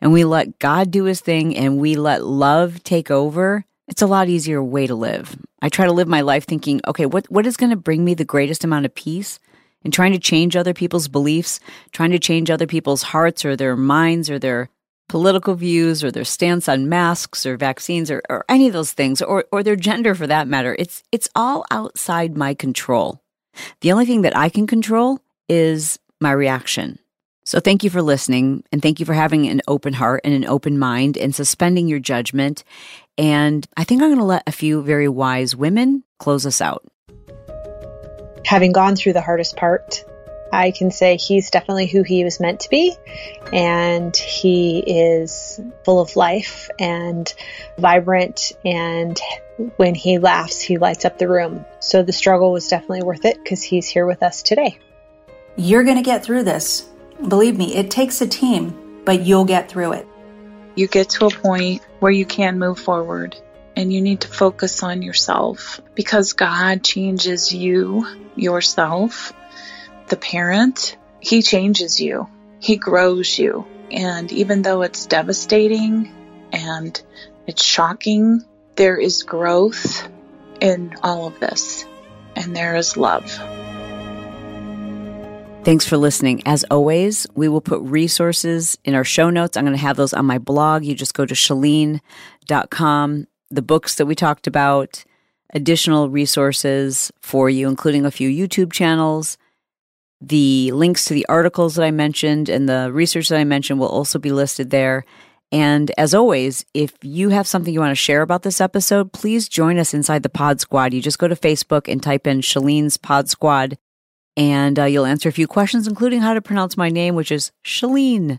and 0.00 0.12
we 0.12 0.22
let 0.22 0.60
God 0.60 0.92
do 0.92 1.02
his 1.04 1.20
thing 1.20 1.56
and 1.56 1.78
we 1.78 1.96
let 1.96 2.24
love 2.24 2.84
take 2.84 3.10
over, 3.10 3.64
it's 3.88 4.02
a 4.02 4.06
lot 4.06 4.28
easier 4.28 4.62
way 4.62 4.86
to 4.86 4.94
live. 4.94 5.36
I 5.60 5.68
try 5.68 5.86
to 5.86 5.92
live 5.92 6.08
my 6.08 6.20
life 6.20 6.44
thinking, 6.46 6.80
okay, 6.86 7.06
what, 7.06 7.30
what 7.30 7.46
is 7.46 7.56
going 7.56 7.70
to 7.70 7.76
bring 7.76 8.04
me 8.04 8.14
the 8.14 8.24
greatest 8.24 8.64
amount 8.64 8.86
of 8.86 8.94
peace? 8.94 9.38
and 9.84 9.92
trying 9.92 10.12
to 10.12 10.18
change 10.18 10.56
other 10.56 10.74
people's 10.74 11.08
beliefs, 11.08 11.60
trying 11.92 12.10
to 12.10 12.18
change 12.18 12.50
other 12.50 12.66
people's 12.66 13.02
hearts 13.02 13.44
or 13.44 13.56
their 13.56 13.76
minds 13.76 14.30
or 14.30 14.38
their 14.38 14.68
political 15.08 15.54
views 15.54 16.02
or 16.02 16.10
their 16.10 16.24
stance 16.24 16.68
on 16.68 16.88
masks 16.88 17.44
or 17.44 17.56
vaccines 17.56 18.10
or, 18.10 18.22
or 18.30 18.44
any 18.48 18.66
of 18.66 18.72
those 18.72 18.92
things 18.92 19.20
or, 19.20 19.44
or 19.52 19.62
their 19.62 19.76
gender 19.76 20.14
for 20.14 20.26
that 20.26 20.48
matter. 20.48 20.74
It's, 20.78 21.02
it's 21.12 21.28
all 21.34 21.64
outside 21.70 22.36
my 22.36 22.54
control. 22.54 23.20
The 23.80 23.92
only 23.92 24.06
thing 24.06 24.22
that 24.22 24.36
I 24.36 24.48
can 24.48 24.66
control 24.66 25.18
is 25.48 25.98
my 26.20 26.32
reaction. 26.32 26.98
So 27.44 27.60
thank 27.60 27.84
you 27.84 27.90
for 27.90 28.02
listening 28.02 28.64
and 28.72 28.80
thank 28.80 29.00
you 29.00 29.06
for 29.06 29.14
having 29.14 29.48
an 29.48 29.62
open 29.66 29.92
heart 29.94 30.22
and 30.24 30.34
an 30.34 30.44
open 30.44 30.78
mind 30.78 31.16
and 31.16 31.34
suspending 31.34 31.88
your 31.88 31.98
judgment. 31.98 32.64
And 33.18 33.66
I 33.76 33.84
think 33.84 34.02
I'm 34.02 34.08
going 34.08 34.18
to 34.18 34.24
let 34.24 34.44
a 34.46 34.52
few 34.52 34.82
very 34.82 35.08
wise 35.08 35.54
women 35.56 36.04
close 36.18 36.46
us 36.46 36.60
out 36.60 36.84
having 38.44 38.72
gone 38.72 38.96
through 38.96 39.14
the 39.14 39.20
hardest 39.20 39.56
part, 39.56 40.04
I 40.52 40.72
can 40.72 40.90
say 40.90 41.16
he's 41.16 41.50
definitely 41.50 41.86
who 41.86 42.02
he 42.02 42.24
was 42.24 42.38
meant 42.38 42.60
to 42.60 42.68
be. 42.68 42.94
And 43.52 44.14
he 44.14 44.80
is 44.80 45.58
full 45.84 46.00
of 46.00 46.14
life 46.16 46.68
and 46.78 47.32
vibrant. 47.78 48.52
And 48.64 49.18
when 49.76 49.94
he 49.94 50.18
laughs, 50.18 50.60
he 50.60 50.76
lights 50.76 51.06
up 51.06 51.18
the 51.18 51.28
room. 51.28 51.64
So 51.80 52.02
the 52.02 52.12
struggle 52.12 52.52
was 52.52 52.68
definitely 52.68 53.02
worth 53.02 53.24
it 53.24 53.38
because 53.42 53.62
he's 53.62 53.88
here 53.88 54.04
with 54.06 54.22
us 54.22 54.42
today. 54.42 54.78
You're 55.56 55.84
going 55.84 55.96
to 55.96 56.02
get 56.02 56.22
through 56.22 56.44
this. 56.44 56.86
Believe 57.28 57.56
me, 57.56 57.76
it 57.76 57.90
takes 57.90 58.20
a 58.20 58.26
team, 58.26 59.02
but 59.04 59.22
you'll 59.22 59.44
get 59.44 59.68
through 59.68 59.92
it. 59.92 60.08
You 60.74 60.88
get 60.88 61.10
to 61.10 61.26
a 61.26 61.30
point 61.30 61.82
where 62.00 62.10
you 62.10 62.26
can 62.26 62.58
move 62.58 62.78
forward 62.78 63.36
and 63.76 63.92
you 63.92 64.00
need 64.00 64.22
to 64.22 64.28
focus 64.28 64.82
on 64.82 65.02
yourself 65.02 65.80
because 65.94 66.32
God 66.32 66.82
changes 66.82 67.52
you, 67.52 68.06
yourself, 68.34 69.32
the 70.08 70.16
parent. 70.16 70.96
He 71.20 71.42
changes 71.42 72.00
you, 72.00 72.28
He 72.58 72.76
grows 72.76 73.38
you. 73.38 73.66
And 73.90 74.32
even 74.32 74.62
though 74.62 74.82
it's 74.82 75.06
devastating 75.06 76.12
and 76.52 77.00
it's 77.46 77.62
shocking, 77.62 78.42
there 78.76 78.96
is 78.96 79.22
growth 79.22 80.08
in 80.60 80.94
all 81.02 81.26
of 81.26 81.40
this, 81.40 81.84
and 82.36 82.56
there 82.56 82.76
is 82.76 82.96
love. 82.96 83.38
Thanks 85.64 85.86
for 85.86 85.96
listening. 85.96 86.42
As 86.44 86.64
always, 86.70 87.26
we 87.34 87.48
will 87.48 87.60
put 87.60 87.80
resources 87.82 88.76
in 88.84 88.94
our 88.94 89.04
show 89.04 89.30
notes. 89.30 89.56
I'm 89.56 89.64
going 89.64 89.76
to 89.76 89.82
have 89.82 89.96
those 89.96 90.12
on 90.12 90.26
my 90.26 90.38
blog. 90.38 90.84
You 90.84 90.94
just 90.94 91.14
go 91.14 91.24
to 91.24 91.34
chalene.com 91.34 93.26
the 93.52 93.62
books 93.62 93.96
that 93.96 94.06
we 94.06 94.14
talked 94.14 94.46
about, 94.46 95.04
additional 95.54 96.08
resources 96.08 97.12
for 97.20 97.50
you, 97.50 97.68
including 97.68 98.06
a 98.06 98.10
few 98.10 98.28
YouTube 98.28 98.72
channels. 98.72 99.36
The 100.20 100.72
links 100.72 101.04
to 101.06 101.14
the 101.14 101.26
articles 101.28 101.74
that 101.74 101.84
I 101.84 101.90
mentioned 101.90 102.48
and 102.48 102.68
the 102.68 102.90
research 102.92 103.28
that 103.28 103.38
I 103.38 103.44
mentioned 103.44 103.78
will 103.78 103.88
also 103.88 104.18
be 104.18 104.32
listed 104.32 104.70
there. 104.70 105.04
And 105.50 105.92
as 105.98 106.14
always, 106.14 106.64
if 106.72 106.94
you 107.02 107.28
have 107.28 107.46
something 107.46 107.74
you 107.74 107.80
want 107.80 107.90
to 107.90 107.94
share 107.94 108.22
about 108.22 108.42
this 108.42 108.60
episode, 108.60 109.12
please 109.12 109.48
join 109.48 109.78
us 109.78 109.92
inside 109.92 110.22
the 110.22 110.30
Pod 110.30 110.60
Squad. 110.60 110.94
You 110.94 111.02
just 111.02 111.18
go 111.18 111.28
to 111.28 111.36
Facebook 111.36 111.92
and 111.92 112.02
type 112.02 112.26
in 112.26 112.40
Chalene's 112.40 112.96
Pod 112.96 113.28
Squad, 113.28 113.76
and 114.36 114.78
uh, 114.78 114.84
you'll 114.84 115.06
answer 115.06 115.28
a 115.28 115.32
few 115.32 115.46
questions, 115.46 115.86
including 115.86 116.20
how 116.20 116.34
to 116.34 116.42
pronounce 116.42 116.76
my 116.76 116.88
name, 116.88 117.14
which 117.14 117.32
is 117.32 117.52
Chalene 117.64 118.38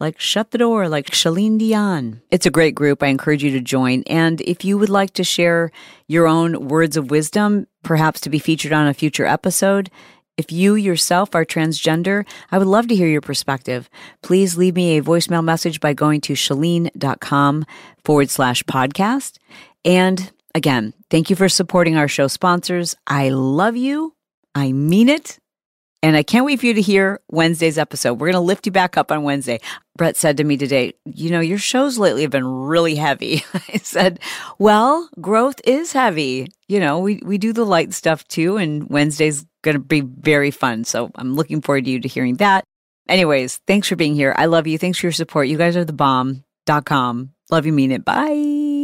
like 0.00 0.20
Shut 0.20 0.50
the 0.50 0.58
Door, 0.58 0.88
like 0.88 1.14
Celine 1.14 1.58
Dion. 1.58 2.20
It's 2.30 2.46
a 2.46 2.50
great 2.50 2.74
group. 2.74 3.02
I 3.02 3.06
encourage 3.06 3.42
you 3.42 3.50
to 3.52 3.60
join. 3.60 4.02
And 4.06 4.40
if 4.42 4.64
you 4.64 4.76
would 4.76 4.88
like 4.88 5.12
to 5.14 5.24
share 5.24 5.70
your 6.08 6.26
own 6.26 6.68
words 6.68 6.96
of 6.96 7.10
wisdom, 7.10 7.66
perhaps 7.82 8.20
to 8.22 8.30
be 8.30 8.38
featured 8.38 8.72
on 8.72 8.86
a 8.86 8.94
future 8.94 9.26
episode, 9.26 9.90
if 10.36 10.50
you 10.50 10.74
yourself 10.74 11.34
are 11.34 11.44
transgender, 11.44 12.26
I 12.50 12.58
would 12.58 12.66
love 12.66 12.88
to 12.88 12.96
hear 12.96 13.06
your 13.06 13.20
perspective. 13.20 13.88
Please 14.22 14.58
leave 14.58 14.74
me 14.74 14.98
a 14.98 15.02
voicemail 15.02 15.44
message 15.44 15.78
by 15.78 15.92
going 15.94 16.20
to 16.22 16.32
chalene.com 16.32 17.64
forward 18.04 18.30
slash 18.30 18.64
podcast. 18.64 19.38
And 19.84 20.32
again, 20.54 20.92
thank 21.08 21.30
you 21.30 21.36
for 21.36 21.48
supporting 21.48 21.96
our 21.96 22.08
show 22.08 22.26
sponsors. 22.26 22.96
I 23.06 23.28
love 23.28 23.76
you. 23.76 24.13
I 24.54 24.72
mean 24.72 25.08
it 25.08 25.38
And 26.02 26.16
I 26.16 26.22
can't 26.22 26.44
wait 26.44 26.60
for 26.60 26.66
you 26.66 26.74
to 26.74 26.82
hear 26.82 27.20
Wednesday's 27.30 27.78
episode. 27.78 28.14
We're 28.14 28.26
going 28.26 28.34
to 28.34 28.40
lift 28.40 28.66
you 28.66 28.72
back 28.72 28.98
up 28.98 29.10
on 29.10 29.22
Wednesday. 29.22 29.58
Brett 29.96 30.16
said 30.16 30.36
to 30.36 30.44
me 30.44 30.56
today, 30.58 30.92
You 31.06 31.30
know, 31.30 31.40
your 31.40 31.58
shows 31.58 31.98
lately 31.98 32.22
have 32.22 32.30
been 32.30 32.46
really 32.46 32.94
heavy. 32.94 33.42
I 33.54 33.78
said, 33.78 34.20
Well, 34.58 35.08
growth 35.20 35.60
is 35.64 35.92
heavy. 35.92 36.48
You 36.68 36.80
know, 36.80 36.98
we, 36.98 37.20
we 37.24 37.38
do 37.38 37.52
the 37.52 37.64
light 37.64 37.94
stuff 37.94 38.26
too, 38.28 38.58
and 38.58 38.88
Wednesday's 38.90 39.46
going 39.62 39.76
to 39.76 39.80
be 39.80 40.02
very 40.02 40.50
fun. 40.50 40.84
So 40.84 41.10
I'm 41.14 41.34
looking 41.34 41.62
forward 41.62 41.86
to 41.86 41.90
you 41.90 42.00
to 42.00 42.08
hearing 42.08 42.36
that. 42.36 42.64
Anyways, 43.08 43.60
thanks 43.66 43.88
for 43.88 43.96
being 43.96 44.14
here. 44.14 44.34
I 44.36 44.46
love 44.46 44.66
you. 44.66 44.78
Thanks 44.78 44.98
for 44.98 45.06
your 45.06 45.12
support. 45.12 45.48
You 45.48 45.58
guys 45.58 45.76
are 45.76 45.84
the 45.84 45.92
bomb.com. 45.92 47.30
Love 47.50 47.66
you, 47.66 47.72
mean 47.72 47.92
it. 47.92 48.04
Bye. 48.04 48.83